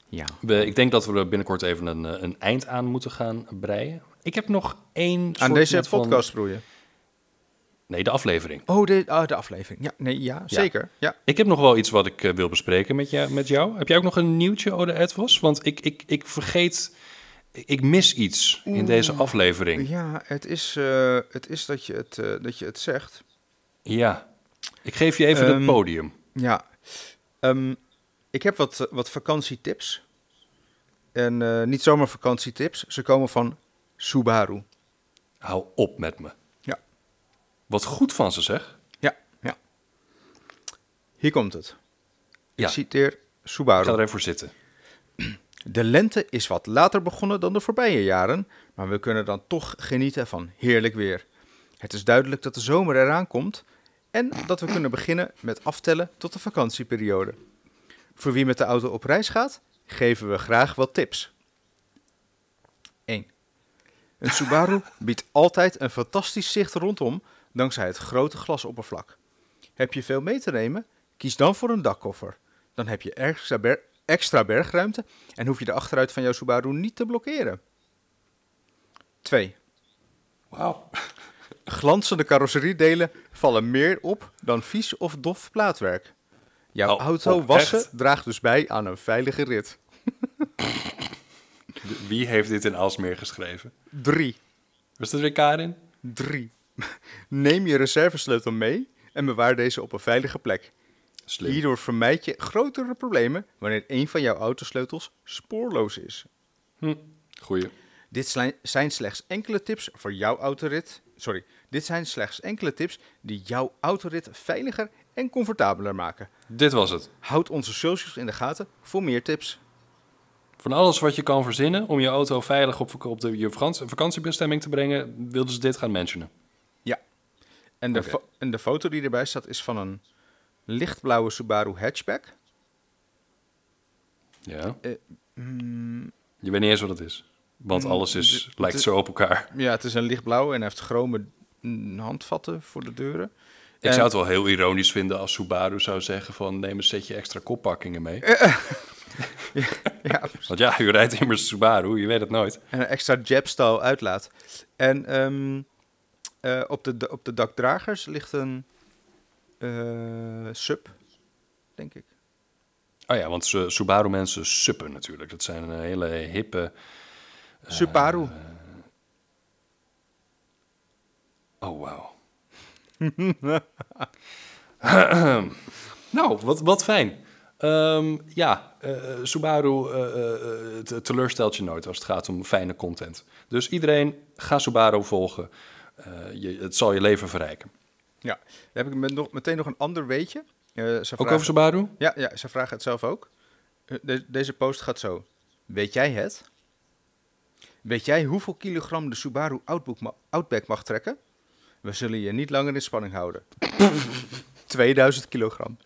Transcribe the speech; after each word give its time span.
Ja. 0.10 0.26
We, 0.42 0.66
ik 0.66 0.76
denk 0.76 0.92
dat 0.92 1.06
we 1.06 1.18
er 1.18 1.28
binnenkort 1.28 1.62
even 1.62 1.86
een, 1.86 2.24
een 2.24 2.36
eind 2.40 2.68
aan 2.68 2.86
moeten 2.86 3.12
gaan 3.12 3.48
breien. 3.50 4.02
Ik 4.22 4.36
heb 4.36 4.48
nog 4.48 4.78
één 4.94 5.26
Aan 5.28 5.34
soort 5.36 5.54
deze 5.54 5.76
net 5.76 5.88
van- 5.88 6.00
podcast 6.02 6.32
broeien. 6.32 6.62
Nee, 7.92 8.04
de 8.04 8.10
aflevering. 8.10 8.62
Oh, 8.66 8.86
de, 8.86 9.04
ah, 9.08 9.28
de 9.28 9.36
aflevering. 9.36 9.84
Ja, 9.84 9.92
nee, 9.98 10.22
ja, 10.22 10.44
zeker. 10.46 10.90
Ja. 10.98 11.16
Ik 11.24 11.38
heb 11.38 11.48
nog 11.48 11.60
wel 11.60 11.78
iets 11.78 11.90
wat 11.90 12.06
ik 12.06 12.24
eh, 12.24 12.34
wil 12.34 12.50
bespreken 12.50 12.96
met, 12.96 13.10
je, 13.10 13.28
met 13.30 13.48
jou. 13.48 13.78
Heb 13.78 13.88
jij 13.88 13.98
ook 13.98 14.04
nog 14.04 14.16
een 14.16 14.38
nieuwtje, 14.38 14.74
Ode 14.74 14.94
Edwas? 14.94 15.40
Want 15.40 15.66
ik, 15.66 15.80
ik, 15.80 16.04
ik 16.06 16.28
vergeet... 16.28 16.96
Ik 17.52 17.82
mis 17.82 18.14
iets 18.14 18.62
in 18.66 18.86
deze 18.86 19.12
aflevering. 19.14 19.90
Ja, 19.90 20.22
het 20.26 20.46
is, 20.46 20.76
eh, 20.78 21.18
het 21.32 21.50
is 21.50 21.66
dat, 21.66 21.86
je 21.86 21.94
het, 21.94 22.18
eh, 22.18 22.34
dat 22.42 22.58
je 22.58 22.66
het 22.66 22.80
zegt. 22.80 23.24
Ja. 23.82 24.28
Ik 24.82 24.96
geef 24.96 25.18
je 25.18 25.26
even 25.26 25.46
Ehm, 25.46 25.56
het 25.56 25.66
podium. 25.66 26.14
Ja. 26.34 26.66
Ehm, 27.40 27.74
ik 28.30 28.44
heb 28.44 28.58
wat, 28.58 28.88
wat 28.92 29.10
vakantietips. 29.10 30.04
En 31.12 31.70
niet 31.70 31.82
zomaar 31.82 32.08
vakantietips. 32.08 32.84
Ze 32.84 33.02
komen 33.02 33.30
van 33.30 33.58
Subaru. 33.96 34.64
Hou 35.38 35.66
op 35.76 35.98
met 35.98 36.20
me. 36.20 36.32
Wat 37.72 37.84
goed 37.84 38.14
van 38.14 38.32
ze, 38.32 38.42
zeg. 38.42 38.78
Ja, 39.00 39.16
ja. 39.42 39.58
Hier 41.18 41.32
komt 41.32 41.54
het. 41.54 41.76
Ja. 42.56 42.66
Ik 42.66 42.74
citeer 42.74 43.08
Ik 43.12 43.20
Subaru. 43.44 43.86
ga 43.86 43.92
er 43.92 43.98
even 43.98 44.10
voor 44.10 44.22
zitten. 44.22 44.52
De 45.66 45.84
lente 45.84 46.28
is 46.30 46.48
wat 46.48 46.66
later 46.66 47.02
begonnen 47.02 47.40
dan 47.40 47.54
de 47.54 47.60
voorbije 47.60 48.04
jaren, 48.04 48.48
maar 48.74 48.90
we 48.90 49.00
kunnen 49.00 49.26
dan 49.26 49.44
toch 49.48 49.74
genieten 49.78 50.28
van 50.28 50.52
heerlijk 50.58 50.94
weer. 50.94 51.26
Het 51.78 51.94
is 51.94 52.04
duidelijk 52.04 52.42
dat 52.42 52.54
de 52.54 52.60
zomer 52.60 52.96
eraan 52.96 53.28
komt 53.28 53.64
en 54.12 54.32
dat 54.46 54.60
we 54.60 54.66
kunnen 54.66 54.92
beginnen 54.92 55.32
met 55.40 55.64
aftellen 55.64 56.10
tot 56.18 56.34
de 56.34 56.40
vakantieperiode. 56.40 57.34
Voor 58.16 58.32
wie 58.32 58.46
met 58.46 58.58
de 58.58 58.64
auto 58.64 58.88
op 58.88 59.04
reis 59.04 59.30
gaat, 59.30 59.62
geven 59.86 60.30
we 60.30 60.38
graag 60.38 60.76
wat 60.76 60.94
tips. 60.94 61.34
1. 63.06 63.26
Een 64.18 64.32
Subaru 64.32 64.82
biedt 65.00 65.26
altijd 65.32 65.82
een 65.82 65.90
fantastisch 65.90 66.52
zicht 66.52 66.74
rondom 66.74 67.22
dankzij 67.54 67.86
het 67.86 67.98
grote 67.98 68.38
glasoppervlak. 68.38 69.18
Heb 69.74 69.94
je 69.94 70.04
veel 70.04 70.22
mee 70.22 70.40
te 70.40 70.52
nemen? 70.52 70.86
Kies 71.18 71.36
dan 71.36 71.56
voor 71.56 71.70
een 71.70 71.82
dakkoffer. 71.82 72.38
Dan 72.74 72.88
heb 72.88 73.02
je 73.02 73.14
extra, 73.14 73.60
ber- 73.60 73.80
extra 74.06 74.44
bergruimte 74.46 75.06
en 75.36 75.48
hoef 75.48 75.60
je 75.60 75.66
de 75.66 75.72
achteruit 75.72 76.12
van 76.12 76.24
jouw 76.24 76.32
Subaru 76.32 76.74
niet 76.74 76.96
te 76.96 77.06
blokkeren. 77.06 77.62
2. 79.22 79.56
Wauw. 80.50 80.90
Glanzende 81.66 82.24
carrosseriedelen 82.24 83.12
vallen 83.32 83.72
meer 83.72 83.98
op 84.02 84.32
dan 84.44 84.64
vies 84.64 84.98
of 84.98 85.16
dof 85.20 85.52
plaatwerk. 85.52 86.14
Jouw 86.72 86.96
Oh, 86.96 87.02
auto 87.02 87.36
oprecht? 87.36 87.72
wassen 87.72 87.98
draagt 87.98 88.26
dus 88.26 88.40
bij 88.40 88.70
aan 88.70 88.86
een 88.86 88.98
veilige 88.98 89.44
rit. 89.44 89.78
Wie 92.08 92.28
heeft 92.28 92.50
dit 92.50 92.66
in 92.66 92.76
Alsmeer 92.76 93.18
geschreven? 93.18 93.72
3. 93.90 94.36
Was 94.98 95.10
dat 95.10 95.22
weer 95.22 95.32
Karin? 95.32 95.76
3. 96.00 96.52
Neem 97.28 97.68
je 97.68 97.76
reservesleutel 97.76 98.52
mee 98.52 98.90
en 99.14 99.26
bewaar 99.26 99.56
deze 99.56 99.82
op 99.82 99.94
een 99.94 100.00
veilige 100.00 100.40
plek. 100.40 100.72
Slim. 101.26 101.52
Hierdoor 101.52 101.78
vermijd 101.78 102.26
je 102.26 102.34
grotere 102.38 102.94
problemen 102.94 103.46
wanneer 103.58 103.84
een 103.88 104.08
van 104.08 104.22
jouw 104.22 104.36
autosleutels 104.36 105.12
spoorloos 105.24 105.98
is. 105.98 106.26
Hm. 106.78 106.96
Goeie. 107.42 107.70
Dit 108.10 108.38
zijn 108.62 108.92
slechts 108.92 109.24
enkele 109.28 109.64
tips 109.64 109.90
voor 109.94 110.14
jouw 110.14 110.38
autorit. 110.38 111.02
Sorry, 111.16 111.44
dit 111.70 111.86
zijn 111.86 112.06
slechts 112.06 112.40
enkele 112.40 112.74
tips 112.74 113.00
die 113.22 113.42
jouw 113.46 113.74
autorit 113.80 114.30
veiliger 114.32 114.90
en 115.14 115.30
comfortabeler 115.30 115.96
maken. 115.96 116.30
Dit 116.48 116.72
was 116.72 116.90
het. 116.90 117.10
Houd 117.20 117.50
onze 117.50 117.74
socials 117.74 118.18
in 118.18 118.26
de 118.26 118.32
gaten 118.32 118.68
voor 118.82 119.04
meer 119.04 119.24
tips. 119.24 119.60
Van 120.58 120.72
alles 120.72 121.00
wat 121.00 121.16
je 121.16 121.22
kan 121.22 121.44
verzinnen 121.44 121.88
om 121.88 122.00
je 122.00 122.08
auto 122.08 122.42
veilig 122.42 122.80
op, 122.80 122.90
vak- 122.90 123.04
op 123.04 123.22
de, 123.22 123.38
je 123.38 123.50
vakantie- 123.50 123.88
vakantiebestemming 123.88 124.62
te 124.62 124.70
brengen, 124.70 125.30
wilden 125.32 125.54
ze 125.54 125.60
dit 125.60 125.78
gaan 125.78 125.92
mentionen. 125.92 126.30
En 127.82 127.94
de, 127.94 128.20
en 128.38 128.52
de 128.52 128.60
foto 128.60 128.90
die 128.90 129.02
erbij 129.04 129.26
staat 129.26 129.48
is 129.48 129.64
van 129.64 129.78
een 129.78 130.02
lichtblauwe 130.66 131.30
Subaru 131.30 131.74
hatchback. 131.80 132.34
Ja. 134.42 134.76
Eh, 134.82 134.92
mm, 135.34 136.12
Je 136.40 136.52
weet 136.52 136.60
niet 136.62 136.70
eens 136.70 136.82
wat 136.82 136.90
het 136.90 137.00
is. 137.00 137.26
Want 137.58 137.84
Mm, 137.84 137.92
alles 137.92 138.16
is, 138.16 138.50
lijkt 138.58 138.82
zo 138.82 138.98
op 138.98 139.08
elkaar. 139.08 139.50
ja, 139.56 139.72
het 139.72 139.84
is 139.84 139.94
een 139.94 140.04
lichtblauw 140.04 140.54
en 140.54 140.62
heeft 140.62 140.80
chrome 140.80 141.26
handvatten 141.98 142.62
voor 142.62 142.84
de 142.84 142.94
deuren. 142.94 143.32
Ik 143.80 143.88
En- 143.88 143.94
zou 143.94 144.04
het 144.06 144.14
wel 144.14 144.26
heel 144.26 144.48
ironisch 144.48 144.92
vinden 144.92 145.20
als 145.20 145.34
Subaru 145.34 145.80
zou 145.80 146.02
zeggen 146.02 146.34
van 146.34 146.60
neem 146.60 146.78
een 146.78 146.84
setje 146.84 147.16
extra 147.16 147.40
koppakkingen 147.44 148.02
mee. 148.02 148.20
Ja, 150.04 150.22
Want 150.48 150.60
ja, 150.60 150.80
u 150.80 150.90
rijdt 150.90 151.14
immers 151.20 151.48
Subaru, 151.48 152.00
je 152.02 152.08
weet 152.08 152.20
het 152.20 152.30
nooit. 152.30 152.60
En 152.70 152.80
een 152.80 152.86
extra 152.86 153.18
Jab-style 153.24 153.80
uitlaat. 153.82 154.30
En 154.76 155.06
ehm, 155.06 155.62
eh, 156.42 156.62
op, 156.68 156.84
de, 156.84 157.12
op 157.12 157.26
de 157.26 157.34
dakdragers 157.34 158.06
ligt 158.06 158.32
een 158.32 158.66
eh, 159.58 160.50
sub, 160.52 160.90
denk 161.76 161.94
ik. 161.94 162.06
Oh 163.08 163.18
ja, 163.18 163.30
want 163.30 163.46
Su- 163.46 163.70
Subaru 163.70 164.10
mensen 164.10 164.46
suppen 164.46 164.92
natuurlijk. 164.92 165.30
Dat 165.30 165.44
zijn 165.44 165.64
een 165.64 165.80
hele 165.80 166.06
hippe... 166.08 166.72
Subaru. 167.68 168.28
Oh, 171.60 171.82
wauw. 171.82 172.16
nou, 176.10 176.38
wat, 176.44 176.60
wat 176.60 176.84
fijn. 176.84 177.26
Ehm, 177.58 178.18
ja, 178.28 178.76
eh, 178.80 178.94
Subaru 179.24 179.92
eh, 179.92 180.04
eh, 180.04 180.84
te- 180.84 181.02
teleurstelt 181.02 181.56
je 181.56 181.64
nooit 181.64 181.88
als 181.88 181.98
het 181.98 182.06
gaat 182.06 182.30
om 182.30 182.44
fijne 182.44 182.76
content. 182.76 183.26
Dus 183.48 183.70
iedereen, 183.70 184.16
ga 184.36 184.60
Subaru 184.60 185.04
volgen. 185.04 185.50
Eh, 186.04 186.34
je, 186.34 186.58
het 186.62 186.76
zal 186.76 186.94
je 186.94 187.02
leven 187.02 187.30
verrijken. 187.30 187.72
ja, 188.20 188.36
dan 188.44 188.84
heb 188.84 188.88
ik 188.88 188.94
met 188.94 189.14
nog, 189.14 189.32
meteen 189.32 189.58
nog 189.58 189.66
een 189.66 189.78
ander 189.78 190.08
weetje. 190.08 190.44
Eh, 190.74 190.86
ze 190.86 190.90
Ook 191.00 191.04
vragen- 191.06 191.34
over 191.34 191.46
Subaru? 191.46 191.88
Ja, 191.98 192.14
ja, 192.16 192.36
ze 192.36 192.50
vragen 192.50 192.74
het 192.74 192.82
zelf 192.84 193.04
ook. 193.04 193.30
Eh, 193.86 193.98
de- 194.02 194.26
deze 194.28 194.54
post 194.54 194.82
gaat 194.82 195.00
zo. 195.00 195.26
Weet 195.66 195.94
jij 195.94 196.12
het? 196.12 196.42
Weet 197.82 198.06
jij 198.06 198.24
hoeveel 198.24 198.54
kilogram 198.54 199.10
de 199.10 199.16
Subaru 199.16 199.60
ma- 200.00 200.14
Outback 200.30 200.68
mag 200.68 200.84
trekken? 200.84 201.18
We 201.82 201.92
zullen 201.92 202.20
je 202.20 202.32
niet 202.32 202.50
langer 202.50 202.74
in 202.74 202.82
spanning 202.82 203.14
houden. 203.14 203.44
2000 204.66 205.28
kilogram. 205.28 205.78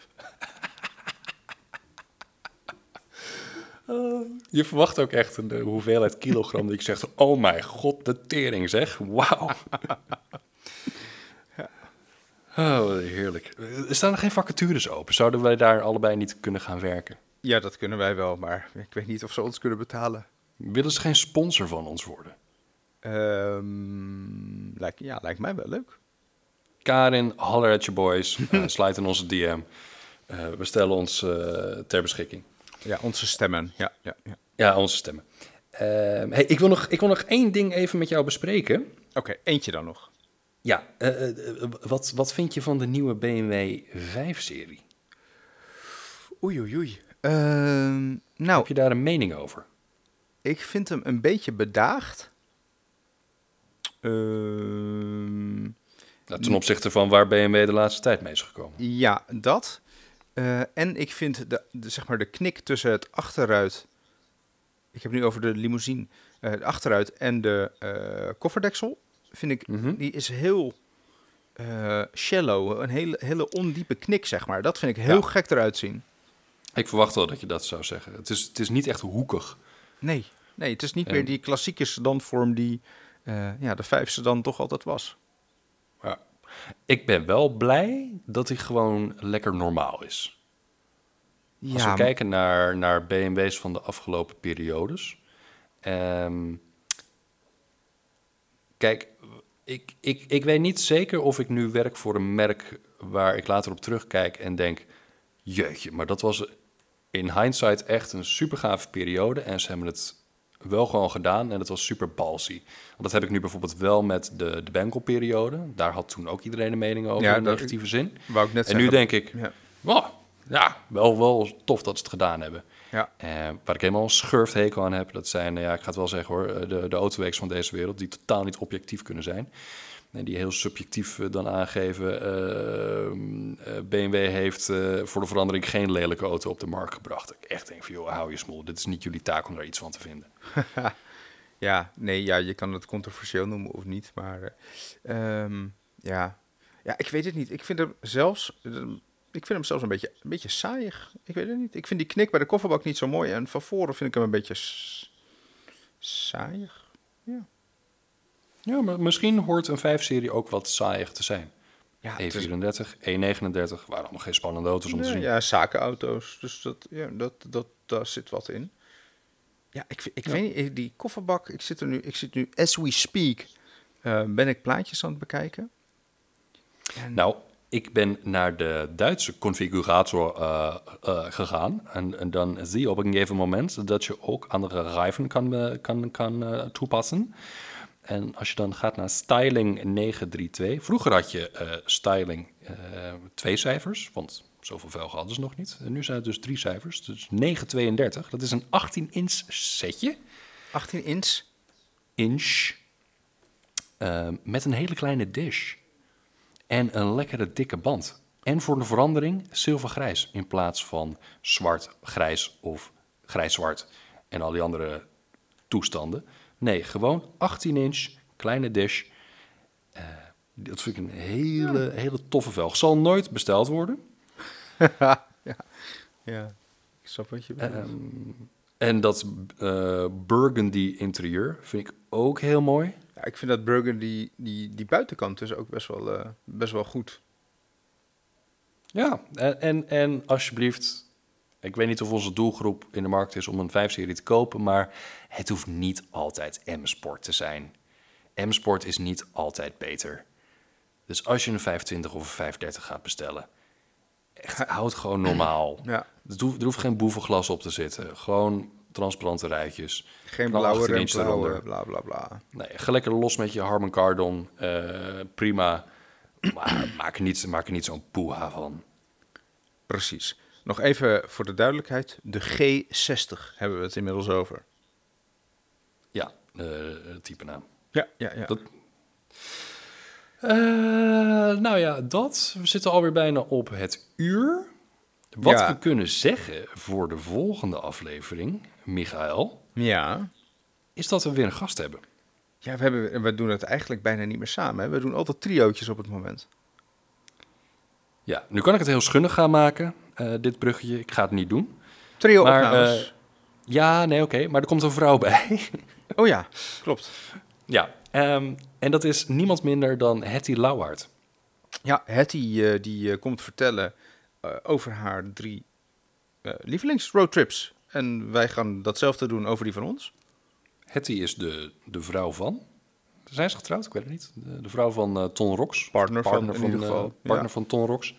Je 4.49 4.63
verwacht 4.63 4.99
ook 4.99 5.11
echt 5.11 5.37
een, 5.37 5.47
de 5.47 5.59
hoeveelheid 5.59 6.17
kilogram 6.17 6.65
die 6.65 6.75
ik 6.75 6.81
zeg. 6.81 7.05
Oh 7.15 7.39
mijn 7.39 7.63
god, 7.63 8.05
de 8.05 8.21
tering 8.27 8.69
zeg. 8.69 8.97
Wauw. 8.97 9.49
Oh, 12.57 12.97
heerlijk. 12.97 13.51
Er 13.89 13.95
staan 13.95 14.11
er 14.11 14.17
geen 14.17 14.31
vacatures 14.31 14.89
open. 14.89 15.13
Zouden 15.13 15.41
wij 15.41 15.55
daar 15.55 15.81
allebei 15.81 16.15
niet 16.15 16.39
kunnen 16.39 16.61
gaan 16.61 16.79
werken? 16.79 17.17
Ja, 17.39 17.59
dat 17.59 17.77
kunnen 17.77 17.97
wij 17.97 18.15
wel, 18.15 18.35
maar 18.35 18.69
ik 18.73 18.93
weet 18.93 19.07
niet 19.07 19.23
of 19.23 19.31
ze 19.31 19.41
ons 19.41 19.59
kunnen 19.59 19.77
betalen. 19.77 20.25
Willen 20.55 20.91
ze 20.91 20.99
geen 20.99 21.15
sponsor 21.15 21.67
van 21.67 21.87
ons 21.87 22.03
worden? 22.03 22.35
Ehm, 22.99 24.79
lijkt, 24.79 24.99
ja, 24.99 25.19
lijkt 25.21 25.39
mij 25.39 25.55
wel 25.55 25.67
leuk. 25.67 25.97
Karin, 26.81 27.33
holler 27.35 27.73
at 27.73 27.85
your 27.85 28.01
boys. 28.01 28.39
eh 28.51 28.63
sluit 28.77 28.97
in 28.97 29.05
onze 29.05 29.25
DM. 29.25 29.59
Eh, 30.25 30.49
we 30.57 30.65
stellen 30.65 30.95
ons 30.95 31.23
eh, 31.23 31.79
ter 31.87 32.01
beschikking. 32.01 32.43
Ja, 32.85 32.99
onze 33.01 33.27
stemmen. 33.27 33.73
Ja, 33.77 33.91
ja, 34.01 34.15
ja. 34.23 34.37
Ja, 34.55 34.77
onze 34.77 34.95
stemmen. 34.95 35.23
Ehm, 35.69 36.31
hey, 36.31 36.43
ik, 36.43 36.59
wil 36.59 36.67
nog, 36.67 36.87
ik 36.87 36.99
wil 36.99 37.09
nog 37.09 37.19
één 37.21 37.51
ding 37.51 37.73
even 37.73 37.99
met 37.99 38.09
jou 38.09 38.23
bespreken. 38.25 38.91
Oké, 39.13 39.35
eentje 39.43 39.71
dan 39.71 39.85
nog. 39.85 40.11
Ja, 40.61 40.87
eh, 40.97 41.29
eh, 41.29 41.69
wat, 41.81 42.11
wat 42.15 42.33
vind 42.33 42.53
je 42.53 42.61
van 42.61 42.77
de 42.77 42.85
nieuwe 42.87 43.15
BMW 43.15 43.79
5-serie? 44.15 44.79
Oei, 46.43 46.59
oei, 46.59 46.75
oei. 46.75 46.99
Ehm, 47.21 48.07
nou, 48.35 48.57
Heb 48.57 48.67
je 48.67 48.73
daar 48.73 48.91
een 48.91 49.03
mening 49.03 49.33
over? 49.33 49.65
ik 50.41 50.59
vind 50.61 50.89
hem 50.89 51.01
een 51.03 51.21
beetje 51.21 51.51
bedaagd. 51.51 52.31
Ehm, 53.99 55.61
Nou, 56.25 56.41
ten 56.41 56.53
opzichte 56.53 56.91
van 56.91 57.09
waar 57.09 57.27
BMW 57.27 57.65
de 57.65 57.73
laatste 57.73 58.01
tijd 58.01 58.21
mee 58.21 58.31
is 58.31 58.41
gekomen. 58.41 58.73
ja, 58.77 59.25
dat. 59.31 59.81
Eh, 60.35 60.77
en 60.77 60.95
ik 60.95 61.11
vind 61.13 61.49
de, 61.49 61.61
de, 61.71 61.89
zeg 61.89 62.07
maar 62.07 62.17
de 62.17 62.25
knik 62.29 62.59
tussen 62.59 62.91
het 62.91 63.11
achteruit... 63.11 63.87
Ik 64.91 65.01
heb 65.03 65.11
het 65.11 65.21
nu 65.21 65.25
over 65.27 65.41
de 65.41 65.55
limousine. 65.55 66.07
de 66.39 66.63
achteruit 66.65 67.13
en 67.13 67.41
de 67.41 67.71
eh, 67.79 68.29
kofferdeksel. 68.39 69.01
Vind 69.31 69.51
ik, 69.51 69.67
Mhm. 69.67 69.95
die 69.95 70.11
is 70.11 70.27
heel 70.27 70.73
shallow. 72.13 72.81
Een 72.81 72.89
hele, 72.89 73.17
hele 73.19 73.49
ondiepe 73.49 73.95
knik, 73.95 74.25
zeg 74.25 74.47
maar. 74.47 74.61
Dat 74.61 74.79
vind 74.79 74.97
ik 74.97 75.03
heel 75.03 75.15
Ja. 75.15 75.21
gek 75.27 75.49
eruit 75.49 75.77
zien. 75.77 76.03
Ik 76.73 76.87
verwacht 76.87 77.15
wel 77.15 77.27
dat 77.27 77.39
je 77.39 77.45
dat 77.45 77.65
zou 77.65 77.83
zeggen. 77.83 78.13
Het 78.13 78.29
is, 78.29 78.41
het 78.41 78.59
is 78.59 78.69
niet 78.69 78.87
echt 78.87 78.99
hoekig. 78.99 79.57
Nee, 79.99 80.25
nee 80.55 80.71
het 80.73 80.83
is 80.83 80.93
niet 80.93 81.07
En- 81.07 81.13
meer 81.13 81.25
die 81.25 81.37
klassieke 81.37 81.85
sedanvorm 81.85 82.53
die 82.53 82.81
ja, 83.59 83.75
de 83.75 83.83
vijf 83.83 84.09
sedan 84.09 84.41
toch 84.41 84.59
altijd 84.59 84.83
was. 84.83 85.17
Ik 86.85 87.05
ben 87.05 87.25
wel 87.25 87.49
blij 87.49 88.19
dat 88.25 88.47
hij 88.47 88.57
gewoon 88.57 89.13
lekker 89.19 89.55
normaal 89.55 90.03
is. 90.03 90.43
Als 91.73 91.85
we 91.85 91.93
kijken 91.93 92.27
naar, 92.27 92.77
naar 92.77 93.05
BMW's 93.05 93.59
van 93.59 93.73
de 93.73 93.81
afgelopen 93.81 94.39
periodes. 94.39 95.21
ehm, 95.79 96.55
kijk, 98.77 99.07
ik, 99.63 99.95
ik, 99.99 100.23
ik 100.27 100.43
weet 100.43 100.59
niet 100.59 100.79
zeker 100.79 101.21
of 101.21 101.39
ik 101.39 101.49
nu 101.49 101.69
werk 101.69 101.95
voor 101.95 102.15
een 102.15 102.35
merk 102.35 102.79
waar 102.97 103.35
ik 103.35 103.47
later 103.47 103.71
op 103.71 103.81
terugkijk 103.81 104.37
en 104.37 104.55
denk... 104.55 104.85
Jeetje, 105.47 105.91
maar 105.91 106.05
dat 106.05 106.21
was 106.21 106.45
in 107.11 107.31
hindsight 107.31 107.83
echt 107.83 108.13
een 108.13 108.25
super 108.25 108.57
gave 108.57 108.89
periode. 108.89 109.41
En 109.41 109.59
ze 109.59 109.67
hebben 109.67 109.87
het 109.87 110.24
wel 110.65 110.85
gewoon 110.85 111.11
gedaan 111.11 111.51
en 111.51 111.59
het 111.59 111.67
was 111.67 111.85
super 111.85 112.09
ballsy. 112.09 112.61
Want 112.89 113.03
dat 113.03 113.11
heb 113.11 113.23
ik 113.23 113.29
nu 113.29 113.39
bijvoorbeeld 113.39 113.77
wel 113.77 114.03
met 114.03 114.31
de, 114.37 114.63
de 114.63 114.71
Benkel-periode. 114.71 115.59
Daar 115.75 115.91
had 115.91 116.09
toen 116.09 116.29
ook 116.29 116.41
iedereen 116.41 116.71
een 116.71 116.77
mening 116.77 117.07
over 117.07 117.23
Ja, 117.23 117.35
in 117.35 117.43
dat- 117.43 117.53
negatieve 117.53 117.85
zin. 117.85 118.17
wou 118.25 118.47
ik 118.47 118.53
net 118.53 118.63
En 118.65 118.71
zeggen. 118.71 118.83
nu 118.91 118.97
denk 118.97 119.11
ik, 119.11 119.33
Ja, 119.37 119.51
Wow, 119.81 120.05
ja, 120.49 120.77
wel, 120.87 121.17
wel 121.17 121.49
tof 121.65 121.81
dat 121.83 121.95
ze 121.97 122.03
het 122.03 122.11
gedaan 122.11 122.41
hebben. 122.41 122.63
ja, 122.91 123.09
Eh, 123.17 123.29
waar 123.65 123.75
ik 123.75 123.81
helemaal 123.81 124.03
een 124.03 124.09
schurfthekel 124.09 124.83
aan 124.83 124.91
heb, 124.93 125.11
dat 125.13 125.27
zijn, 125.27 125.53
nou 125.53 125.65
ja, 125.65 125.73
ik 125.73 125.79
ga 125.79 125.85
het 125.85 125.95
wel 125.95 126.07
zeggen 126.07 126.35
hoor, 126.35 126.45
eh, 126.47 126.69
de, 126.69 126.87
de 126.87 126.95
autoweeks 126.95 127.37
van 127.37 127.47
deze 127.47 127.75
wereld, 127.75 127.97
die 127.97 128.07
totaal 128.07 128.43
niet 128.43 128.57
objectief 128.57 129.01
kunnen 129.01 129.23
zijn. 129.23 129.51
Die 130.23 130.37
heel 130.37 130.51
subjectief 130.51 131.19
eh, 131.19 131.31
dan 131.31 131.47
aangeven, 131.47 132.21
eh, 132.21 133.05
eh, 133.05 133.83
BMW 133.83 134.15
heeft 134.15 134.65
voor 135.03 135.21
de 135.21 135.27
verandering 135.27 135.69
geen 135.69 135.91
lelijke 135.91 136.25
auto 136.25 136.49
op 136.49 136.59
de 136.59 136.67
markt 136.67 136.93
gebracht. 136.93 137.31
Ik 137.31 137.43
echt 137.43 137.67
denk 137.67 137.83
van, 137.83 137.95
joh, 137.95 138.09
hou 138.09 138.31
je 138.31 138.37
smoel, 138.37 138.63
dit 138.63 138.77
is 138.77 138.85
niet 138.85 139.03
jullie 139.03 139.21
taak 139.21 139.47
om 139.47 139.55
daar 139.55 139.65
iets 139.65 139.79
van 139.79 139.91
te 139.91 139.99
vinden. 139.99 140.31
ja, 141.57 141.91
nee, 141.95 142.23
ja, 142.23 142.35
je 142.35 142.53
kan 142.53 142.73
het 142.73 142.85
controversieel 142.85 143.45
noemen 143.45 143.71
of 143.71 143.85
niet, 143.85 144.11
maar 144.15 144.55
eh, 145.01 145.43
ehm, 145.43 145.67
ja. 145.95 146.39
ja, 146.83 146.97
ik 146.97 147.09
weet 147.09 147.25
het 147.25 147.35
niet. 147.35 147.51
Ik 147.51 147.63
vind 147.63 147.79
hem 147.79 147.95
zelfs, 148.01 148.59
ik 149.31 149.45
vind 149.45 149.47
hem 149.47 149.63
zelfs 149.63 149.83
een 149.83 149.89
beetje, 149.89 150.11
een 150.21 150.29
beetje 150.29 150.49
saaiig. 150.49 151.13
Ik 151.23 151.35
weet 151.35 151.47
het 151.47 151.57
niet. 151.57 151.75
Ik 151.75 151.87
vind 151.87 151.99
die 151.99 152.09
knik 152.09 152.31
bij 152.31 152.39
de 152.39 152.45
kofferbak 152.45 152.83
niet 152.83 152.97
zo 152.97 153.07
mooi 153.07 153.31
en 153.31 153.47
van 153.47 153.61
voren 153.61 153.95
vind 153.95 154.09
ik 154.09 154.15
hem 154.15 154.23
een 154.23 154.31
beetje 154.31 154.55
saaiig. 155.99 156.85
Ja, 157.23 157.47
maar 158.65 158.99
misschien 158.99 159.37
hoort 159.39 159.67
een 159.67 159.77
5-serie 159.99 160.31
ook 160.31 160.49
wat 160.49 160.69
saaiig 160.69 161.11
te 161.11 161.23
zijn. 161.23 161.51
Ja, 161.99 162.15
het 162.15 162.35
is- 162.35 162.45
E34, 162.47 162.95
E39, 162.99 163.85
waren 163.85 164.03
allemaal 164.03 164.19
geen 164.19 164.33
spannende 164.33 164.69
auto's 164.69 164.93
om 164.93 164.99
te 165.01 165.05
ja, 165.07 165.11
zien. 165.11 165.21
ja, 165.21 165.39
zakenauto's. 165.41 166.37
Dus 166.41 166.61
dat, 166.61 166.87
ja, 166.89 167.07
dat, 167.11 167.33
dat, 167.47 167.65
daar 167.85 168.05
zit 168.07 168.29
wat 168.29 168.49
in. 168.49 168.71
Ja, 169.71 169.85
ik, 169.87 170.11
ik 170.13 170.25
Ja. 170.25 170.31
weet 170.31 170.55
niet, 170.55 170.75
die 170.75 170.93
kofferbak, 170.95 171.49
ik 171.49 171.61
zit 171.61 171.79
er 171.79 171.87
nu, 171.87 171.97
ik 171.99 172.15
zit 172.15 172.33
nu, 172.33 172.49
as 172.55 172.75
we 172.75 172.91
speak, 172.91 173.45
eh, 174.01 174.23
ben 174.27 174.47
ik 174.47 174.61
plaatjes 174.61 175.03
aan 175.03 175.09
het 175.09 175.19
bekijken. 175.19 175.69
En, 176.95 177.13
Nou, 177.13 177.35
ik 177.69 177.93
ben 177.93 178.19
naar 178.23 178.57
de 178.57 178.89
Duitse 178.95 179.37
configurator 179.37 180.35
eh, 180.35 180.75
eh, 181.01 181.25
gegaan. 181.29 181.87
En, 181.93 182.19
en 182.19 182.31
dan 182.31 182.57
zie 182.61 182.79
je 182.79 182.89
op 182.89 182.97
een 182.97 183.11
gegeven 183.11 183.35
moment 183.35 183.87
dat 183.87 184.05
je 184.05 184.21
ook 184.21 184.45
andere 184.47 184.91
rijven 184.93 185.27
kan, 185.27 185.77
kan, 185.81 186.11
kan 186.11 186.69
toepassen. 186.71 187.33
En 188.05 188.35
als 188.35 188.49
je 188.49 188.55
dan 188.55 188.75
gaat 188.75 188.95
naar 188.95 189.09
Styling 189.09 189.83
932. 189.83 190.83
Vroeger 190.83 191.13
had 191.13 191.31
je 191.31 191.49
eh, 191.49 191.77
Styling 191.85 192.47
eh, 192.63 192.73
twee 193.33 193.57
cijfers, 193.57 194.09
want 194.13 194.43
zoveel 194.59 194.89
velgen 194.89 195.17
hadden 195.17 195.35
ze 195.35 195.41
nog 195.41 195.55
niet. 195.55 195.77
En 195.85 195.91
nu 195.91 196.03
zijn 196.03 196.17
het 196.17 196.25
dus 196.25 196.39
drie 196.39 196.57
cijfers, 196.57 197.05
dus 197.05 197.27
932. 197.29 198.29
Dat 198.29 198.41
is 198.41 198.51
een 198.51 198.63
18-inch 198.63 199.43
setje. 199.47 200.17
18 200.71 201.03
inch. 201.03 201.41
Inch. 202.15 202.73
eh, 203.97 204.29
met 204.43 204.65
een 204.65 204.73
hele 204.73 204.95
kleine 204.95 205.31
dish. 205.31 205.75
En 206.67 206.99
een 206.99 207.15
lekkere 207.15 207.53
dikke 207.53 207.77
band. 207.77 208.21
En 208.43 208.61
voor 208.61 208.79
de 208.79 208.85
verandering 208.85 209.47
zilvergrijs 209.51 210.29
in 210.31 210.47
plaats 210.47 210.85
van 210.85 211.17
zwart, 211.41 211.89
grijs 212.03 212.57
of 212.61 212.91
grijs-zwart. 213.25 213.87
En 214.29 214.41
al 214.41 214.51
die 214.51 214.61
andere 214.61 215.05
toestanden. 215.67 216.25
Nee, 216.57 216.83
gewoon 216.83 217.23
18 217.37 217.77
inch, 217.77 218.07
kleine 218.35 218.71
dish. 218.71 219.03
Eh, 219.91 220.03
dat 220.53 220.81
vind 220.81 220.97
ik 220.97 221.03
een 221.03 221.09
hele, 221.09 221.91
hele 221.95 222.27
toffe 222.27 222.51
velg. 222.51 222.75
Zal 222.75 222.97
nooit 222.97 223.31
besteld 223.31 223.67
worden. 223.67 223.99
Ja, 226.25 226.45
ik 227.01 227.09
snap 227.09 227.29
wat 227.29 227.45
je 227.45 227.53
bedoelt. 227.53 227.73
Ehm, 227.73 227.95
en 228.77 229.01
dat 229.01 229.25
eh, 229.57 230.05
burgundy 230.11 230.95
interieur 230.97 231.57
vind 231.61 231.87
ik 231.87 231.95
ook 232.09 232.39
heel 232.39 232.61
mooi. 232.61 232.93
ja, 233.15 233.25
ik 233.25 233.37
vind 233.37 233.51
dat 233.51 233.65
burgundy, 233.65 234.29
die, 234.35 234.69
die 234.69 234.85
buitenkant 234.85 235.39
dus 235.39 235.53
ook 235.53 235.69
best 235.69 235.87
wel, 235.87 236.13
eh, 236.13 236.29
best 236.43 236.73
wel 236.73 236.83
goed. 236.83 237.21
Ja, 238.85 239.21
en, 239.33 239.61
en, 239.61 239.89
en 239.89 240.23
alsjeblieft, 240.25 241.11
ik 241.59 241.75
weet 241.75 241.87
niet 241.87 242.01
of 242.01 242.11
onze 242.11 242.33
doelgroep 242.33 242.85
in 242.91 243.03
de 243.03 243.09
markt 243.09 243.35
is 243.35 243.47
om 243.47 243.59
een 243.59 243.69
5-serie 243.69 244.15
te 244.15 244.23
kopen, 244.23 244.63
maar 244.63 244.93
het 245.35 245.49
hoeft 245.49 245.67
niet 245.67 246.03
altijd 246.09 246.61
M-Sport 246.65 247.21
te 247.23 247.31
zijn. 247.31 247.75
M-Sport 248.35 248.85
is 248.85 248.97
niet 248.97 249.25
altijd 249.31 249.77
beter. 249.77 250.25
Dus 251.05 251.25
als 251.25 251.45
je 251.45 251.51
een 251.51 251.59
25 251.59 252.13
of 252.13 252.21
een 252.21 252.27
35 252.27 252.85
gaat 252.85 253.01
bestellen, 253.03 253.47
echt, 254.33 254.57
houd 254.57 254.93
gewoon 254.93 255.21
normaal. 255.21 255.79
Ja, 255.83 256.05
Er 256.29 256.35
hoeft, 256.43 256.57
er 256.57 256.63
hoeft 256.63 256.79
geen 256.79 256.97
boevenglas 256.97 257.49
op 257.49 257.61
te 257.61 257.69
zitten. 257.69 258.17
Gewoon 258.17 258.71
transparante 258.91 259.47
ruitjes. 259.47 260.07
geen 260.25 260.49
blauwe 260.49 260.79
18 260.79 260.95
inch 260.95 261.11
remblauwe, 261.11 261.61
bla 261.61 261.83
bla 261.83 262.01
bla. 262.01 262.41
Nee, 262.51 262.67
ga 262.75 262.91
lekker 262.91 263.13
los 263.13 263.37
met 263.37 263.53
je 263.53 263.61
Harman 263.61 263.89
Kardon. 263.89 264.49
eh, 264.55 265.19
prima. 265.35 265.85
Maar 266.53 266.87
maak 266.97 267.15
er 267.15 267.21
niet, 267.21 267.47
maak 267.47 267.65
er 267.65 267.71
niet 267.73 267.85
zo'n 267.85 268.03
poeha 268.11 268.49
van. 268.49 268.83
Precies. 269.85 270.39
Nog 270.63 270.79
even 270.79 271.23
voor 271.29 271.45
de 271.45 271.53
duidelijkheid, 271.53 272.19
de 272.23 272.41
G60 272.41 273.55
hebben 273.55 273.77
we 273.79 273.83
het 273.85 273.95
inmiddels 273.95 274.29
over. 274.29 274.63
Eh, 276.57 276.65
type 277.21 277.43
naam. 277.43 277.63
Ja, 277.91 278.07
ja, 278.17 278.31
ja. 278.35 278.45
Dat- 278.45 278.59
Eh, 280.39 280.51
nou 281.57 281.77
ja, 281.77 282.01
dat. 282.01 282.55
We 282.59 282.67
zitten 282.67 282.91
alweer 282.91 283.11
bijna 283.11 283.39
op 283.39 283.69
het 283.69 284.07
uur. 284.15 284.65
Wat 285.37 285.59
Ja. 285.59 285.67
we 285.67 285.77
kunnen 285.77 286.07
zeggen 286.07 286.65
voor 286.73 287.07
de 287.09 287.17
volgende 287.17 287.79
aflevering, 287.79 288.61
Michael, 288.83 289.61
Ja. 289.73 290.29
is 290.93 291.07
dat 291.07 291.23
we 291.23 291.31
weer 291.31 291.45
een 291.45 291.51
gast 291.51 291.77
hebben. 291.77 291.99
Ja, 292.59 292.75
we, 292.77 292.81
hebben, 292.83 293.21
we 293.21 293.35
doen 293.35 293.49
het 293.49 293.63
eigenlijk 293.63 294.01
bijna 294.01 294.23
niet 294.25 294.37
meer 294.37 294.47
samen. 294.47 294.83
Hè? 294.83 294.89
We 294.89 294.99
doen 294.99 295.13
altijd 295.13 295.41
triootjes 295.41 295.89
op 295.89 295.97
het 295.97 296.07
moment. 296.09 296.47
Ja, 298.23 298.43
nu 298.49 298.61
kan 298.61 298.73
ik 298.73 298.79
het 298.79 298.87
heel 298.87 299.01
schunnig 299.01 299.33
gaan 299.33 299.49
maken, 299.49 299.93
eh, 300.13 300.33
dit 300.41 300.59
bruggetje. 300.59 300.99
Ik 300.99 301.11
ga 301.11 301.21
het 301.21 301.31
niet 301.31 301.49
doen. 301.49 301.77
Trio 302.17 302.43
Maar, 302.43 303.13
Ja, 303.65 304.05
nee, 304.05 304.21
oké. 304.21 304.47
maar 304.47 304.61
er 304.61 304.67
komt 304.67 304.83
een 304.83 304.91
vrouw 304.91 305.17
bij. 305.17 305.47
oh 306.15 306.27
ja, 306.27 306.47
klopt. 306.81 307.11
ja, 307.65 307.95
ehm, 308.11 308.53
en 308.79 308.91
dat 308.91 309.03
is 309.03 309.27
niemand 309.27 309.63
minder 309.63 309.97
dan 309.97 310.23
Hetty 310.23 310.53
Lauwaard. 310.53 311.09
Ja, 311.83 312.01
Hetty 312.05 312.61
eh, 312.63 312.81
die 312.81 313.11
eh, 313.11 313.19
komt 313.19 313.41
vertellen 313.41 313.93
eh, 314.39 314.51
over 314.63 314.91
haar 314.91 315.33
drie 315.33 315.65
eh 316.41 316.53
lievelingsroadtrips. 316.59 317.73
En 317.87 318.31
wij 318.31 318.47
gaan 318.49 318.81
datzelfde 318.81 319.27
doen 319.27 319.45
over 319.45 319.63
die 319.63 319.73
van 319.73 319.83
ons. 319.83 320.13
Hetty 320.85 321.11
is 321.13 321.35
de, 321.35 321.71
de 321.83 322.01
vrouw 322.01 322.31
van. 322.31 322.61
Zijn 323.31 323.49
ze 323.49 323.55
getrouwd? 323.55 323.85
Ik 323.85 323.93
weet 323.93 324.03
het 324.03 324.11
niet. 324.11 324.31
De, 324.33 324.61
de 324.61 324.69
vrouw 324.69 324.91
van 324.91 325.17
eh, 325.17 325.25
Ton 325.25 325.55
Rox. 325.55 325.89
Partner 325.89 326.23
van, 326.23 326.53
in 326.55 326.63
ieder 326.63 326.79
geval, 326.79 327.13
partner 327.21 327.47
ja. 327.47 327.51
van 327.51 327.65
Ton 327.65 327.85
Rox. 327.85 328.15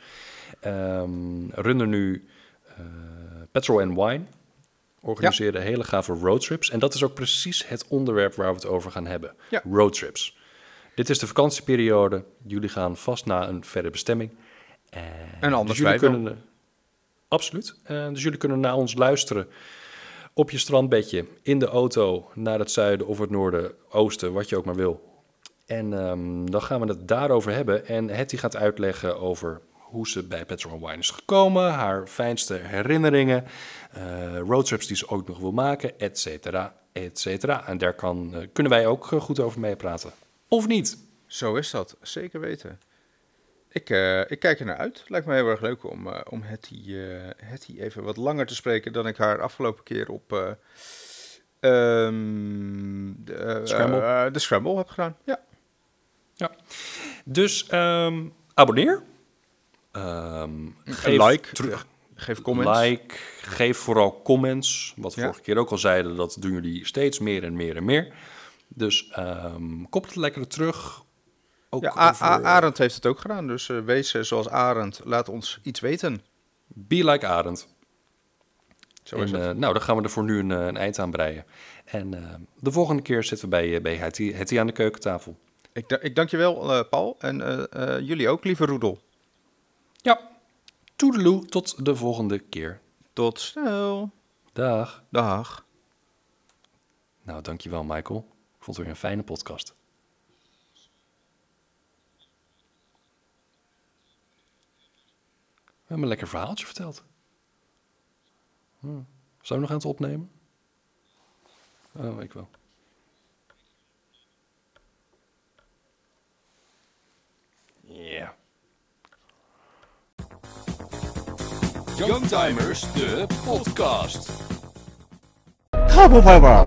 Ehm 0.60 1.48
runnen 1.50 1.88
nu 1.88 2.28
eh, 2.76 2.84
Petrol 3.50 3.80
and 3.80 3.94
Wine. 3.94 4.24
Organiseren 5.00 5.62
hele 5.62 5.84
gave 5.84 6.12
roadtrips. 6.12 6.70
En 6.70 6.78
dat 6.78 6.94
is 6.94 7.02
ook 7.02 7.14
precies 7.14 7.68
het 7.68 7.86
onderwerp 7.88 8.34
waar 8.34 8.48
we 8.48 8.54
het 8.54 8.66
over 8.66 8.90
gaan 8.90 9.06
hebben. 9.06 9.34
Ja. 9.50 9.62
Roadtrips. 9.70 10.36
Dit 10.94 11.10
is 11.10 11.18
de 11.18 11.26
vakantieperiode. 11.26 12.24
Jullie 12.46 12.68
gaan 12.68 12.96
vast 12.96 13.26
naar 13.26 13.48
een 13.48 13.64
verre 13.64 13.90
bestemming. 13.90 14.30
Eh, 14.90 15.02
En 15.40 15.52
anders 15.52 15.78
dus 15.78 15.86
jullie 15.86 16.00
wel. 16.00 16.10
kunnen, 16.10 16.44
Absoluut. 17.28 17.78
Eh, 17.82 18.08
dus 18.08 18.22
jullie 18.22 18.38
kunnen 18.38 18.60
naar 18.60 18.74
ons 18.74 18.94
luisteren 18.94 19.48
op 20.34 20.50
je 20.50 20.58
strandbedje, 20.58 21.26
in 21.42 21.58
de 21.58 21.66
auto, 21.66 22.30
naar 22.34 22.58
het 22.58 22.70
zuiden 22.70 23.06
of 23.06 23.18
het 23.18 23.30
noorden, 23.30 23.72
oosten, 23.88 24.32
wat 24.32 24.48
je 24.48 24.56
ook 24.56 24.64
maar 24.64 24.74
wil. 24.74 25.22
En 25.66 25.92
ehm, 25.92 26.46
dan 26.46 26.62
gaan 26.62 26.80
we 26.80 26.86
het 26.86 27.08
daarover 27.08 27.52
hebben. 27.52 27.86
En 27.86 28.08
Hetty 28.08 28.36
gaat 28.36 28.56
uitleggen 28.56 29.20
over 29.20 29.60
hoe 29.86 30.08
ze 30.08 30.22
bij 30.22 30.44
Petrol 30.44 30.72
and 30.72 30.80
Wine 30.80 30.98
is 30.98 31.10
gekomen, 31.10 31.72
haar 31.72 32.06
fijnste 32.06 32.54
herinneringen, 32.54 33.44
eh, 33.92 34.38
roadtrips 34.38 34.86
die 34.86 34.96
ze 34.96 35.08
ook 35.08 35.28
nog 35.28 35.38
wil 35.38 35.52
maken, 35.52 35.98
et 35.98 36.18
cetera, 36.18 36.74
et 36.92 37.18
cetera. 37.18 37.66
En 37.66 37.78
daar 37.78 37.94
kan, 37.94 38.34
eh, 38.34 38.46
kunnen 38.52 38.72
wij 38.72 38.86
ook 38.86 39.12
eh, 39.12 39.20
goed 39.20 39.40
over 39.40 39.60
meepraten. 39.60 40.12
Of 40.48 40.66
niet? 40.66 40.98
Zo 41.26 41.54
is 41.54 41.70
dat, 41.70 41.96
zeker 42.02 42.40
weten. 42.40 42.80
Ik, 43.68 43.90
ik 44.28 44.38
kijk 44.38 44.60
er 44.60 44.66
naar 44.66 44.76
uit. 44.76 45.04
Lijkt 45.06 45.26
me 45.26 45.34
heel 45.34 45.48
erg 45.48 45.60
leuk 45.60 45.90
om, 45.90 46.08
om 46.08 46.42
Hetty, 46.42 46.92
Hetty 47.36 47.80
even 47.80 48.02
wat 48.02 48.16
langer 48.16 48.46
te 48.46 48.54
spreken 48.54 48.92
dan 48.92 49.06
ik 49.06 49.16
haar 49.16 49.40
afgelopen 49.40 49.84
keer 49.84 50.08
op 50.08 50.32
eh, 50.32 52.06
ehm, 52.06 53.12
de, 53.16 53.60
Scramble. 53.64 54.30
de 54.30 54.38
Scramble 54.38 54.76
heb 54.76 54.88
gedaan. 54.88 55.16
Ja. 55.24 55.40
Dus 57.24 57.66
ehm, 57.66 58.24
abonneer. 58.54 59.02
Ehm, 59.96 60.50
geef 60.84 61.26
like, 61.28 61.52
terug. 61.52 61.86
Geef 62.14 62.40
comments. 62.42 62.80
Like, 62.80 63.14
geef 63.42 63.78
vooral 63.78 64.20
comments. 64.24 64.94
Wat 64.96 65.14
we 65.14 65.20
Ja. 65.20 65.26
vorige 65.26 65.42
keer 65.44 65.56
ook 65.58 65.70
al 65.70 65.78
zeiden, 65.78 66.16
dat 66.16 66.36
doen 66.40 66.52
jullie 66.52 66.86
steeds 66.86 67.18
meer 67.18 67.42
en 67.44 67.56
meer 67.56 67.76
en 67.76 67.84
meer. 67.84 68.14
Dus 68.68 69.08
ehm 69.12 69.82
koppel 69.90 70.10
het 70.10 70.20
lekker 70.20 70.46
terug. 70.46 71.04
Ook 71.70 71.82
Ja, 71.82 71.90
over- 71.90 72.44
Arend 72.44 72.78
heeft 72.78 72.94
het 72.94 73.06
ook 73.06 73.18
gedaan, 73.20 73.46
dus 73.46 73.68
eh, 73.68 73.78
wees 73.78 74.14
eh, 74.14 74.22
zoals 74.22 74.48
Arend. 74.48 75.00
Laat 75.04 75.28
ons 75.28 75.58
iets 75.62 75.80
weten. 75.80 76.22
Be 76.66 77.04
like 77.04 77.26
Arend. 77.26 77.68
Zo 79.02 79.16
is 79.16 79.32
En, 79.32 79.40
het. 79.40 79.50
eh, 79.54 79.56
nou, 79.60 79.72
dan 79.72 79.82
gaan 79.82 79.96
we 79.96 80.02
er 80.02 80.10
voor 80.10 80.24
nu 80.24 80.38
een, 80.38 80.50
een 80.50 80.76
eind 80.76 80.98
aan 80.98 81.10
breien. 81.10 81.44
En 81.84 82.10
de 82.60 82.72
volgende 82.72 83.02
keer 83.02 83.24
zitten 83.24 83.48
we 83.50 83.56
bij, 83.56 83.82
bij 83.82 83.94
Hetty, 83.96 84.32
Hetty 84.32 84.58
aan 84.60 84.66
de 84.66 84.72
keukentafel. 84.72 85.36
Ik, 85.72 85.90
ik 85.90 86.14
dank 86.14 86.28
je 86.30 86.36
wel, 86.36 86.84
Paul. 86.84 87.16
En 87.18 87.36
jullie 88.04 88.28
ook, 88.28 88.44
lieve 88.44 88.66
Roedel. 88.66 88.98
Ja, 90.06 90.30
toedeloe, 90.96 91.44
tot 91.44 91.84
de 91.84 91.96
volgende 91.96 92.38
keer. 92.38 92.80
Tot 93.12 93.40
snel. 93.40 94.10
Dag. 94.52 95.04
Dag. 95.08 95.66
Nou, 97.22 97.42
dankjewel 97.42 97.84
Michael. 97.84 98.18
Ik 98.58 98.64
vond 98.64 98.76
het 98.76 98.76
weer 98.76 98.88
een 98.88 98.96
fijne 98.96 99.22
podcast. 99.22 99.74
We 105.54 105.82
hebben 105.86 106.02
een 106.02 106.08
lekker 106.08 106.28
verhaaltje 106.28 106.66
verteld. 106.66 107.04
Hm. 108.78 109.00
Zijn 109.40 109.58
we 109.58 109.60
nog 109.60 109.70
aan 109.70 109.76
het 109.76 109.84
opnemen? 109.84 110.30
Oh, 111.92 112.22
ik 112.22 112.32
wel. 112.32 112.48
Ja. 117.80 118.35
Youngtimers, 121.96 122.86
de 122.94 123.26
podcast. 123.44 124.30